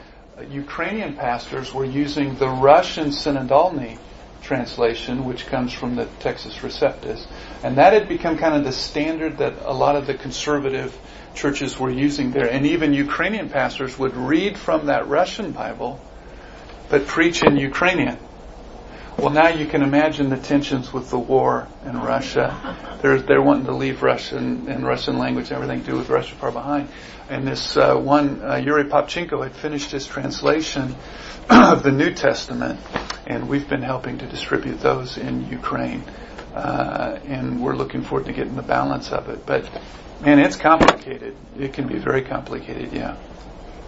Ukrainian 0.50 1.16
pastors 1.16 1.74
were 1.74 1.86
using 1.86 2.36
the 2.36 2.48
Russian 2.48 3.08
Synodalny 3.08 3.98
translation, 4.44 5.26
which 5.26 5.48
comes 5.48 5.74
from 5.74 5.96
the 5.96 6.06
Textus 6.20 6.60
Receptus. 6.60 7.26
And 7.64 7.78
that 7.78 7.94
had 7.94 8.08
become 8.08 8.38
kind 8.38 8.54
of 8.56 8.64
the 8.64 8.72
standard 8.72 9.40
that 9.40 9.56
a 9.64 9.74
lot 9.74 9.96
of 9.96 10.06
the 10.06 10.14
conservative 10.14 10.96
churches 11.34 11.80
were 11.80 11.90
using 11.90 12.32
there. 12.32 12.50
And 12.50 12.66
even 12.66 12.94
Ukrainian 12.94 13.50
pastors 13.50 13.98
would 13.98 14.16
read 14.16 14.58
from 14.58 14.88
that 14.88 15.08
Russian 15.08 15.52
Bible, 15.52 16.00
but 16.90 17.08
preach 17.08 17.44
in 17.44 17.58
Ukrainian. 17.58 18.18
Well, 19.18 19.32
now 19.32 19.47
you 19.47 19.65
can 19.65 19.82
imagine 19.82 20.30
the 20.30 20.38
tensions 20.38 20.93
with 20.93 21.09
the 21.09 21.18
war 21.18 21.68
in 21.84 21.99
Russia. 21.99 22.99
They're, 23.01 23.18
they're 23.18 23.41
wanting 23.41 23.65
to 23.65 23.72
leave 23.72 24.03
Russian 24.03 24.70
and 24.70 24.86
Russian 24.86 25.18
language 25.18 25.49
and 25.49 25.55
everything 25.55 25.84
to 25.86 25.91
do 25.91 25.97
with 25.97 26.09
Russia 26.09 26.36
far 26.36 26.51
behind. 26.51 26.89
And 27.28 27.47
this 27.47 27.76
uh, 27.76 27.95
one, 27.95 28.43
uh, 28.43 28.57
Yuri 28.57 28.84
Papchenko, 28.84 29.41
had 29.41 29.55
finished 29.55 29.89
his 29.89 30.05
translation 30.05 30.95
of 31.49 31.82
the 31.82 31.91
New 31.91 32.13
Testament, 32.13 32.80
and 33.26 33.49
we've 33.49 33.68
been 33.68 33.82
helping 33.82 34.20
to 34.20 34.28
distribute 34.28 34.82
those 34.82 35.18
in 35.18 35.49
Ukraine. 35.49 36.03
Uh, 36.53 37.20
and 37.26 37.59
we're 37.59 37.76
looking 37.76 38.03
forward 38.03 38.28
to 38.28 38.34
getting 38.34 38.55
the 38.55 38.61
balance 38.61 39.11
of 39.11 39.30
it. 39.30 39.47
But 39.47 39.68
man, 40.22 40.38
it's 40.38 40.57
complicated. 40.57 41.36
It 41.57 41.74
can 41.74 41.88
be 41.88 41.97
very 41.97 42.22
complicated. 42.22 42.93
Yeah. 42.93 43.18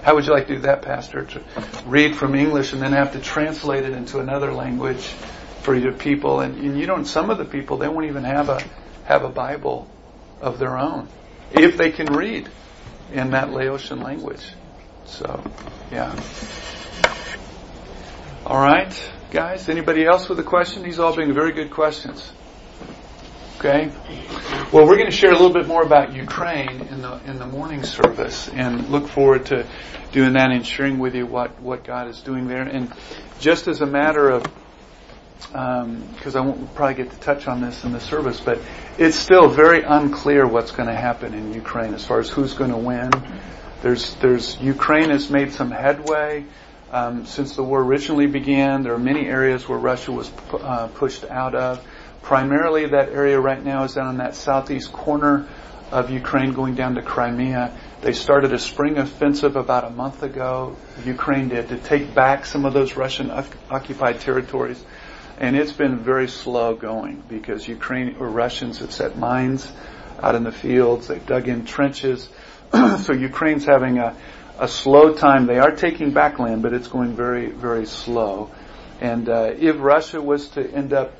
How 0.03 0.15
would 0.15 0.25
you 0.25 0.31
like 0.31 0.47
to 0.47 0.55
do 0.55 0.61
that, 0.61 0.81
Pastor? 0.81 1.25
To 1.25 1.41
read 1.85 2.15
from 2.15 2.35
English 2.35 2.73
and 2.73 2.81
then 2.81 2.93
have 2.93 3.13
to 3.13 3.19
translate 3.19 3.83
it 3.83 3.91
into 3.91 4.19
another 4.19 4.53
language 4.53 5.05
for 5.61 5.75
your 5.75 5.93
people, 5.93 6.39
and, 6.39 6.57
and 6.57 6.79
you 6.79 6.85
don't. 6.85 7.05
Some 7.05 7.29
of 7.29 7.37
the 7.37 7.45
people 7.45 7.77
they 7.77 7.87
won't 7.87 8.05
even 8.05 8.23
have 8.23 8.49
a 8.49 8.63
have 9.03 9.23
a 9.23 9.29
Bible 9.29 9.87
of 10.41 10.59
their 10.59 10.77
own 10.77 11.07
if 11.51 11.77
they 11.77 11.91
can 11.91 12.13
read 12.13 12.49
in 13.11 13.31
that 13.31 13.51
Laotian 13.51 14.01
language. 14.01 14.45
So, 15.05 15.43
yeah. 15.91 16.15
All 18.45 18.61
right, 18.61 19.11
guys. 19.31 19.67
Anybody 19.67 20.05
else 20.05 20.29
with 20.29 20.39
a 20.39 20.43
question? 20.43 20.83
These 20.83 20.99
all 20.99 21.15
being 21.15 21.33
very 21.33 21.51
good 21.51 21.71
questions. 21.71 22.31
Okay. 23.59 23.91
Well, 24.71 24.87
we're 24.87 24.95
going 24.95 25.11
to 25.11 25.11
share 25.11 25.31
a 25.31 25.33
little 25.33 25.51
bit 25.51 25.67
more 25.67 25.81
about 25.83 26.15
Ukraine 26.15 26.79
in 26.79 27.01
the 27.01 27.19
in 27.25 27.39
the 27.39 27.45
morning 27.45 27.83
service, 27.83 28.47
and 28.47 28.87
look 28.87 29.09
forward 29.09 29.47
to 29.47 29.67
doing 30.13 30.31
that 30.33 30.51
and 30.51 30.65
sharing 30.65 30.97
with 30.97 31.13
you 31.13 31.25
what 31.25 31.59
what 31.59 31.83
God 31.83 32.07
is 32.07 32.21
doing 32.21 32.47
there. 32.47 32.61
And 32.61 32.89
just 33.41 33.67
as 33.67 33.81
a 33.81 33.85
matter 33.85 34.29
of 34.29 34.43
because 35.41 36.35
um, 36.35 36.37
I 36.37 36.39
won't 36.39 36.73
probably 36.73 37.03
get 37.03 37.11
to 37.11 37.19
touch 37.19 37.49
on 37.49 37.59
this 37.59 37.83
in 37.83 37.91
the 37.91 37.99
service, 37.99 38.39
but 38.39 38.61
it's 38.97 39.17
still 39.17 39.49
very 39.49 39.83
unclear 39.83 40.47
what's 40.47 40.71
going 40.71 40.87
to 40.87 40.95
happen 40.95 41.33
in 41.33 41.53
Ukraine 41.53 41.93
as 41.93 42.05
far 42.05 42.21
as 42.21 42.29
who's 42.29 42.53
going 42.53 42.71
to 42.71 42.77
win. 42.77 43.11
There's 43.81 44.15
there's 44.21 44.57
Ukraine 44.61 45.09
has 45.09 45.29
made 45.29 45.51
some 45.51 45.69
headway. 45.69 46.45
Um, 46.93 47.25
since 47.25 47.57
the 47.57 47.63
war 47.63 47.81
originally 47.81 48.27
began, 48.27 48.83
there 48.83 48.93
are 48.93 48.97
many 48.97 49.27
areas 49.27 49.67
where 49.67 49.77
Russia 49.77 50.13
was 50.13 50.31
uh, 50.53 50.87
pushed 50.87 51.25
out 51.25 51.55
of. 51.55 51.85
Primarily, 52.29 52.85
that 52.85 53.09
area 53.09 53.39
right 53.39 53.65
now 53.65 53.85
is 53.85 53.95
down 53.95 54.11
in 54.11 54.17
that 54.17 54.35
southeast 54.35 54.93
corner 54.93 55.47
of 55.89 56.11
Ukraine 56.11 56.53
going 56.53 56.75
down 56.75 56.93
to 56.93 57.01
Crimea. 57.01 57.75
They 58.01 58.13
started 58.13 58.53
a 58.53 58.59
spring 58.59 58.99
offensive 58.99 59.55
about 59.55 59.83
a 59.83 59.89
month 59.89 60.21
ago. 60.21 60.75
Ukraine 61.03 61.49
did 61.49 61.69
to 61.69 61.77
take 61.79 62.13
back 62.13 62.45
some 62.45 62.65
of 62.65 62.73
those 62.73 62.95
Russian 62.95 63.31
occupied 63.71 64.19
territories. 64.19 64.79
And 65.39 65.55
it's 65.55 65.71
been 65.71 65.97
very 65.97 66.27
slow 66.27 66.75
going 66.75 67.23
because 67.27 67.67
Ukraine 67.67 68.17
or 68.19 68.29
Russians 68.29 68.77
have 68.77 68.91
set 68.91 69.17
mines 69.17 69.67
out 70.21 70.35
in 70.35 70.43
the 70.43 70.51
fields. 70.51 71.07
They've 71.07 71.25
dug 71.25 71.47
in 71.47 71.65
trenches. 71.65 72.29
so 72.71 73.11
Ukraine's 73.11 73.65
having 73.65 73.97
a, 73.97 74.15
a 74.59 74.67
slow 74.67 75.15
time. 75.15 75.47
They 75.47 75.57
are 75.57 75.71
taking 75.71 76.11
back 76.11 76.37
land, 76.37 76.61
but 76.61 76.73
it's 76.73 76.89
going 76.89 77.15
very, 77.15 77.47
very 77.49 77.87
slow. 77.87 78.51
And 79.01 79.27
uh, 79.27 79.55
if 79.57 79.79
Russia 79.79 80.21
was 80.21 80.49
to 80.49 80.63
end 80.71 80.93
up 80.93 81.11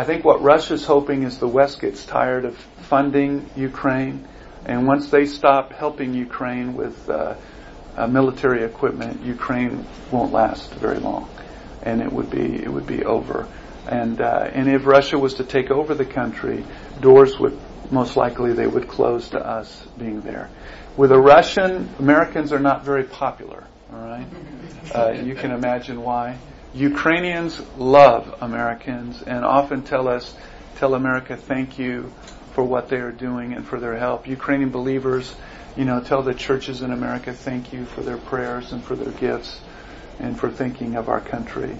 I 0.00 0.04
think 0.04 0.24
what 0.24 0.40
Russia's 0.40 0.86
hoping 0.86 1.24
is 1.24 1.36
the 1.36 1.46
West 1.46 1.78
gets 1.82 2.06
tired 2.06 2.46
of 2.46 2.56
funding 2.56 3.50
Ukraine, 3.54 4.26
and 4.64 4.86
once 4.86 5.10
they 5.10 5.26
stop 5.26 5.74
helping 5.74 6.14
Ukraine 6.14 6.72
with 6.72 7.10
uh, 7.10 7.34
uh, 7.98 8.06
military 8.06 8.64
equipment, 8.64 9.22
Ukraine 9.22 9.84
won't 10.10 10.32
last 10.32 10.72
very 10.72 10.98
long, 11.00 11.28
and 11.82 12.00
it 12.00 12.10
would 12.10 12.30
be 12.30 12.62
it 12.62 12.72
would 12.72 12.86
be 12.86 13.04
over. 13.04 13.46
And 13.90 14.22
uh, 14.22 14.48
and 14.50 14.70
if 14.70 14.86
Russia 14.86 15.18
was 15.18 15.34
to 15.34 15.44
take 15.44 15.70
over 15.70 15.94
the 15.94 16.06
country, 16.06 16.64
doors 17.02 17.38
would 17.38 17.60
most 17.90 18.16
likely 18.16 18.54
they 18.54 18.66
would 18.66 18.88
close 18.88 19.28
to 19.36 19.38
us 19.38 19.86
being 19.98 20.22
there. 20.22 20.48
With 20.96 21.12
a 21.12 21.20
Russian, 21.20 21.90
Americans 21.98 22.54
are 22.54 22.58
not 22.58 22.86
very 22.86 23.04
popular. 23.04 23.66
All 23.92 23.98
right, 23.98 24.26
uh, 24.94 25.10
you 25.10 25.34
can 25.34 25.50
imagine 25.50 26.00
why. 26.00 26.38
Ukrainians 26.74 27.60
love 27.76 28.36
Americans 28.40 29.22
and 29.22 29.44
often 29.44 29.82
tell 29.82 30.06
us, 30.06 30.34
tell 30.76 30.94
America 30.94 31.36
thank 31.36 31.78
you 31.78 32.12
for 32.52 32.62
what 32.62 32.88
they 32.88 32.98
are 32.98 33.12
doing 33.12 33.54
and 33.54 33.66
for 33.66 33.80
their 33.80 33.96
help. 33.96 34.28
Ukrainian 34.28 34.70
believers, 34.70 35.34
you 35.76 35.84
know, 35.84 36.00
tell 36.00 36.22
the 36.22 36.34
churches 36.34 36.82
in 36.82 36.92
America 36.92 37.32
thank 37.32 37.72
you 37.72 37.84
for 37.84 38.02
their 38.02 38.18
prayers 38.18 38.72
and 38.72 38.82
for 38.82 38.94
their 38.94 39.12
gifts 39.12 39.60
and 40.20 40.38
for 40.38 40.50
thinking 40.50 40.94
of 40.96 41.08
our 41.08 41.20
country. 41.20 41.76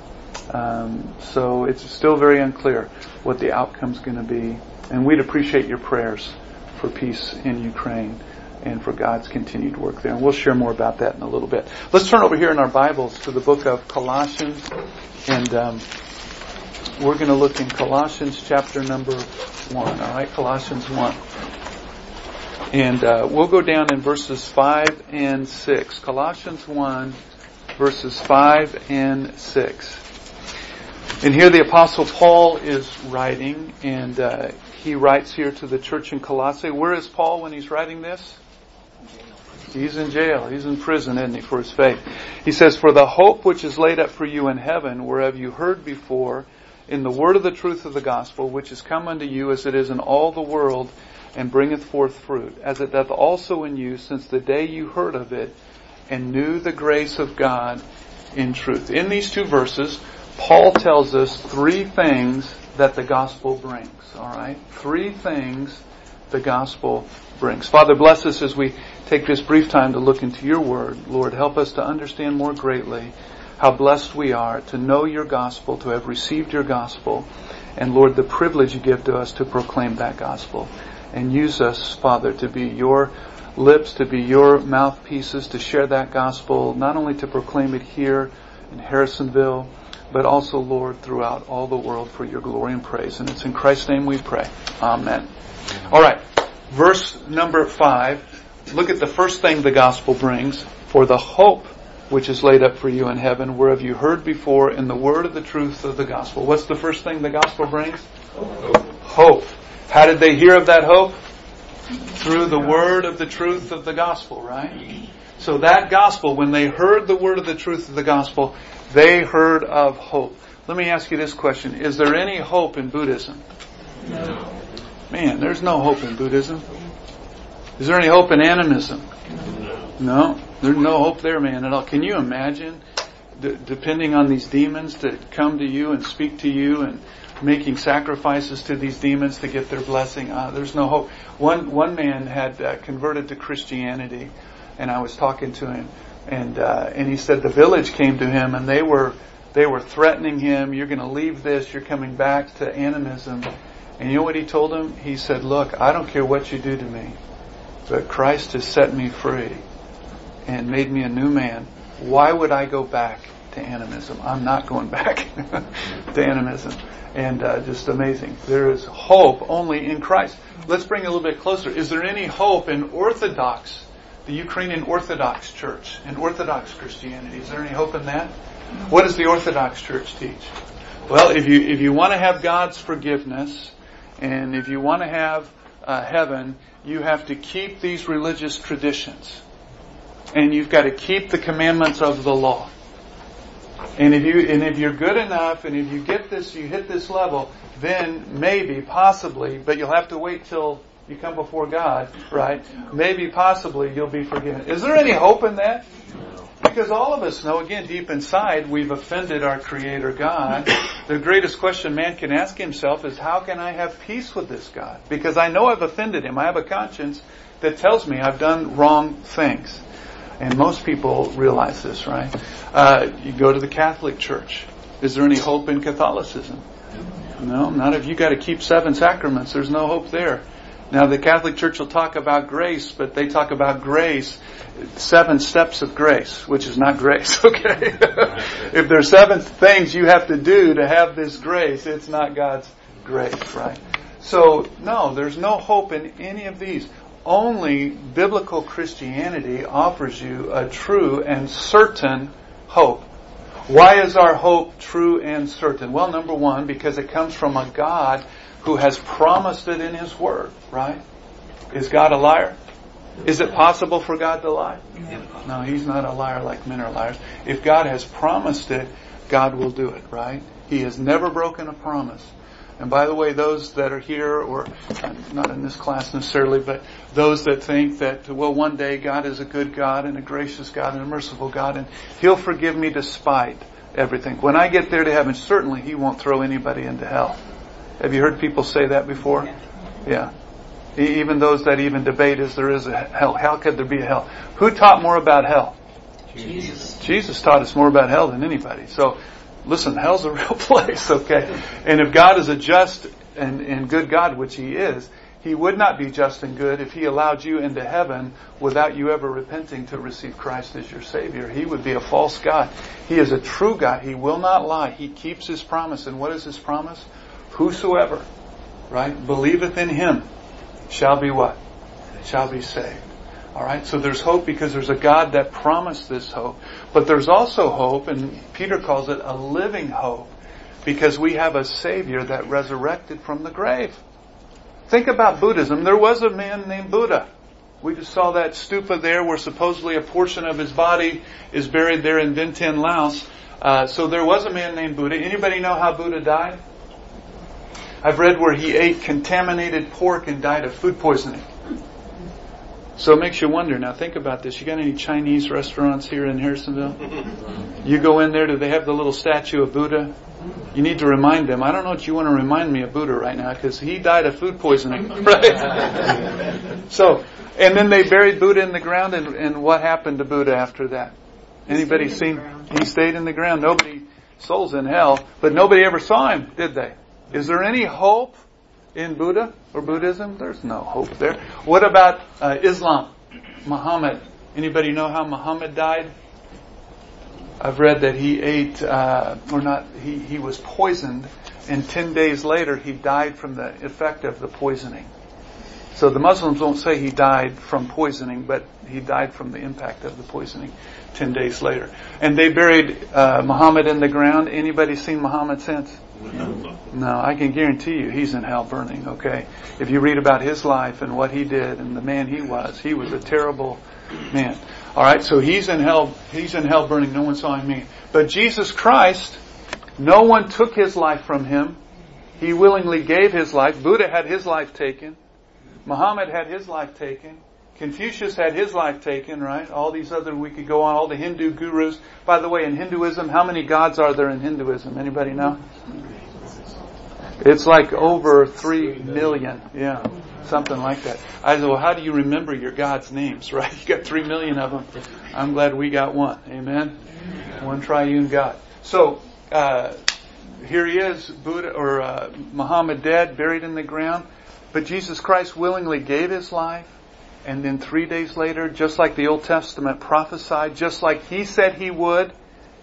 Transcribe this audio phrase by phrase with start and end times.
[0.53, 2.88] Um, so it's still very unclear
[3.22, 4.59] what the outcome's going to be.
[4.91, 6.32] And we'd appreciate your prayers
[6.80, 8.18] for peace in Ukraine
[8.62, 10.12] and for God's continued work there.
[10.12, 11.66] And we'll share more about that in a little bit.
[11.92, 14.68] Let's turn over here in our Bibles to the book of Colossians.
[15.28, 15.80] And um,
[17.00, 19.76] we're going to look in Colossians chapter number 1.
[19.76, 21.14] All right, Colossians 1.
[22.72, 25.98] And uh, we'll go down in verses 5 and 6.
[26.00, 27.14] Colossians 1,
[27.78, 30.11] verses 5 and 6.
[31.22, 34.52] And here the Apostle Paul is writing, and uh,
[34.82, 36.70] he writes here to the church in Colossae.
[36.70, 38.38] Where is Paul when he's writing this?
[39.72, 40.48] He's in jail.
[40.48, 42.00] He's in prison, isn't he, for his faith?
[42.44, 45.50] He says, For the hope which is laid up for you in heaven, whereof you
[45.50, 46.46] heard before,
[46.88, 49.66] in the word of the truth of the gospel, which is come unto you as
[49.66, 50.90] it is in all the world,
[51.36, 55.14] and bringeth forth fruit, as it doth also in you since the day you heard
[55.14, 55.54] of it,
[56.08, 57.80] and knew the grace of God
[58.34, 58.90] in truth.
[58.90, 60.00] In these two verses,
[60.36, 63.88] Paul tells us three things that the gospel brings.
[64.16, 64.58] Alright?
[64.70, 65.80] Three things
[66.30, 67.06] the gospel
[67.38, 67.68] brings.
[67.68, 68.74] Father, bless us as we
[69.11, 70.96] take this brief time to look into your word.
[71.08, 73.12] Lord, help us to understand more greatly
[73.58, 77.26] how blessed we are to know your gospel, to have received your gospel,
[77.76, 80.68] and Lord, the privilege you give to us to proclaim that gospel.
[81.12, 83.11] And use us, Father, to be your
[83.56, 88.30] lips, to be your mouthpieces, to share that gospel, not only to proclaim it here
[88.70, 89.66] in Harrisonville,
[90.12, 93.18] but also, Lord, throughout all the world for your glory and praise.
[93.18, 94.48] And it's in Christ's name we pray.
[94.80, 95.26] Amen.
[95.90, 96.20] All right.
[96.70, 98.39] Verse number five.
[98.72, 100.62] Look at the first thing the gospel brings.
[100.88, 101.66] For the hope
[102.10, 104.96] which is laid up for you in heaven, where have you heard before in the
[104.96, 106.44] word of the truth of the gospel.
[106.44, 108.00] What's the first thing the gospel brings?
[108.34, 108.76] Hope.
[109.02, 109.44] hope.
[109.88, 111.14] How did they hear of that hope?
[112.18, 115.08] Through the word of the truth of the gospel, right?
[115.38, 118.54] So that gospel, when they heard the word of the truth of the gospel,
[118.92, 120.36] they heard of hope.
[120.66, 121.74] Let me ask you this question.
[121.74, 123.42] Is there any hope in Buddhism?
[124.08, 124.52] No.
[125.10, 126.60] Man, there's no hope in Buddhism.
[127.80, 129.08] Is there any hope in animism?
[129.98, 130.38] No.
[130.60, 131.82] There's no hope there, man, at all.
[131.82, 132.82] Can you imagine,
[133.40, 137.00] d- depending on these demons to come to you and speak to you and
[137.40, 140.30] making sacrifices to these demons to get their blessing?
[140.30, 141.08] Uh, there's no hope.
[141.38, 144.28] One, one man had uh, converted to Christianity
[144.78, 145.88] and I was talking to him
[146.26, 149.14] and, uh, and he said the village came to him and they were,
[149.54, 153.42] they were threatening him, you're gonna leave this, you're coming back to animism.
[153.98, 154.96] And you know what he told them?
[154.98, 157.14] He said, look, I don't care what you do to me,
[157.91, 159.51] but Christ has set me free
[160.47, 161.66] and made me a new man.
[161.99, 163.18] Why would I go back
[163.53, 164.20] to animism?
[164.22, 165.26] I'm not going back
[166.14, 166.72] to animism.
[167.16, 168.36] And uh, just amazing.
[168.47, 170.36] There is hope only in Christ.
[170.68, 171.68] Let's bring it a little bit closer.
[171.68, 173.84] Is there any hope in Orthodox,
[174.26, 177.38] the Ukrainian Orthodox Church, in Orthodox Christianity?
[177.38, 178.30] Is there any hope in that?
[178.88, 180.47] What does the Orthodox Church teach?
[181.09, 183.72] Well, if you if you want to have God's forgiveness,
[184.20, 185.51] and if you want to have
[185.84, 189.40] uh, heaven, you have to keep these religious traditions.
[190.34, 192.70] And you've got to keep the commandments of the law.
[193.98, 196.88] And if you, and if you're good enough, and if you get this, you hit
[196.88, 197.50] this level,
[197.80, 202.64] then maybe, possibly, but you'll have to wait till you come before God, right?
[202.92, 204.66] Maybe, possibly, you'll be forgiven.
[204.66, 205.84] Is there any hope in that?
[206.74, 210.68] Because all of us know, again, deep inside, we've offended our Creator God.
[211.10, 214.68] The greatest question man can ask himself is, how can I have peace with this
[214.68, 215.00] God?
[215.08, 216.38] Because I know I've offended Him.
[216.38, 217.20] I have a conscience
[217.62, 219.80] that tells me I've done wrong things.
[220.38, 222.32] And most people realize this, right?
[222.72, 224.64] Uh, you go to the Catholic Church.
[225.02, 226.62] Is there any hope in Catholicism?
[227.40, 229.52] No, not if you got to keep seven sacraments.
[229.52, 230.42] There's no hope there.
[230.91, 234.36] Now the Catholic Church will talk about grace, but they talk about grace,
[234.97, 237.97] seven steps of grace, which is not grace, okay?
[238.72, 242.68] if there's seven things you have to do to have this grace, it's not God's
[243.05, 243.78] grace, right?
[244.20, 246.88] So, no, there's no hope in any of these.
[247.24, 252.30] Only biblical Christianity offers you a true and certain
[252.66, 253.03] hope.
[253.68, 255.93] Why is our hope true and certain?
[255.93, 258.24] Well, number one, because it comes from a God
[258.62, 261.00] who has promised it in His Word, right?
[261.72, 262.56] Is God a liar?
[263.26, 264.78] Is it possible for God to lie?
[265.46, 267.16] No, He's not a liar like men are liars.
[267.46, 268.88] If God has promised it,
[269.28, 270.42] God will do it, right?
[270.68, 272.24] He has never broken a promise.
[272.80, 274.66] And by the way, those that are here, or
[275.02, 276.82] uh, not in this class necessarily, but
[277.12, 280.70] those that think that, well, one day God is a good God and a gracious
[280.70, 281.86] God and a merciful God and
[282.22, 283.61] He'll forgive me despite
[283.94, 284.40] everything.
[284.40, 287.38] When I get there to heaven, certainly He won't throw anybody into hell.
[288.01, 289.48] Have you heard people say that before?
[290.07, 290.32] Yeah.
[290.96, 293.34] Even those that even debate is there is a hell.
[293.34, 294.28] How could there be a hell?
[294.57, 295.76] Who taught more about hell?
[296.34, 296.98] Jesus.
[297.01, 298.86] Jesus taught us more about hell than anybody.
[298.86, 299.18] So
[299.66, 301.62] listen, hell's a real place, okay?
[301.84, 305.09] And if God is a just and, and good God, which He is,
[305.42, 309.11] He would not be just and good if He allowed you into heaven without you
[309.11, 311.48] ever repenting to receive Christ as your Savior.
[311.48, 312.70] He would be a false God.
[313.09, 314.03] He is a true God.
[314.03, 314.90] He will not lie.
[314.90, 316.07] He keeps His promise.
[316.07, 317.05] And what is His promise?
[317.51, 318.24] Whosoever,
[318.90, 320.22] right, believeth in Him
[320.88, 321.57] shall be what?
[322.24, 323.03] Shall be saved.
[323.55, 326.61] Alright, so there's hope because there's a God that promised this hope.
[326.92, 330.30] But there's also hope, and Peter calls it a living hope,
[330.84, 333.94] because we have a Savior that resurrected from the grave.
[334.88, 335.84] Think about Buddhism.
[335.84, 337.28] There was a man named Buddha.
[337.82, 341.22] We just saw that stupa there where supposedly a portion of his body
[341.53, 343.26] is buried there in Vientiane, Laos.
[343.61, 345.16] Uh, so there was a man named Buddha.
[345.16, 346.59] Anybody know how Buddha died?
[348.03, 351.42] I've read where he ate contaminated pork and died of food poisoning.
[352.96, 353.78] So it makes you wonder.
[353.78, 354.61] Now think about this.
[354.61, 357.86] You got any Chinese restaurants here in Harrisonville?
[357.86, 360.14] You go in there, do they have the little statue of Buddha?
[360.74, 361.62] You need to remind them.
[361.62, 363.98] I don't know what you want to remind me of Buddha right now because he
[363.98, 366.82] died of food poisoning, right?
[366.90, 367.24] so,
[367.59, 370.88] and then they buried Buddha in the ground, and, and what happened to Buddha after
[370.88, 371.14] that?
[371.68, 372.40] Anybody seen?
[372.78, 373.62] He stayed in the ground.
[373.62, 374.03] Nobody,
[374.38, 376.94] souls in hell, but nobody ever saw him, did they?
[377.32, 378.34] Is there any hope
[378.94, 380.36] in Buddha or Buddhism?
[380.38, 381.34] There's no hope there.
[381.64, 383.14] What about uh, Islam?
[383.66, 384.20] Muhammad.
[384.56, 386.10] Anybody know how Muhammad died?
[387.60, 391.28] I've read that he ate, uh, or not, he, he was poisoned,
[391.68, 395.06] and 10 days later he died from the effect of the poisoning.
[395.95, 400.05] So the Muslims won't say he died from poisoning, but he died from the impact
[400.05, 400.72] of the poisoning
[401.14, 401.95] 10 days later.
[402.20, 404.49] And they buried uh, Muhammad in the ground.
[404.49, 405.95] Anybody seen Muhammad since?
[406.93, 409.47] No, I can guarantee you he's in hell burning, okay?
[409.78, 412.78] If you read about his life and what he did and the man he was,
[412.78, 413.78] he was a terrible
[414.32, 414.59] man.
[414.97, 417.86] Alright, so he's in hell, he's in hell burning, no one saw him mean.
[418.12, 419.38] But Jesus Christ,
[419.99, 421.76] no one took his life from him.
[422.41, 423.82] He willingly gave his life.
[423.82, 425.16] Buddha had his life taken.
[425.86, 427.38] Muhammad had his life taken.
[427.76, 429.70] Confucius had his life taken, right?
[429.70, 431.98] All these other, we could go on, all the Hindu gurus.
[432.26, 434.98] By the way, in Hinduism, how many gods are there in Hinduism?
[434.98, 435.58] Anybody know?
[437.40, 439.62] It's like over three million.
[439.74, 440.04] Yeah.
[440.44, 441.18] Something like that.
[441.42, 443.72] I said, well, how do you remember your God's names, right?
[443.72, 445.02] You got three million of them.
[445.32, 446.38] I'm glad we got one.
[446.48, 446.98] Amen.
[447.62, 448.56] One triune God.
[448.82, 449.94] So, uh,
[450.66, 454.26] here he is, Buddha or uh, Muhammad dead, buried in the ground.
[454.72, 456.86] But Jesus Christ willingly gave his life.
[457.46, 461.74] And then three days later, just like the Old Testament prophesied, just like he said
[461.74, 462.32] he would,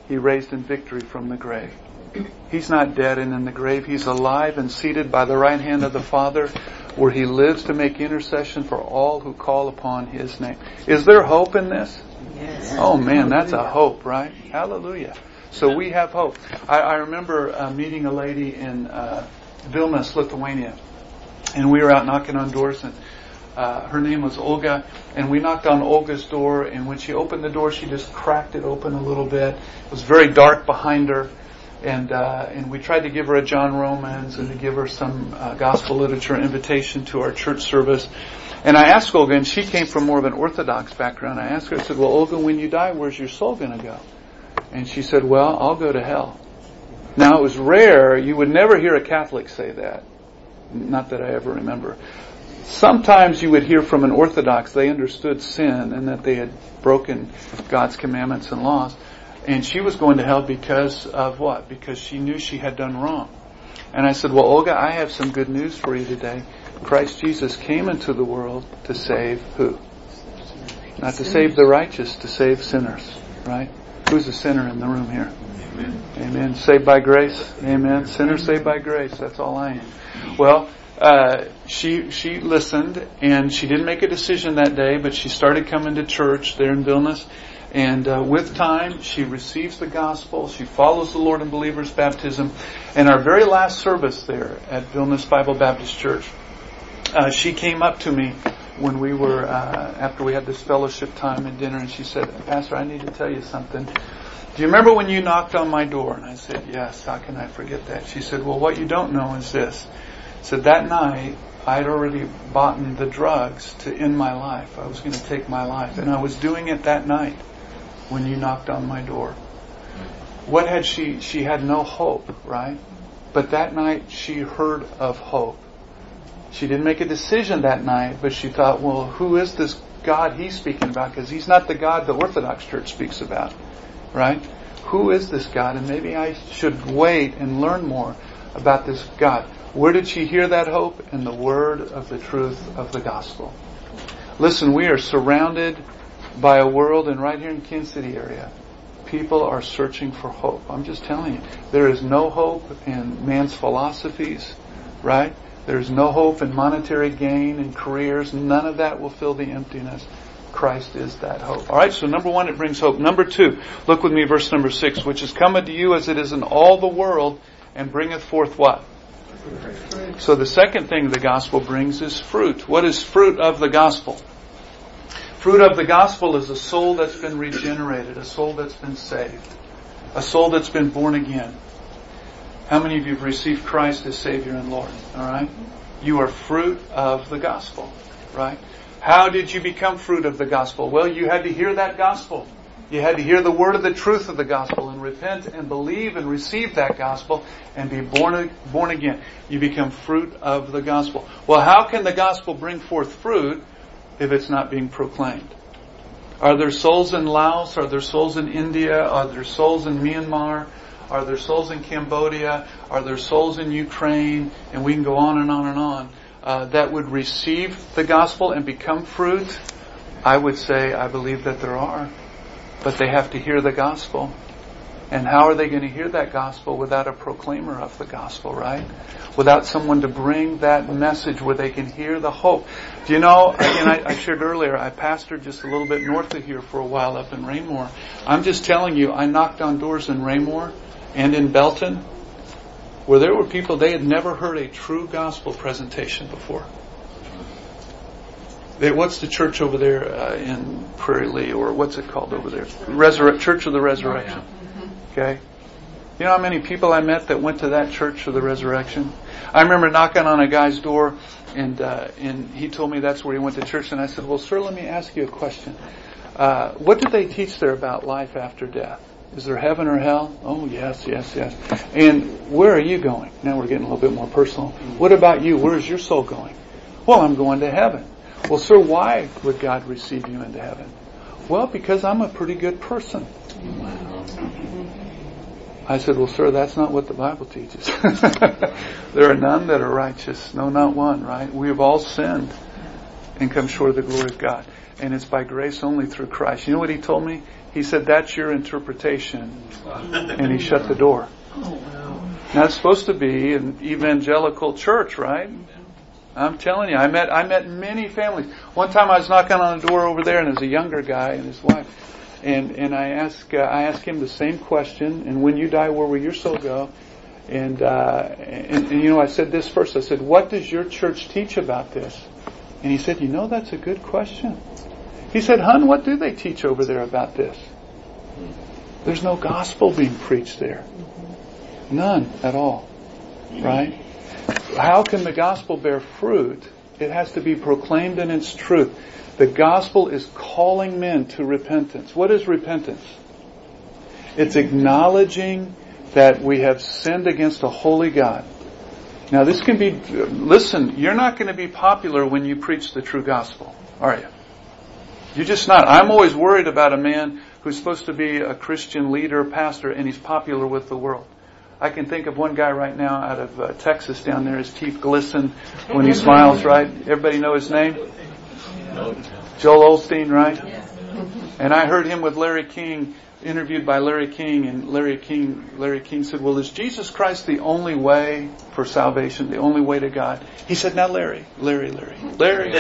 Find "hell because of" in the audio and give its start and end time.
60.25-61.39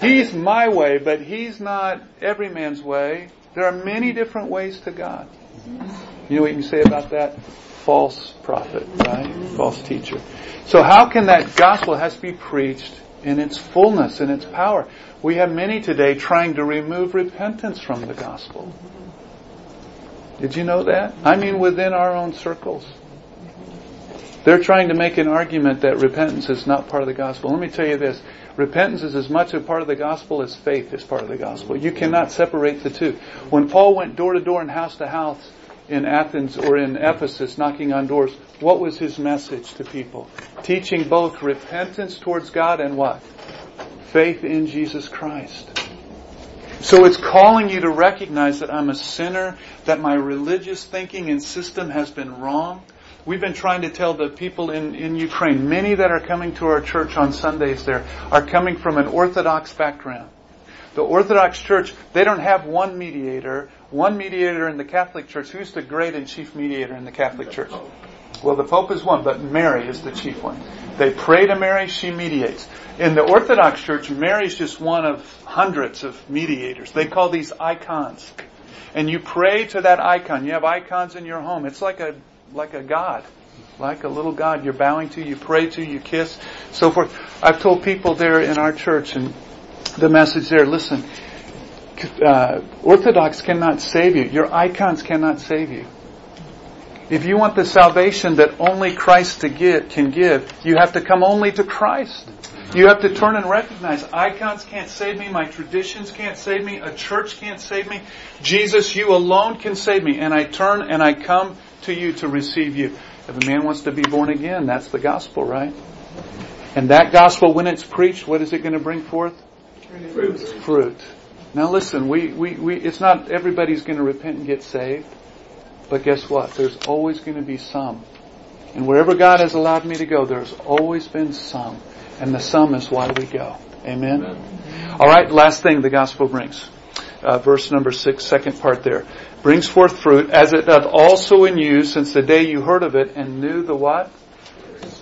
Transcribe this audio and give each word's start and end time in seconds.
he's 0.00 0.32
my 0.32 0.68
way, 0.68 0.98
but 0.98 1.20
he's 1.20 1.60
not 1.60 2.02
every 2.20 2.48
man's 2.48 2.82
way. 2.82 3.28
There 3.54 3.64
are 3.64 3.84
many 3.84 4.12
different 4.12 4.50
ways 4.50 4.80
to 4.80 4.90
God. 4.90 5.28
You 6.28 6.36
know 6.36 6.42
what 6.42 6.52
you 6.52 6.60
can 6.60 6.62
say 6.62 6.80
about 6.82 7.10
that? 7.10 7.38
False 7.84 8.32
prophet, 8.42 8.86
right? 9.06 9.30
False 9.56 9.80
teacher. 9.82 10.20
So 10.66 10.82
how 10.82 11.10
can 11.10 11.26
that 11.26 11.54
gospel 11.56 11.94
has 11.96 12.14
to 12.14 12.22
be 12.22 12.32
preached 12.32 12.92
in 13.22 13.38
its 13.38 13.58
fullness, 13.58 14.20
in 14.20 14.30
its 14.30 14.44
power? 14.44 14.88
We 15.22 15.36
have 15.36 15.52
many 15.52 15.80
today 15.80 16.14
trying 16.14 16.54
to 16.54 16.64
remove 16.64 17.14
repentance 17.14 17.80
from 17.80 18.02
the 18.02 18.14
gospel. 18.14 18.72
Did 20.40 20.56
you 20.56 20.64
know 20.64 20.84
that? 20.84 21.14
I 21.24 21.36
mean 21.36 21.58
within 21.58 21.92
our 21.92 22.14
own 22.14 22.32
circles. 22.32 22.86
They're 24.44 24.62
trying 24.62 24.88
to 24.88 24.94
make 24.94 25.16
an 25.16 25.28
argument 25.28 25.80
that 25.82 25.98
repentance 25.98 26.50
is 26.50 26.66
not 26.66 26.88
part 26.88 27.02
of 27.02 27.08
the 27.08 27.14
gospel. 27.14 27.50
Let 27.50 27.60
me 27.60 27.68
tell 27.68 27.86
you 27.86 27.96
this. 27.96 28.20
Repentance 28.56 29.02
is 29.02 29.16
as 29.16 29.28
much 29.28 29.52
a 29.52 29.60
part 29.60 29.82
of 29.82 29.88
the 29.88 29.96
gospel 29.96 30.40
as 30.40 30.54
faith 30.54 30.92
is 30.92 31.02
part 31.02 31.22
of 31.22 31.28
the 31.28 31.36
gospel. 31.36 31.76
You 31.76 31.90
cannot 31.90 32.30
separate 32.30 32.82
the 32.82 32.90
two. 32.90 33.18
When 33.50 33.68
Paul 33.68 33.96
went 33.96 34.14
door 34.14 34.34
to 34.34 34.40
door 34.40 34.60
and 34.60 34.70
house 34.70 34.96
to 34.96 35.08
house 35.08 35.50
in 35.88 36.04
Athens 36.04 36.56
or 36.56 36.76
in 36.76 36.96
Ephesus 36.96 37.58
knocking 37.58 37.92
on 37.92 38.06
doors, 38.06 38.32
what 38.60 38.78
was 38.78 38.96
his 38.96 39.18
message 39.18 39.74
to 39.74 39.84
people? 39.84 40.30
Teaching 40.62 41.08
both 41.08 41.42
repentance 41.42 42.18
towards 42.18 42.50
God 42.50 42.80
and 42.80 42.96
what? 42.96 43.20
Faith 44.12 44.44
in 44.44 44.68
Jesus 44.68 45.08
Christ. 45.08 45.80
So 46.80 47.06
it's 47.06 47.16
calling 47.16 47.70
you 47.70 47.80
to 47.80 47.90
recognize 47.90 48.60
that 48.60 48.72
I'm 48.72 48.90
a 48.90 48.94
sinner, 48.94 49.58
that 49.86 50.00
my 50.00 50.14
religious 50.14 50.84
thinking 50.84 51.30
and 51.30 51.42
system 51.42 51.90
has 51.90 52.10
been 52.10 52.40
wrong. 52.40 52.84
We've 53.26 53.40
been 53.40 53.54
trying 53.54 53.82
to 53.82 53.88
tell 53.88 54.12
the 54.12 54.28
people 54.28 54.70
in, 54.70 54.94
in 54.94 55.16
Ukraine, 55.16 55.66
many 55.68 55.94
that 55.94 56.10
are 56.10 56.20
coming 56.20 56.54
to 56.56 56.66
our 56.66 56.82
church 56.82 57.16
on 57.16 57.32
Sundays 57.32 57.86
there, 57.86 58.04
are 58.30 58.44
coming 58.44 58.76
from 58.76 58.98
an 58.98 59.06
Orthodox 59.06 59.72
background. 59.72 60.28
The 60.94 61.02
Orthodox 61.02 61.58
Church, 61.58 61.94
they 62.12 62.22
don't 62.22 62.40
have 62.40 62.66
one 62.66 62.98
mediator, 62.98 63.70
one 63.90 64.18
mediator 64.18 64.68
in 64.68 64.76
the 64.76 64.84
Catholic 64.84 65.28
Church. 65.28 65.48
Who's 65.48 65.72
the 65.72 65.80
great 65.80 66.14
and 66.14 66.28
chief 66.28 66.54
mediator 66.54 66.94
in 66.94 67.06
the 67.06 67.12
Catholic 67.12 67.50
Church? 67.50 67.72
Well, 68.42 68.56
the 68.56 68.64
Pope 68.64 68.90
is 68.90 69.02
one, 69.02 69.24
but 69.24 69.40
Mary 69.40 69.88
is 69.88 70.02
the 70.02 70.12
chief 70.12 70.42
one. 70.42 70.60
They 70.98 71.10
pray 71.10 71.46
to 71.46 71.56
Mary, 71.56 71.88
she 71.88 72.10
mediates. 72.10 72.68
In 72.98 73.14
the 73.14 73.22
Orthodox 73.22 73.80
Church, 73.82 74.10
Mary 74.10 74.46
is 74.46 74.56
just 74.56 74.80
one 74.80 75.06
of 75.06 75.42
hundreds 75.44 76.04
of 76.04 76.28
mediators. 76.28 76.92
They 76.92 77.06
call 77.06 77.30
these 77.30 77.52
icons. 77.52 78.30
And 78.94 79.08
you 79.08 79.18
pray 79.18 79.64
to 79.68 79.80
that 79.80 79.98
icon. 79.98 80.44
You 80.44 80.52
have 80.52 80.64
icons 80.64 81.16
in 81.16 81.24
your 81.24 81.40
home. 81.40 81.64
It's 81.64 81.80
like 81.82 82.00
a, 82.00 82.14
like 82.54 82.72
a 82.72 82.82
God. 82.82 83.24
Like 83.80 84.04
a 84.04 84.08
little 84.08 84.30
God 84.30 84.64
you're 84.64 84.72
bowing 84.72 85.08
to, 85.10 85.22
you 85.22 85.34
pray 85.34 85.68
to, 85.70 85.84
you 85.84 85.98
kiss, 85.98 86.38
so 86.70 86.92
forth. 86.92 87.12
I've 87.42 87.60
told 87.60 87.82
people 87.82 88.14
there 88.14 88.40
in 88.40 88.58
our 88.58 88.72
church 88.72 89.16
and 89.16 89.34
the 89.98 90.08
message 90.08 90.48
there, 90.48 90.64
listen, 90.64 91.02
uh, 92.24 92.60
Orthodox 92.84 93.42
cannot 93.42 93.80
save 93.80 94.14
you. 94.14 94.22
Your 94.24 94.54
icons 94.54 95.02
cannot 95.02 95.40
save 95.40 95.72
you. 95.72 95.84
If 97.10 97.24
you 97.24 97.36
want 97.36 97.56
the 97.56 97.64
salvation 97.64 98.36
that 98.36 98.60
only 98.60 98.94
Christ 98.94 99.40
to 99.40 99.48
give, 99.48 99.88
can 99.88 100.10
give, 100.10 100.52
you 100.62 100.76
have 100.76 100.92
to 100.92 101.00
come 101.00 101.24
only 101.24 101.50
to 101.52 101.64
Christ. 101.64 102.28
You 102.74 102.88
have 102.88 103.02
to 103.02 103.14
turn 103.14 103.36
and 103.36 103.48
recognize 103.48 104.02
icons 104.12 104.64
can't 104.64 104.88
save 104.88 105.16
me, 105.16 105.28
my 105.28 105.44
traditions 105.44 106.10
can't 106.10 106.36
save 106.36 106.64
me, 106.64 106.78
a 106.78 106.92
church 106.92 107.38
can't 107.38 107.60
save 107.60 107.88
me. 107.88 108.00
Jesus, 108.42 108.96
you 108.96 109.14
alone 109.14 109.58
can 109.58 109.76
save 109.76 110.02
me. 110.02 110.18
And 110.18 110.34
I 110.34 110.42
turn 110.42 110.90
and 110.90 111.00
I 111.00 111.14
come 111.14 111.56
to 111.82 111.94
you 111.94 112.14
to 112.14 112.28
receive 112.28 112.74
you. 112.74 112.86
If 113.28 113.30
a 113.30 113.46
man 113.46 113.64
wants 113.64 113.82
to 113.82 113.92
be 113.92 114.02
born 114.02 114.28
again, 114.28 114.66
that's 114.66 114.88
the 114.88 114.98
gospel, 114.98 115.44
right? 115.44 115.72
And 116.74 116.90
that 116.90 117.12
gospel, 117.12 117.54
when 117.54 117.68
it's 117.68 117.84
preached, 117.84 118.26
what 118.26 118.42
is 118.42 118.52
it 118.52 118.58
going 118.58 118.72
to 118.72 118.80
bring 118.80 119.02
forth? 119.02 119.40
Fruit. 120.12 120.40
Fruit. 120.40 121.00
Now 121.54 121.70
listen, 121.70 122.08
we, 122.08 122.32
we, 122.32 122.54
we, 122.56 122.76
it's 122.76 122.98
not 122.98 123.30
everybody's 123.30 123.82
going 123.82 123.98
to 123.98 124.02
repent 124.02 124.38
and 124.38 124.46
get 124.46 124.64
saved. 124.64 125.06
But 125.88 126.02
guess 126.02 126.28
what? 126.28 126.54
There's 126.54 126.76
always 126.88 127.20
going 127.20 127.36
to 127.36 127.42
be 127.42 127.56
some. 127.56 128.02
And 128.74 128.88
wherever 128.88 129.14
God 129.14 129.38
has 129.38 129.54
allowed 129.54 129.84
me 129.84 129.94
to 129.94 130.06
go, 130.06 130.24
there's 130.24 130.52
always 130.54 131.06
been 131.06 131.32
some. 131.32 131.80
And 132.20 132.34
the 132.34 132.40
sum 132.40 132.74
is 132.74 132.90
why 132.90 133.08
we 133.16 133.26
go. 133.26 133.56
Amen? 133.84 134.24
Amen. 134.24 134.96
All 135.00 135.08
right, 135.08 135.30
last 135.30 135.62
thing 135.62 135.80
the 135.80 135.90
gospel 135.90 136.28
brings. 136.28 136.68
Uh, 137.22 137.38
verse 137.38 137.70
number 137.70 137.90
six, 137.90 138.24
second 138.24 138.60
part 138.60 138.82
there. 138.82 139.06
Brings 139.42 139.66
forth 139.66 139.98
fruit, 139.98 140.30
as 140.30 140.52
it 140.52 140.66
doth 140.66 140.86
also 140.86 141.44
in 141.44 141.58
you 141.58 141.84
since 141.84 142.12
the 142.12 142.22
day 142.22 142.46
you 142.46 142.60
heard 142.60 142.82
of 142.82 142.94
it 142.94 143.16
and 143.16 143.40
knew 143.40 143.62
the 143.62 143.74
what? 143.74 144.10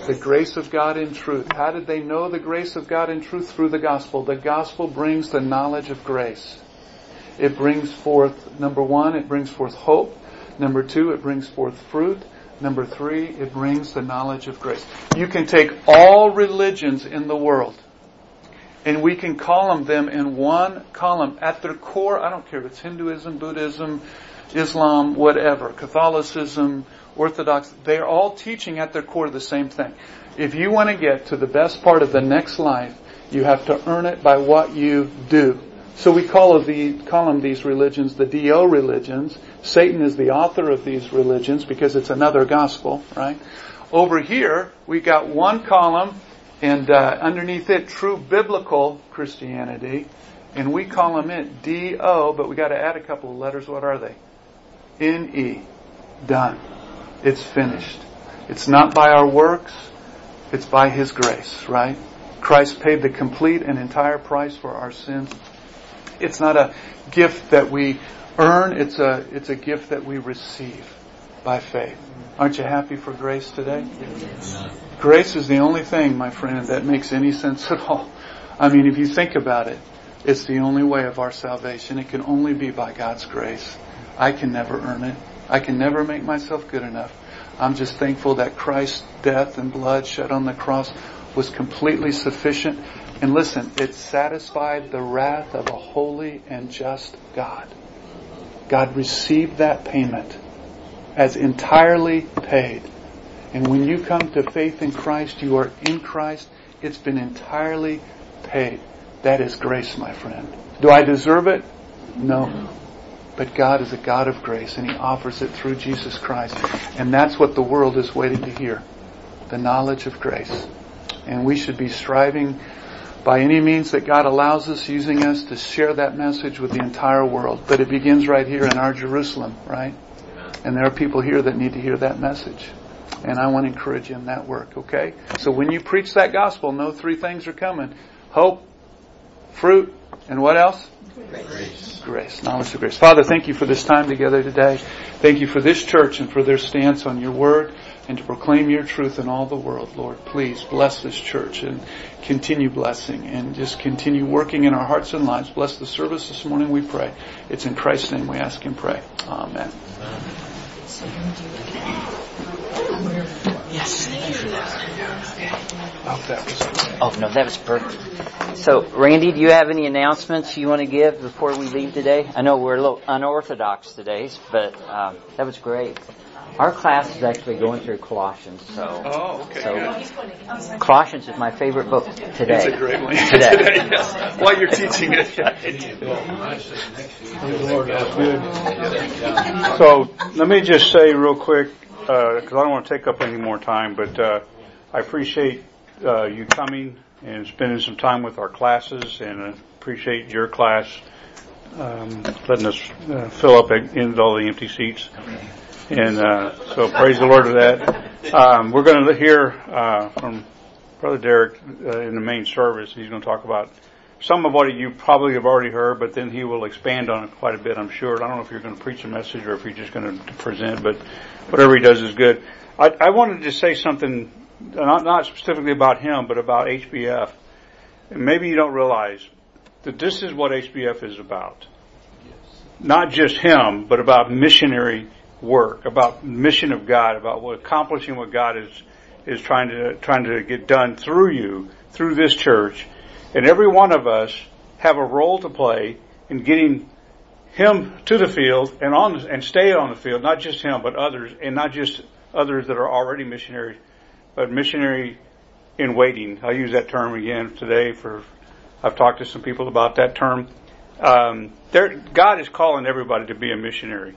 The 0.06 0.14
grace 0.14 0.56
of 0.56 0.70
God 0.70 0.96
in 0.96 1.14
truth. 1.14 1.48
How 1.52 1.70
did 1.70 1.86
they 1.86 2.00
know 2.00 2.28
the 2.28 2.38
grace 2.38 2.76
of 2.76 2.88
God 2.88 3.10
in 3.10 3.20
truth? 3.20 3.52
Through 3.52 3.70
the 3.70 3.78
gospel. 3.78 4.24
The 4.24 4.36
gospel 4.36 4.88
brings 4.88 5.30
the 5.30 5.40
knowledge 5.40 5.90
of 5.90 6.02
grace. 6.04 6.60
It 7.38 7.56
brings 7.56 7.92
forth, 7.92 8.58
number 8.58 8.82
one, 8.82 9.16
it 9.16 9.28
brings 9.28 9.50
forth 9.50 9.74
hope. 9.74 10.16
Number 10.58 10.82
two, 10.82 11.10
it 11.10 11.22
brings 11.22 11.48
forth 11.48 11.80
fruit. 11.90 12.22
Number 12.62 12.86
three, 12.86 13.26
it 13.26 13.52
brings 13.52 13.92
the 13.92 14.02
knowledge 14.02 14.46
of 14.46 14.60
grace. 14.60 14.86
You 15.16 15.26
can 15.26 15.46
take 15.46 15.72
all 15.88 16.30
religions 16.30 17.04
in 17.04 17.26
the 17.26 17.36
world 17.36 17.74
and 18.84 19.02
we 19.02 19.16
can 19.16 19.36
column 19.36 19.84
them 19.84 20.08
in 20.08 20.36
one 20.36 20.84
column. 20.92 21.38
At 21.40 21.60
their 21.62 21.74
core, 21.74 22.20
I 22.20 22.30
don't 22.30 22.46
care 22.48 22.60
if 22.60 22.66
it's 22.66 22.78
Hinduism, 22.78 23.38
Buddhism, 23.38 24.00
Islam, 24.54 25.16
whatever, 25.16 25.72
Catholicism, 25.72 26.84
Orthodox, 27.16 27.72
they're 27.82 28.06
all 28.06 28.34
teaching 28.34 28.78
at 28.78 28.92
their 28.92 29.02
core 29.02 29.28
the 29.28 29.40
same 29.40 29.68
thing. 29.68 29.92
If 30.38 30.54
you 30.54 30.70
want 30.70 30.88
to 30.88 30.96
get 30.96 31.26
to 31.26 31.36
the 31.36 31.48
best 31.48 31.82
part 31.82 32.02
of 32.02 32.12
the 32.12 32.20
next 32.20 32.60
life, 32.60 32.96
you 33.32 33.42
have 33.44 33.66
to 33.66 33.88
earn 33.88 34.06
it 34.06 34.22
by 34.22 34.36
what 34.36 34.72
you 34.72 35.10
do. 35.28 35.58
So 35.96 36.10
we 36.10 36.26
call, 36.26 36.58
the, 36.60 36.94
call 37.04 37.26
them 37.26 37.40
these 37.40 37.64
religions 37.64 38.14
the 38.14 38.26
DO 38.26 38.66
religions. 38.66 39.36
Satan 39.62 40.02
is 40.02 40.16
the 40.16 40.30
author 40.30 40.70
of 40.70 40.84
these 40.84 41.12
religions 41.12 41.64
because 41.64 41.96
it's 41.96 42.10
another 42.10 42.44
gospel, 42.44 43.02
right? 43.16 43.40
Over 43.92 44.20
here, 44.20 44.72
we 44.86 45.00
got 45.00 45.28
one 45.28 45.64
column 45.64 46.20
and 46.62 46.90
uh, 46.90 47.18
underneath 47.20 47.68
it, 47.70 47.88
true 47.88 48.16
biblical 48.16 49.00
Christianity. 49.10 50.06
And 50.54 50.72
we 50.72 50.84
call 50.84 51.16
them 51.16 51.30
it 51.30 51.62
D-O, 51.62 52.32
but 52.32 52.48
we 52.48 52.56
got 52.56 52.68
to 52.68 52.78
add 52.78 52.96
a 52.96 53.00
couple 53.00 53.30
of 53.30 53.36
letters. 53.36 53.66
What 53.66 53.84
are 53.84 53.98
they? 53.98 54.14
N-E. 55.00 55.62
Done. 56.26 56.60
It's 57.24 57.42
finished. 57.42 57.98
It's 58.48 58.68
not 58.68 58.94
by 58.94 59.10
our 59.10 59.26
works. 59.26 59.72
It's 60.52 60.66
by 60.66 60.88
His 60.88 61.12
grace, 61.12 61.68
right? 61.68 61.96
Christ 62.40 62.80
paid 62.80 63.02
the 63.02 63.08
complete 63.08 63.62
and 63.62 63.78
entire 63.78 64.18
price 64.18 64.56
for 64.56 64.72
our 64.72 64.92
sins. 64.92 65.30
It's 66.22 66.40
not 66.40 66.56
a 66.56 66.74
gift 67.10 67.50
that 67.50 67.70
we 67.70 67.98
earn. 68.38 68.80
It's 68.80 68.98
a, 68.98 69.26
it's 69.32 69.48
a 69.48 69.56
gift 69.56 69.90
that 69.90 70.04
we 70.04 70.18
receive 70.18 70.94
by 71.44 71.58
faith. 71.58 71.98
Aren't 72.38 72.58
you 72.58 72.64
happy 72.64 72.96
for 72.96 73.12
grace 73.12 73.50
today? 73.50 73.84
Yes. 74.00 74.56
Grace 75.00 75.36
is 75.36 75.48
the 75.48 75.58
only 75.58 75.82
thing, 75.82 76.16
my 76.16 76.30
friend, 76.30 76.66
that 76.68 76.84
makes 76.84 77.12
any 77.12 77.32
sense 77.32 77.70
at 77.70 77.80
all. 77.80 78.10
I 78.58 78.68
mean, 78.68 78.86
if 78.86 78.96
you 78.98 79.06
think 79.06 79.34
about 79.34 79.68
it, 79.68 79.78
it's 80.24 80.44
the 80.44 80.58
only 80.58 80.84
way 80.84 81.04
of 81.04 81.18
our 81.18 81.32
salvation. 81.32 81.98
It 81.98 82.08
can 82.08 82.22
only 82.22 82.54
be 82.54 82.70
by 82.70 82.92
God's 82.92 83.24
grace. 83.26 83.76
I 84.16 84.32
can 84.32 84.52
never 84.52 84.80
earn 84.80 85.02
it. 85.02 85.16
I 85.48 85.58
can 85.58 85.78
never 85.78 86.04
make 86.04 86.22
myself 86.22 86.68
good 86.68 86.82
enough. 86.82 87.12
I'm 87.58 87.74
just 87.74 87.96
thankful 87.98 88.36
that 88.36 88.56
Christ's 88.56 89.02
death 89.22 89.58
and 89.58 89.72
blood 89.72 90.06
shed 90.06 90.30
on 90.30 90.44
the 90.44 90.54
cross 90.54 90.92
was 91.34 91.50
completely 91.50 92.12
sufficient. 92.12 92.78
And 93.22 93.34
listen, 93.34 93.70
it 93.78 93.94
satisfied 93.94 94.90
the 94.90 95.00
wrath 95.00 95.54
of 95.54 95.68
a 95.68 95.76
holy 95.76 96.42
and 96.48 96.72
just 96.72 97.16
God. 97.36 97.72
God 98.68 98.96
received 98.96 99.58
that 99.58 99.84
payment 99.84 100.36
as 101.14 101.36
entirely 101.36 102.22
paid. 102.22 102.82
And 103.54 103.68
when 103.68 103.86
you 103.86 104.02
come 104.02 104.32
to 104.32 104.50
faith 104.50 104.82
in 104.82 104.90
Christ, 104.90 105.40
you 105.40 105.56
are 105.58 105.70
in 105.82 106.00
Christ. 106.00 106.48
It's 106.82 106.98
been 106.98 107.16
entirely 107.16 108.00
paid. 108.42 108.80
That 109.22 109.40
is 109.40 109.54
grace, 109.54 109.96
my 109.96 110.12
friend. 110.12 110.52
Do 110.80 110.90
I 110.90 111.02
deserve 111.02 111.46
it? 111.46 111.64
No. 112.16 112.70
But 113.36 113.54
God 113.54 113.82
is 113.82 113.92
a 113.92 113.98
God 113.98 114.26
of 114.26 114.42
grace 114.42 114.78
and 114.78 114.90
He 114.90 114.96
offers 114.96 115.42
it 115.42 115.50
through 115.50 115.76
Jesus 115.76 116.18
Christ. 116.18 116.56
And 116.98 117.14
that's 117.14 117.38
what 117.38 117.54
the 117.54 117.62
world 117.62 117.96
is 117.98 118.12
waiting 118.16 118.40
to 118.40 118.50
hear. 118.50 118.82
The 119.48 119.58
knowledge 119.58 120.06
of 120.06 120.18
grace. 120.18 120.66
And 121.24 121.44
we 121.44 121.56
should 121.56 121.76
be 121.76 121.88
striving 121.88 122.58
by 123.24 123.40
any 123.40 123.60
means 123.60 123.92
that 123.92 124.04
God 124.04 124.26
allows 124.26 124.68
us, 124.68 124.88
using 124.88 125.24
us 125.24 125.44
to 125.44 125.56
share 125.56 125.94
that 125.94 126.16
message 126.16 126.58
with 126.58 126.72
the 126.72 126.82
entire 126.82 127.24
world. 127.24 127.64
But 127.68 127.80
it 127.80 127.88
begins 127.88 128.26
right 128.26 128.46
here 128.46 128.64
in 128.64 128.78
our 128.78 128.92
Jerusalem, 128.92 129.56
right? 129.66 129.94
And 130.64 130.76
there 130.76 130.84
are 130.84 130.90
people 130.90 131.20
here 131.20 131.40
that 131.40 131.56
need 131.56 131.74
to 131.74 131.80
hear 131.80 131.96
that 131.98 132.18
message. 132.18 132.68
And 133.24 133.38
I 133.38 133.46
want 133.48 133.66
to 133.66 133.72
encourage 133.72 134.10
you 134.10 134.16
in 134.16 134.26
that 134.26 134.46
work, 134.48 134.76
okay? 134.76 135.14
So 135.38 135.52
when 135.52 135.70
you 135.70 135.80
preach 135.80 136.14
that 136.14 136.32
gospel, 136.32 136.72
know 136.72 136.90
three 136.90 137.16
things 137.16 137.46
are 137.46 137.52
coming. 137.52 137.94
Hope, 138.30 138.66
fruit, 139.52 139.94
and 140.28 140.40
what 140.40 140.56
else? 140.56 140.88
Grace. 141.14 142.00
Grace. 142.04 142.42
Knowledge 142.42 142.74
of 142.74 142.80
grace. 142.80 142.96
Father, 142.96 143.22
thank 143.22 143.46
you 143.46 143.54
for 143.54 143.66
this 143.66 143.84
time 143.84 144.08
together 144.08 144.42
today. 144.42 144.78
Thank 145.20 145.40
you 145.40 145.46
for 145.46 145.60
this 145.60 145.84
church 145.84 146.18
and 146.18 146.32
for 146.32 146.42
their 146.42 146.58
stance 146.58 147.06
on 147.06 147.20
your 147.20 147.30
word 147.30 147.72
and 148.08 148.18
to 148.18 148.24
proclaim 148.24 148.68
your 148.68 148.82
truth 148.82 149.18
in 149.18 149.28
all 149.28 149.46
the 149.46 149.56
world, 149.56 149.96
Lord. 149.96 150.24
Please 150.24 150.64
bless 150.64 151.02
this 151.02 151.18
church 151.18 151.62
and 151.62 151.80
continue 152.22 152.70
blessing 152.70 153.26
and 153.26 153.54
just 153.54 153.78
continue 153.78 154.26
working 154.26 154.64
in 154.64 154.74
our 154.74 154.84
hearts 154.86 155.14
and 155.14 155.24
lives. 155.24 155.50
Bless 155.50 155.78
the 155.78 155.86
service 155.86 156.28
this 156.28 156.44
morning, 156.44 156.70
we 156.70 156.82
pray. 156.82 157.14
It's 157.48 157.66
in 157.66 157.74
Christ's 157.74 158.12
name 158.12 158.26
we 158.26 158.38
ask 158.38 158.64
and 158.64 158.76
pray. 158.76 159.02
Amen. 159.26 159.70
Yes, 163.70 164.08
Oh, 167.00 167.16
no, 167.18 167.28
that 167.32 167.44
was 167.44 167.56
perfect. 167.56 168.56
So, 168.58 168.86
Randy, 168.90 169.32
do 169.32 169.40
you 169.40 169.50
have 169.50 169.70
any 169.70 169.86
announcements 169.86 170.56
you 170.56 170.68
want 170.68 170.80
to 170.80 170.86
give 170.86 171.20
before 171.20 171.56
we 171.56 171.66
leave 171.66 171.94
today? 171.94 172.30
I 172.34 172.42
know 172.42 172.58
we're 172.58 172.76
a 172.76 172.80
little 172.80 173.00
unorthodox 173.08 173.92
today, 173.94 174.28
but 174.50 174.74
um, 174.88 175.16
that 175.36 175.46
was 175.46 175.58
great. 175.58 175.98
Our 176.58 176.72
class 176.72 177.16
is 177.16 177.22
actually 177.22 177.56
going 177.56 177.80
through 177.80 177.98
Colossians, 177.98 178.62
so. 178.74 179.02
Oh, 179.04 179.42
okay. 179.50 179.62
So, 179.62 180.78
Colossians 180.78 181.28
is 181.28 181.36
my 181.38 181.50
favorite 181.50 181.88
book 181.88 182.06
today. 182.36 182.66
It's 182.66 182.66
a 182.66 182.76
great 182.76 183.02
one. 183.02 183.16
Today. 183.16 183.50
today 183.56 183.88
yes. 183.90 184.38
While 184.38 184.58
you're 184.58 184.68
teaching 184.68 185.12
it. 185.14 185.28
So 189.78 190.10
let 190.34 190.48
me 190.48 190.60
just 190.60 190.92
say 190.92 191.14
real 191.14 191.36
quick, 191.36 191.68
because 191.90 192.52
I 192.52 192.62
don't 192.62 192.70
want 192.70 192.86
to 192.86 192.98
take 192.98 193.06
up 193.06 193.22
any 193.22 193.38
more 193.38 193.58
time, 193.58 193.94
but 193.94 194.18
uh, 194.18 194.40
I 194.92 195.00
appreciate 195.00 195.64
uh, 196.04 196.24
you 196.26 196.44
coming 196.44 196.98
and 197.22 197.46
spending 197.46 197.80
some 197.80 197.96
time 197.96 198.22
with 198.22 198.38
our 198.38 198.48
classes, 198.48 199.20
and 199.20 199.54
appreciate 199.80 200.30
your 200.30 200.48
class 200.48 201.00
um, 201.78 202.22
letting 202.48 202.66
us 202.66 202.90
uh, 203.08 203.28
fill 203.30 203.56
up 203.56 203.70
in 203.70 204.18
all 204.20 204.36
the 204.38 204.46
empty 204.46 204.68
seats. 204.68 205.08
And 205.92 206.18
uh, 206.18 206.74
so 206.74 206.90
praise 206.90 207.18
the 207.18 207.26
Lord 207.26 207.44
for 207.44 207.52
that. 207.52 208.34
Um, 208.34 208.70
we're 208.70 208.82
going 208.82 209.04
to 209.04 209.14
hear 209.14 209.50
uh, 209.50 210.08
from 210.08 210.42
Brother 211.02 211.18
Derek 211.18 211.60
uh, 211.84 212.00
in 212.00 212.14
the 212.14 212.20
main 212.22 212.46
service. 212.46 212.94
He's 212.94 213.10
going 213.10 213.20
to 213.20 213.26
talk 213.26 213.44
about 213.44 213.70
some 214.22 214.46
of 214.46 214.54
what 214.54 214.72
you 214.72 214.92
probably 214.92 215.34
have 215.34 215.44
already 215.44 215.68
heard, 215.68 216.00
but 216.00 216.14
then 216.14 216.30
he 216.30 216.44
will 216.44 216.64
expand 216.64 217.10
on 217.10 217.24
it 217.24 217.30
quite 217.32 217.56
a 217.56 217.58
bit, 217.58 217.76
I'm 217.76 217.90
sure. 217.90 218.24
I 218.24 218.26
don't 218.26 218.38
know 218.38 218.42
if 218.42 218.50
you're 218.50 218.60
going 218.60 218.74
to 218.74 218.82
preach 218.82 219.04
a 219.04 219.06
message 219.06 219.44
or 219.44 219.52
if 219.52 219.64
you're 219.64 219.74
just 219.74 219.92
going 219.92 220.18
to 220.18 220.32
present, 220.36 220.82
but 220.82 220.96
whatever 221.50 221.76
he 221.76 221.82
does 221.82 222.00
is 222.00 222.14
good. 222.14 222.42
I, 222.78 222.88
I 222.98 223.10
wanted 223.10 223.42
to 223.42 223.52
say 223.52 223.74
something, 223.74 224.32
not, 224.60 225.04
not 225.04 225.26
specifically 225.26 225.72
about 225.72 226.00
him, 226.00 226.26
but 226.26 226.38
about 226.38 226.68
HBF. 226.68 227.32
And 228.08 228.24
maybe 228.24 228.48
you 228.48 228.56
don't 228.56 228.72
realize 228.72 229.28
that 229.82 229.98
this 229.98 230.22
is 230.22 230.32
what 230.32 230.52
HBF 230.52 231.04
is 231.04 231.18
about. 231.18 231.66
Not 232.80 233.10
just 233.10 233.36
him, 233.36 233.88
but 233.88 234.00
about 234.00 234.32
missionary 234.32 235.10
work, 235.42 235.84
about 235.84 236.24
mission 236.24 236.72
of 236.72 236.86
God, 236.86 237.16
about 237.16 237.42
what, 237.42 237.58
accomplishing 237.58 238.16
what 238.16 238.30
God 238.30 238.56
is 238.56 238.82
is 239.26 239.40
trying 239.40 239.68
to 239.68 239.94
trying 239.96 240.24
to 240.24 240.42
get 240.42 240.66
done 240.66 240.96
through 240.96 241.32
you, 241.32 241.68
through 241.90 242.14
this 242.14 242.34
church, 242.34 242.86
and 243.34 243.46
every 243.46 243.68
one 243.68 243.92
of 243.92 244.06
us 244.06 244.36
have 244.78 244.96
a 244.96 245.04
role 245.04 245.38
to 245.38 245.48
play 245.48 245.96
in 246.28 246.42
getting 246.42 246.88
him 247.52 247.92
to 248.06 248.18
the 248.18 248.26
field 248.26 248.78
and 248.80 248.94
on 248.94 249.16
and 249.28 249.44
stay 249.44 249.72
on 249.72 249.90
the 249.90 249.96
field, 249.96 250.22
not 250.22 250.40
just 250.40 250.62
him, 250.62 250.82
but 250.82 250.96
others, 250.96 251.32
and 251.42 251.54
not 251.54 251.72
just 251.72 252.02
others 252.34 252.66
that 252.66 252.76
are 252.76 252.90
already 252.90 253.24
missionaries, 253.24 253.78
but 254.34 254.50
missionary 254.50 255.18
in 255.78 255.94
waiting. 255.94 256.38
I'll 256.42 256.54
use 256.54 256.72
that 256.72 256.88
term 256.88 257.14
again 257.14 257.54
today 257.56 257.92
for 257.92 258.22
I've 258.82 258.96
talked 258.96 259.18
to 259.18 259.24
some 259.24 259.42
people 259.42 259.68
about 259.68 259.96
that 259.96 260.14
term. 260.16 260.48
Um, 260.98 261.52
God 261.72 262.40
is 262.40 262.48
calling 262.48 262.86
everybody 262.86 263.26
to 263.26 263.34
be 263.34 263.52
a 263.52 263.56
missionary. 263.56 264.14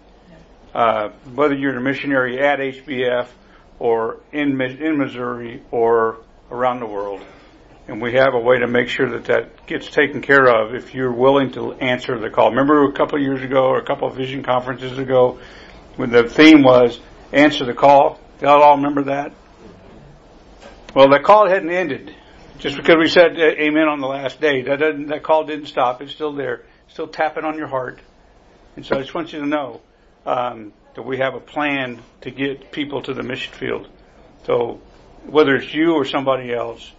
Uh, 0.76 1.08
whether 1.34 1.56
you're 1.56 1.74
a 1.78 1.82
missionary 1.82 2.38
at 2.38 2.60
HBF 2.60 3.30
or 3.80 4.20
in 4.34 4.60
in 4.62 4.98
Missouri 4.98 5.64
or 5.72 6.18
around 6.52 6.82
the 6.82 6.86
world, 6.86 7.24
and 7.88 8.02
we 8.02 8.12
have 8.16 8.34
a 8.34 8.40
way 8.40 8.60
to 8.60 8.68
make 8.68 8.90
sure 8.90 9.10
that 9.12 9.24
that 9.24 9.66
gets 9.68 9.90
taken 9.90 10.22
care 10.22 10.46
of 10.46 10.76
if 10.76 10.94
you're 10.94 11.14
willing 11.14 11.54
to 11.54 11.72
answer 11.76 12.20
the 12.20 12.30
call. 12.30 12.50
Remember 12.50 12.84
a 12.90 12.92
couple 12.92 13.18
of 13.18 13.24
years 13.24 13.42
ago 13.42 13.68
or 13.68 13.78
a 13.78 13.86
couple 13.86 14.10
of 14.10 14.18
vision 14.18 14.44
conferences 14.44 14.98
ago 14.98 15.40
when 15.96 16.10
the 16.10 16.24
theme 16.28 16.62
was 16.62 17.00
answer 17.32 17.64
the 17.64 17.74
call? 17.74 18.20
Y'all 18.42 18.62
all 18.62 18.76
remember 18.76 19.04
that? 19.04 19.32
Well, 20.94 21.08
that 21.12 21.24
call 21.24 21.48
hadn't 21.48 21.72
ended. 21.72 22.14
Just 22.60 22.76
because 22.76 22.98
we 23.00 23.08
said 23.08 23.38
amen 23.38 23.88
on 23.88 24.02
the 24.02 24.08
last 24.08 24.42
day, 24.42 24.64
that 24.64 24.80
that 25.08 25.24
call 25.24 25.46
didn't 25.46 25.68
stop. 25.68 26.02
It's 26.02 26.12
still 26.12 26.34
there, 26.34 26.64
still 26.90 27.08
tapping 27.08 27.46
on 27.46 27.58
your 27.58 27.68
heart. 27.68 28.02
And 28.76 28.86
so 28.86 28.98
I 28.98 29.00
just 29.00 29.16
want 29.16 29.32
you 29.32 29.40
to 29.40 29.46
know 29.46 29.80
um, 30.26 30.74
that 30.96 31.04
we 31.04 31.18
have 31.18 31.36
a 31.36 31.40
plan 31.40 32.02
to 32.22 32.32
get 32.32 32.72
people 32.72 33.02
to 33.04 33.14
the 33.14 33.24
mission 33.24 33.54
field. 33.54 33.88
So 34.46 34.82
whether 35.26 35.56
it's 35.56 35.74
you 35.74 35.94
or 35.94 36.06
somebody 36.06 36.54
else, 36.54 36.92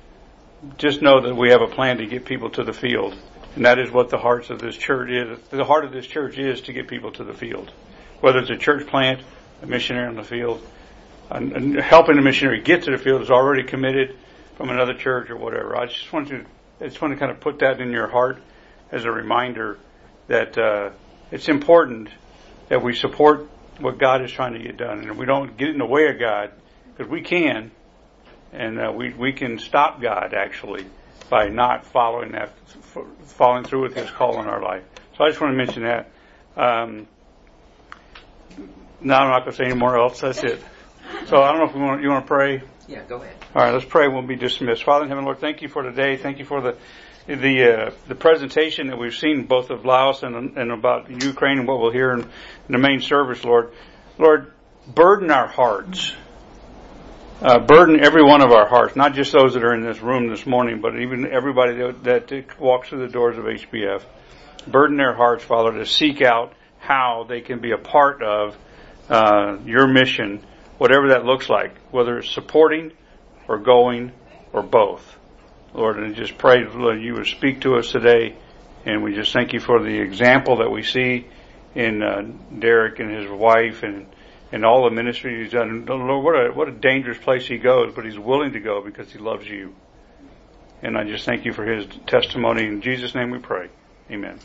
just 0.79 1.03
know 1.03 1.21
that 1.21 1.35
we 1.35 1.51
have 1.51 1.63
a 1.63 1.69
plan 1.69 1.99
to 1.99 2.07
get 2.07 2.25
people 2.25 2.51
to 2.51 2.65
the 2.65 2.73
field. 2.73 3.17
And 3.55 3.65
that 3.65 3.79
is 3.79 3.91
what 3.91 4.11
the 4.11 4.19
hearts 4.19 4.51
of 4.51 4.59
this 4.59 4.77
church 4.77 5.11
is. 5.11 5.39
The 5.49 5.65
heart 5.65 5.85
of 5.85 5.93
this 5.93 6.07
church 6.07 6.39
is 6.39 6.61
to 6.63 6.73
get 6.73 6.89
people 6.89 7.13
to 7.13 7.25
the 7.25 7.33
field. 7.33 7.73
Whether 8.21 8.41
it's 8.41 8.51
a 8.51 8.57
church 8.57 8.87
plant, 8.87 9.21
a 9.63 9.67
missionary 9.67 10.09
in 10.09 10.17
the 10.17 10.25
field, 10.25 10.67
and 11.31 11.77
helping 11.77 12.19
a 12.19 12.23
missionary 12.23 12.61
get 12.61 12.85
to 12.85 12.91
the 12.91 12.99
field 12.99 13.23
is 13.23 13.31
already 13.31 13.65
committed 13.65 14.17
from 14.57 14.71
another 14.71 14.95
church 14.95 15.31
or 15.31 15.37
whatever. 15.37 15.77
I 15.77 15.87
just 15.87 16.13
want 16.13 16.29
to, 16.29 16.45
I 16.81 16.85
just 16.85 17.01
want 17.01 17.15
to 17.15 17.19
kind 17.19 17.31
of 17.31 17.41
put 17.41 17.61
that 17.61 17.81
in 17.81 17.91
your 17.91 18.09
heart 18.09 18.39
as 18.93 19.05
a 19.05 19.11
reminder 19.11 19.79
that 20.29 20.57
uh, 20.57 20.91
it's 21.31 21.49
important 21.49 22.09
that 22.69 22.83
we 22.83 22.95
support 22.95 23.49
what 23.79 23.99
God 23.99 24.23
is 24.25 24.33
trying 24.33 24.55
to 24.55 24.59
get 24.59 24.77
done, 24.77 25.01
and 25.01 25.19
we 25.19 25.27
don't 25.27 25.57
get 25.57 25.69
in 25.69 25.79
the 25.79 25.87
way 25.87 26.09
of 26.09 26.19
God 26.19 26.53
because 26.93 27.11
we 27.11 27.21
can, 27.23 27.71
and 28.53 28.81
uh, 28.81 28.93
we 28.95 29.13
we 29.13 29.33
can 29.33 29.59
stop 29.59 30.01
God 30.01 30.35
actually 30.35 30.87
by 31.29 31.49
not 31.49 31.87
following 31.87 32.33
that, 32.33 32.57
following 33.25 33.65
through 33.65 33.83
with 33.83 33.95
His 33.95 34.11
call 34.11 34.41
in 34.41 34.47
our 34.47 34.63
life. 34.63 34.85
So 35.17 35.25
I 35.25 35.29
just 35.29 35.41
want 35.41 35.53
to 35.53 35.57
mention 35.57 35.83
that. 35.83 36.11
Um, 36.57 37.07
now 39.01 39.21
I'm 39.21 39.31
not 39.31 39.41
going 39.41 39.53
to 39.53 39.57
say 39.57 39.65
any 39.65 39.75
more 39.75 39.99
else. 39.99 40.21
That's 40.21 40.43
it. 40.43 40.63
So 41.27 41.43
I 41.43 41.53
don't 41.53 41.61
know 41.61 41.69
if 41.69 41.75
we 41.75 41.81
want 41.81 42.03
you 42.03 42.09
want 42.09 42.25
to 42.25 42.29
pray. 42.29 42.63
Yeah, 42.89 43.03
go 43.03 43.17
ahead. 43.17 43.37
All 43.55 43.63
right, 43.63 43.73
let's 43.73 43.85
pray. 43.85 44.09
We'll 44.09 44.23
be 44.23 44.37
dismissed. 44.37 44.85
Father 44.85 45.05
in 45.05 45.09
heaven, 45.09 45.25
Lord, 45.25 45.41
thank 45.41 45.61
you 45.61 45.69
for 45.69 45.83
today. 45.83 46.17
Thank 46.17 46.39
you 46.39 46.45
for 46.45 46.61
the 46.61 46.77
the 47.27 47.89
uh, 47.89 47.91
the 48.07 48.15
presentation 48.15 48.89
that 48.89 48.99
we've 48.99 49.15
seen 49.15 49.47
both 49.47 49.71
of 49.71 49.85
Laos 49.85 50.23
and 50.23 50.57
and 50.57 50.71
about 50.71 51.11
Ukraine 51.23 51.59
and 51.59 51.69
what 51.69 51.81
we'll 51.81 51.93
hear 51.93 52.13
in, 52.13 52.21
in 52.21 52.31
the 52.71 52.79
main 52.79 53.01
service, 53.01 53.45
Lord. 53.45 53.73
Lord, 54.19 54.53
burden 54.87 55.31
our 55.31 55.49
hearts. 55.49 56.13
Uh, 57.43 57.59
burden 57.59 58.03
every 58.03 58.23
one 58.23 58.41
of 58.41 58.51
our 58.51 58.67
hearts, 58.67 58.97
not 58.97 59.13
just 59.13 59.31
those 59.31 59.53
that 59.53 59.63
are 59.63 59.75
in 59.75 59.83
this 59.83 60.01
room 60.01 60.31
this 60.31 60.47
morning, 60.47 60.81
but 60.81 60.99
even 60.99 61.31
everybody 61.31 61.77
that, 61.77 62.03
that 62.05 62.59
walks 62.59 62.89
through 62.89 63.07
the 63.07 63.13
doors 63.13 63.37
of 63.37 63.45
HBF. 63.45 64.03
Burden 64.67 64.97
their 64.97 65.15
hearts, 65.15 65.45
Father, 65.45 65.73
to 65.73 65.85
seek 65.85 66.23
out 66.23 66.55
how 66.79 67.27
they 67.29 67.43
can 67.43 67.61
be 67.61 67.73
a 67.73 67.79
part 67.79 68.23
of 68.23 68.57
uh, 69.11 69.59
your 69.67 69.87
mission, 69.87 70.43
whatever 70.79 71.11
that 71.11 71.27
looks 71.27 71.51
like, 71.51 71.77
whether 71.91 72.17
it's 72.19 72.31
supporting 72.31 72.93
or 73.49 73.59
going 73.59 74.13
or 74.55 74.63
both. 74.63 75.17
Lord, 75.77 75.99
and 75.99 76.15
just 76.15 76.39
pray 76.39 76.65
Lord, 76.65 77.01
you 77.03 77.15
would 77.15 77.27
speak 77.27 77.61
to 77.61 77.77
us 77.77 77.93
today, 77.93 78.35
and 78.85 79.03
we 79.03 79.15
just 79.15 79.33
thank 79.33 79.53
you 79.53 79.61
for 79.61 79.83
the 79.83 80.01
example 80.01 80.57
that 80.59 80.71
we 80.71 80.83
see 80.83 81.27
in 81.75 82.03
uh, 82.03 82.23
Derek 82.59 82.99
and 82.99 83.11
his 83.11 83.31
wife 83.31 83.83
and 83.83 84.07
and 84.53 84.65
all 84.65 84.85
the 84.85 84.91
ministry 84.91 85.43
he's 85.43 85.53
done. 85.53 85.85
Lord, 85.85 86.25
what 86.25 86.35
a 86.35 86.51
what 86.53 86.69
a 86.69 86.73
dangerous 86.73 87.19
place 87.19 87.47
he 87.47 87.59
goes, 87.59 87.93
but 87.95 88.05
he's 88.05 88.19
willing 88.19 88.53
to 88.53 88.61
go 88.61 88.83
because 88.83 89.13
he 89.13 89.19
loves 89.19 89.47
you. 89.47 89.75
And 90.83 90.97
I 90.97 91.05
just 91.05 91.25
thank 91.25 91.45
you 91.45 91.53
for 91.53 91.65
his 91.65 91.87
testimony. 92.07 92.67
In 92.67 92.81
Jesus' 92.81 93.15
name 93.15 93.31
we 93.31 93.39
pray. 93.39 93.69
Amen. 94.11 94.39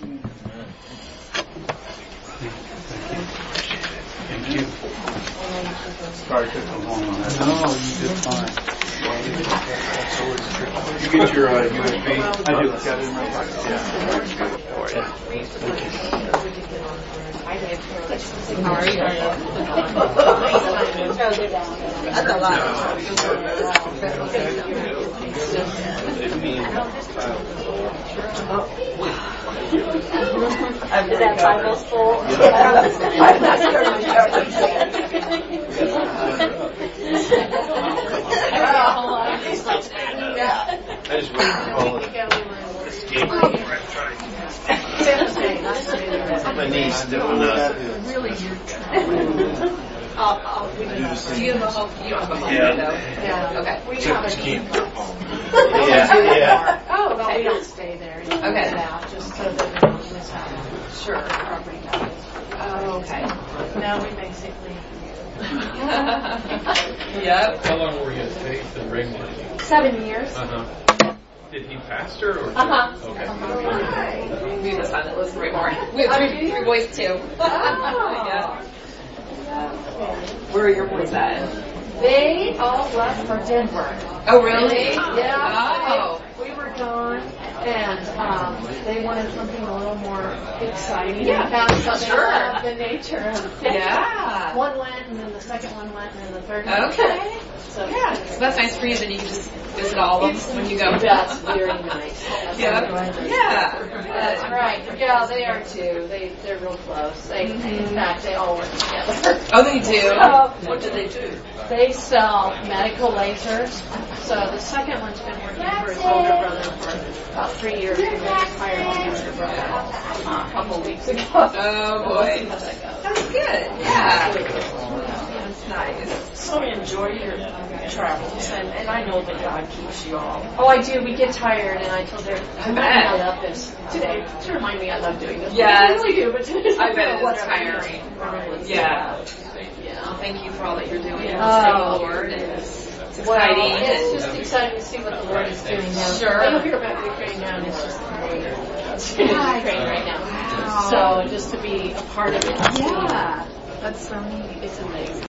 Thank 4.31 4.47
you. 4.55 4.63
Sorry 6.25 6.47
to 6.47 6.61
come 6.61 6.83
home 6.83 7.03
on 7.09 7.21
that. 7.21 7.37
No, 7.41 7.67
you 7.67 7.93
did 7.99 8.15
fine. 8.23 8.47
You 11.03 11.11
get 11.11 11.33
your 11.35 11.49
uh, 11.49 11.67
USB? 11.67 12.15
I 12.47 12.61
do. 12.61 12.71
Got 12.71 12.85
it 12.85 13.03
in 13.03 13.13
my 13.13 13.27
pocket. 13.27 13.51
Yeah. 13.67 15.11
How 18.61 18.73
are 18.73 18.85
you? 18.85 18.95
That's 22.03 22.29
a 22.29 22.37
lot. 22.37 22.55
Is 29.71 31.19
that 31.19 31.37
Bible 31.37 31.75
full? 31.75 32.21
I'm 32.21 33.41
not 33.41 33.59
sure 33.59 33.85
I'm 33.85 34.01
I 41.03 41.19
just 41.19 41.31
want 41.33 41.41
to 41.41 41.53
call 41.73 41.95
it 41.97 42.11
escape 42.91 43.29
My 46.55 46.67
knee's 46.67 46.95
still 46.95 47.31
enough. 47.35 47.77
Do 51.35 51.41
you 52.07 52.15
have 52.15 52.31
a 52.31 52.35
home? 52.37 52.51
You 52.53 52.59
have 52.59 52.77
a 52.77 52.81
home 52.87 52.87
Yeah. 52.87 52.89
window? 52.91 52.91
Yeah. 53.23 53.59
Okay. 53.61 53.81
We 53.89 53.95
Took 53.97 54.15
have 54.15 54.25
a 54.25 54.35
key 54.35 54.55
home. 54.57 55.17
Yeah, 55.91 56.35
yeah. 56.37 56.81
Oh, 56.89 57.15
no, 57.17 57.35
we 57.35 57.43
don't 57.43 57.63
stay 57.65 57.97
there. 57.97 58.21
You 58.23 58.31
Okay. 58.31 58.53
Get 58.53 58.77
out, 58.77 59.01
just 59.11 59.35
so 59.35 59.43
that 59.43 59.73
we 59.73 59.79
don't 59.79 60.13
miss 60.13 60.31
out 60.31 60.47
on 60.47 60.65
Sure. 61.03 61.21
property 61.21 61.77
values. 61.85 62.25
Oh, 62.53 63.01
okay. 63.01 63.21
No, 63.79 63.99
we 64.03 64.09
basically. 64.15 64.75
Yep. 67.23 67.65
How 67.65 67.75
long 67.77 67.99
were 68.03 68.11
you 68.13 68.21
at 68.21 68.31
Faith 68.31 68.77
and 68.77 68.91
Ringwood? 68.91 69.61
Seven 69.61 70.05
years. 70.05 70.29
Uh-huh. 70.35 71.13
Did 71.51 71.65
he 71.67 71.75
pastor 71.89 72.39
or? 72.39 72.51
Uh-huh. 72.55 72.95
Okay. 73.09 73.27
We 74.63 74.69
have 74.69 74.79
a 74.79 74.85
son 74.85 75.05
that 75.05 75.17
lives 75.17 75.33
in 75.33 75.39
Raymore. 75.39 75.71
We 75.93 76.03
have 76.03 76.15
three, 76.15 76.49
three 76.51 76.63
boys 76.63 76.95
too. 76.95 77.19
yeah. 77.39 78.61
Where 80.51 80.65
are 80.65 80.69
your 80.69 80.87
boys 80.87 81.11
at? 81.13 81.49
They 82.01 82.57
all 82.57 82.89
left 82.97 83.27
for 83.27 83.37
Denver. 83.47 83.87
Oh, 84.27 84.41
really? 84.41 84.93
Yeah. 84.93 85.87
Oh. 85.87 86.21
We 86.39 86.49
were 86.55 86.73
gone, 86.75 87.19
and 87.19 88.07
um, 88.17 88.63
they 88.85 89.03
wanted 89.03 89.31
something 89.35 89.63
a 89.63 89.77
little 89.77 89.95
more 89.95 90.35
exciting. 90.61 91.27
Yeah, 91.27 91.43
and 91.43 91.51
found 91.51 91.83
something 91.83 92.07
sure. 92.07 92.33
of 92.33 92.63
the 92.63 92.73
nature 92.73 93.19
of. 93.19 93.63
Yeah. 93.63 94.55
One 94.55 94.79
went, 94.79 95.07
and 95.09 95.19
then 95.19 95.31
the 95.31 95.41
second 95.41 95.75
one 95.75 95.93
went, 95.93 96.11
and 96.15 96.23
then 96.25 96.33
the 96.33 96.41
third 96.41 96.65
one. 96.65 96.83
Okay. 96.85 97.39
So 97.69 97.87
Yeah. 97.87 98.15
So 98.25 98.39
that's 98.39 98.57
nice 98.57 98.77
for 98.77 98.85
you. 98.85 98.97
Then 98.97 99.11
you 99.11 99.17
can 99.17 99.27
just 99.27 99.49
visit 99.51 99.97
all 99.97 100.23
of 100.25 100.47
them 100.47 100.55
when 100.57 100.69
you 100.69 100.77
go. 100.77 100.97
That's 100.97 101.37
very 101.39 101.67
nice. 101.83 102.23
That's 102.27 102.59
Yeah. 102.59 102.91
very. 102.91 103.29
Yeah. 103.29 104.03
That's 104.03 104.41
right. 104.51 104.99
Yeah, 104.99 105.25
they 105.27 105.45
are 105.45 105.63
too. 105.63 106.07
They 106.09 106.33
they're 106.43 106.57
real 106.59 106.75
close. 106.85 107.27
They, 107.27 107.51
in 107.51 107.87
fact, 107.95 108.23
they 108.23 108.35
all 108.35 108.57
work 108.57 108.69
together. 108.71 109.39
Oh, 109.53 109.63
they 109.63 109.79
do. 109.79 110.11
So, 110.61 110.69
What 110.69 110.81
do 110.81 110.89
they 110.91 111.07
do? 111.07 111.39
They 111.69 111.91
sell 111.93 112.51
medical 112.67 113.11
lasers. 113.11 113.69
So 114.25 114.35
the 114.35 114.59
second 114.59 114.99
one's 115.01 115.19
been 115.21 115.39
working 115.41 115.63
for 115.63 115.91
his 115.91 115.97
older 116.03 116.29
brother 116.29 116.63
for 116.63 117.31
about 117.31 117.51
three 117.53 117.79
years. 117.81 117.97
And 117.99 118.21
they 118.21 118.27
just 118.27 118.57
hired 118.59 118.85
my 118.85 119.05
younger 119.05 119.31
brother 119.33 119.61
uh, 119.61 120.47
a 120.47 120.51
couple 120.51 120.81
weeks 120.81 121.07
ago. 121.07 121.23
Oh 121.33 122.03
We'll 122.07 122.23
see 122.25 122.43
boy. 122.43 122.49
how 122.49 122.57
that 122.59 122.81
goes. 122.81 123.03
That's 123.03 123.21
good. 123.31 123.81
Yeah. 123.81 125.07
That's 125.71 126.09
nice. 126.29 126.39
So 126.39 126.61
enjoy 126.61 127.07
your 127.09 127.37
travels, 127.89 128.49
and, 128.49 128.67
and 128.69 128.89
I 128.89 129.05
know 129.05 129.21
that 129.21 129.39
God 129.41 129.69
keeps 129.69 130.05
you 130.05 130.17
all. 130.17 130.43
Oh, 130.57 130.67
I 130.67 130.81
do. 130.81 131.03
We 131.03 131.15
get 131.15 131.33
tired, 131.33 131.77
and 131.77 131.87
I 131.91 132.03
told 132.05 132.25
her, 132.25 132.35
I 132.59 132.71
bet. 132.71 132.77
I 133.07 133.17
love 133.17 133.41
this 133.41 133.75
today 133.91 134.25
to 134.43 134.53
remind 134.53 134.79
me 134.79 134.89
I 134.89 134.99
love 134.99 135.19
doing 135.19 135.39
this. 135.39 135.53
Yes. 135.53 135.91
I 135.91 135.93
really 135.93 136.15
do. 136.15 136.31
But 136.33 136.43
today, 136.43 136.75
I 136.77 136.93
bet 136.93 137.07
it's 137.15 137.23
whatever. 137.23 137.49
tiring. 137.49 138.01
Really. 138.17 138.69
Yeah. 138.73 139.25
Yeah. 139.83 140.17
Thank 140.17 140.43
you 140.43 140.51
for 140.51 140.63
all 140.63 140.75
that 140.75 140.87
you're 140.91 141.01
doing 141.01 141.23
in 141.23 141.37
Oh. 141.39 141.97
the 141.97 142.03
Lord. 142.03 142.31
And 142.31 142.41
it's 142.41 142.87
Well, 143.25 143.37
exciting. 143.37 143.87
it's 143.87 144.23
just 144.25 144.37
exciting 144.39 144.79
to 144.79 144.85
see 144.85 144.97
what 144.99 145.13
the 145.21 145.31
Lord 145.31 145.47
is 145.47 145.61
doing 145.63 145.93
now. 145.93 146.13
Sure. 146.13 146.49
You'll 146.49 146.59
hear 146.61 146.77
about 146.77 147.05
Ukraine 147.05 147.39
now, 147.39 147.57
and 147.57 147.67
it's 147.67 147.81
just 147.83 147.99
great. 147.99 148.43
It's 148.43 149.11
Ukraine 149.17 149.87
right 149.87 150.05
now. 150.05 150.21
Wow. 150.21 151.21
So 151.23 151.29
just 151.29 151.51
to 151.51 151.61
be 151.61 151.91
a 151.93 152.01
part 152.13 152.33
of 152.35 152.43
it. 152.43 152.79
yeah. 152.79 153.47
That's 153.81 154.07
so 154.07 154.19
neat. 154.29 154.61
It's 154.63 154.79
amazing. 154.79 155.15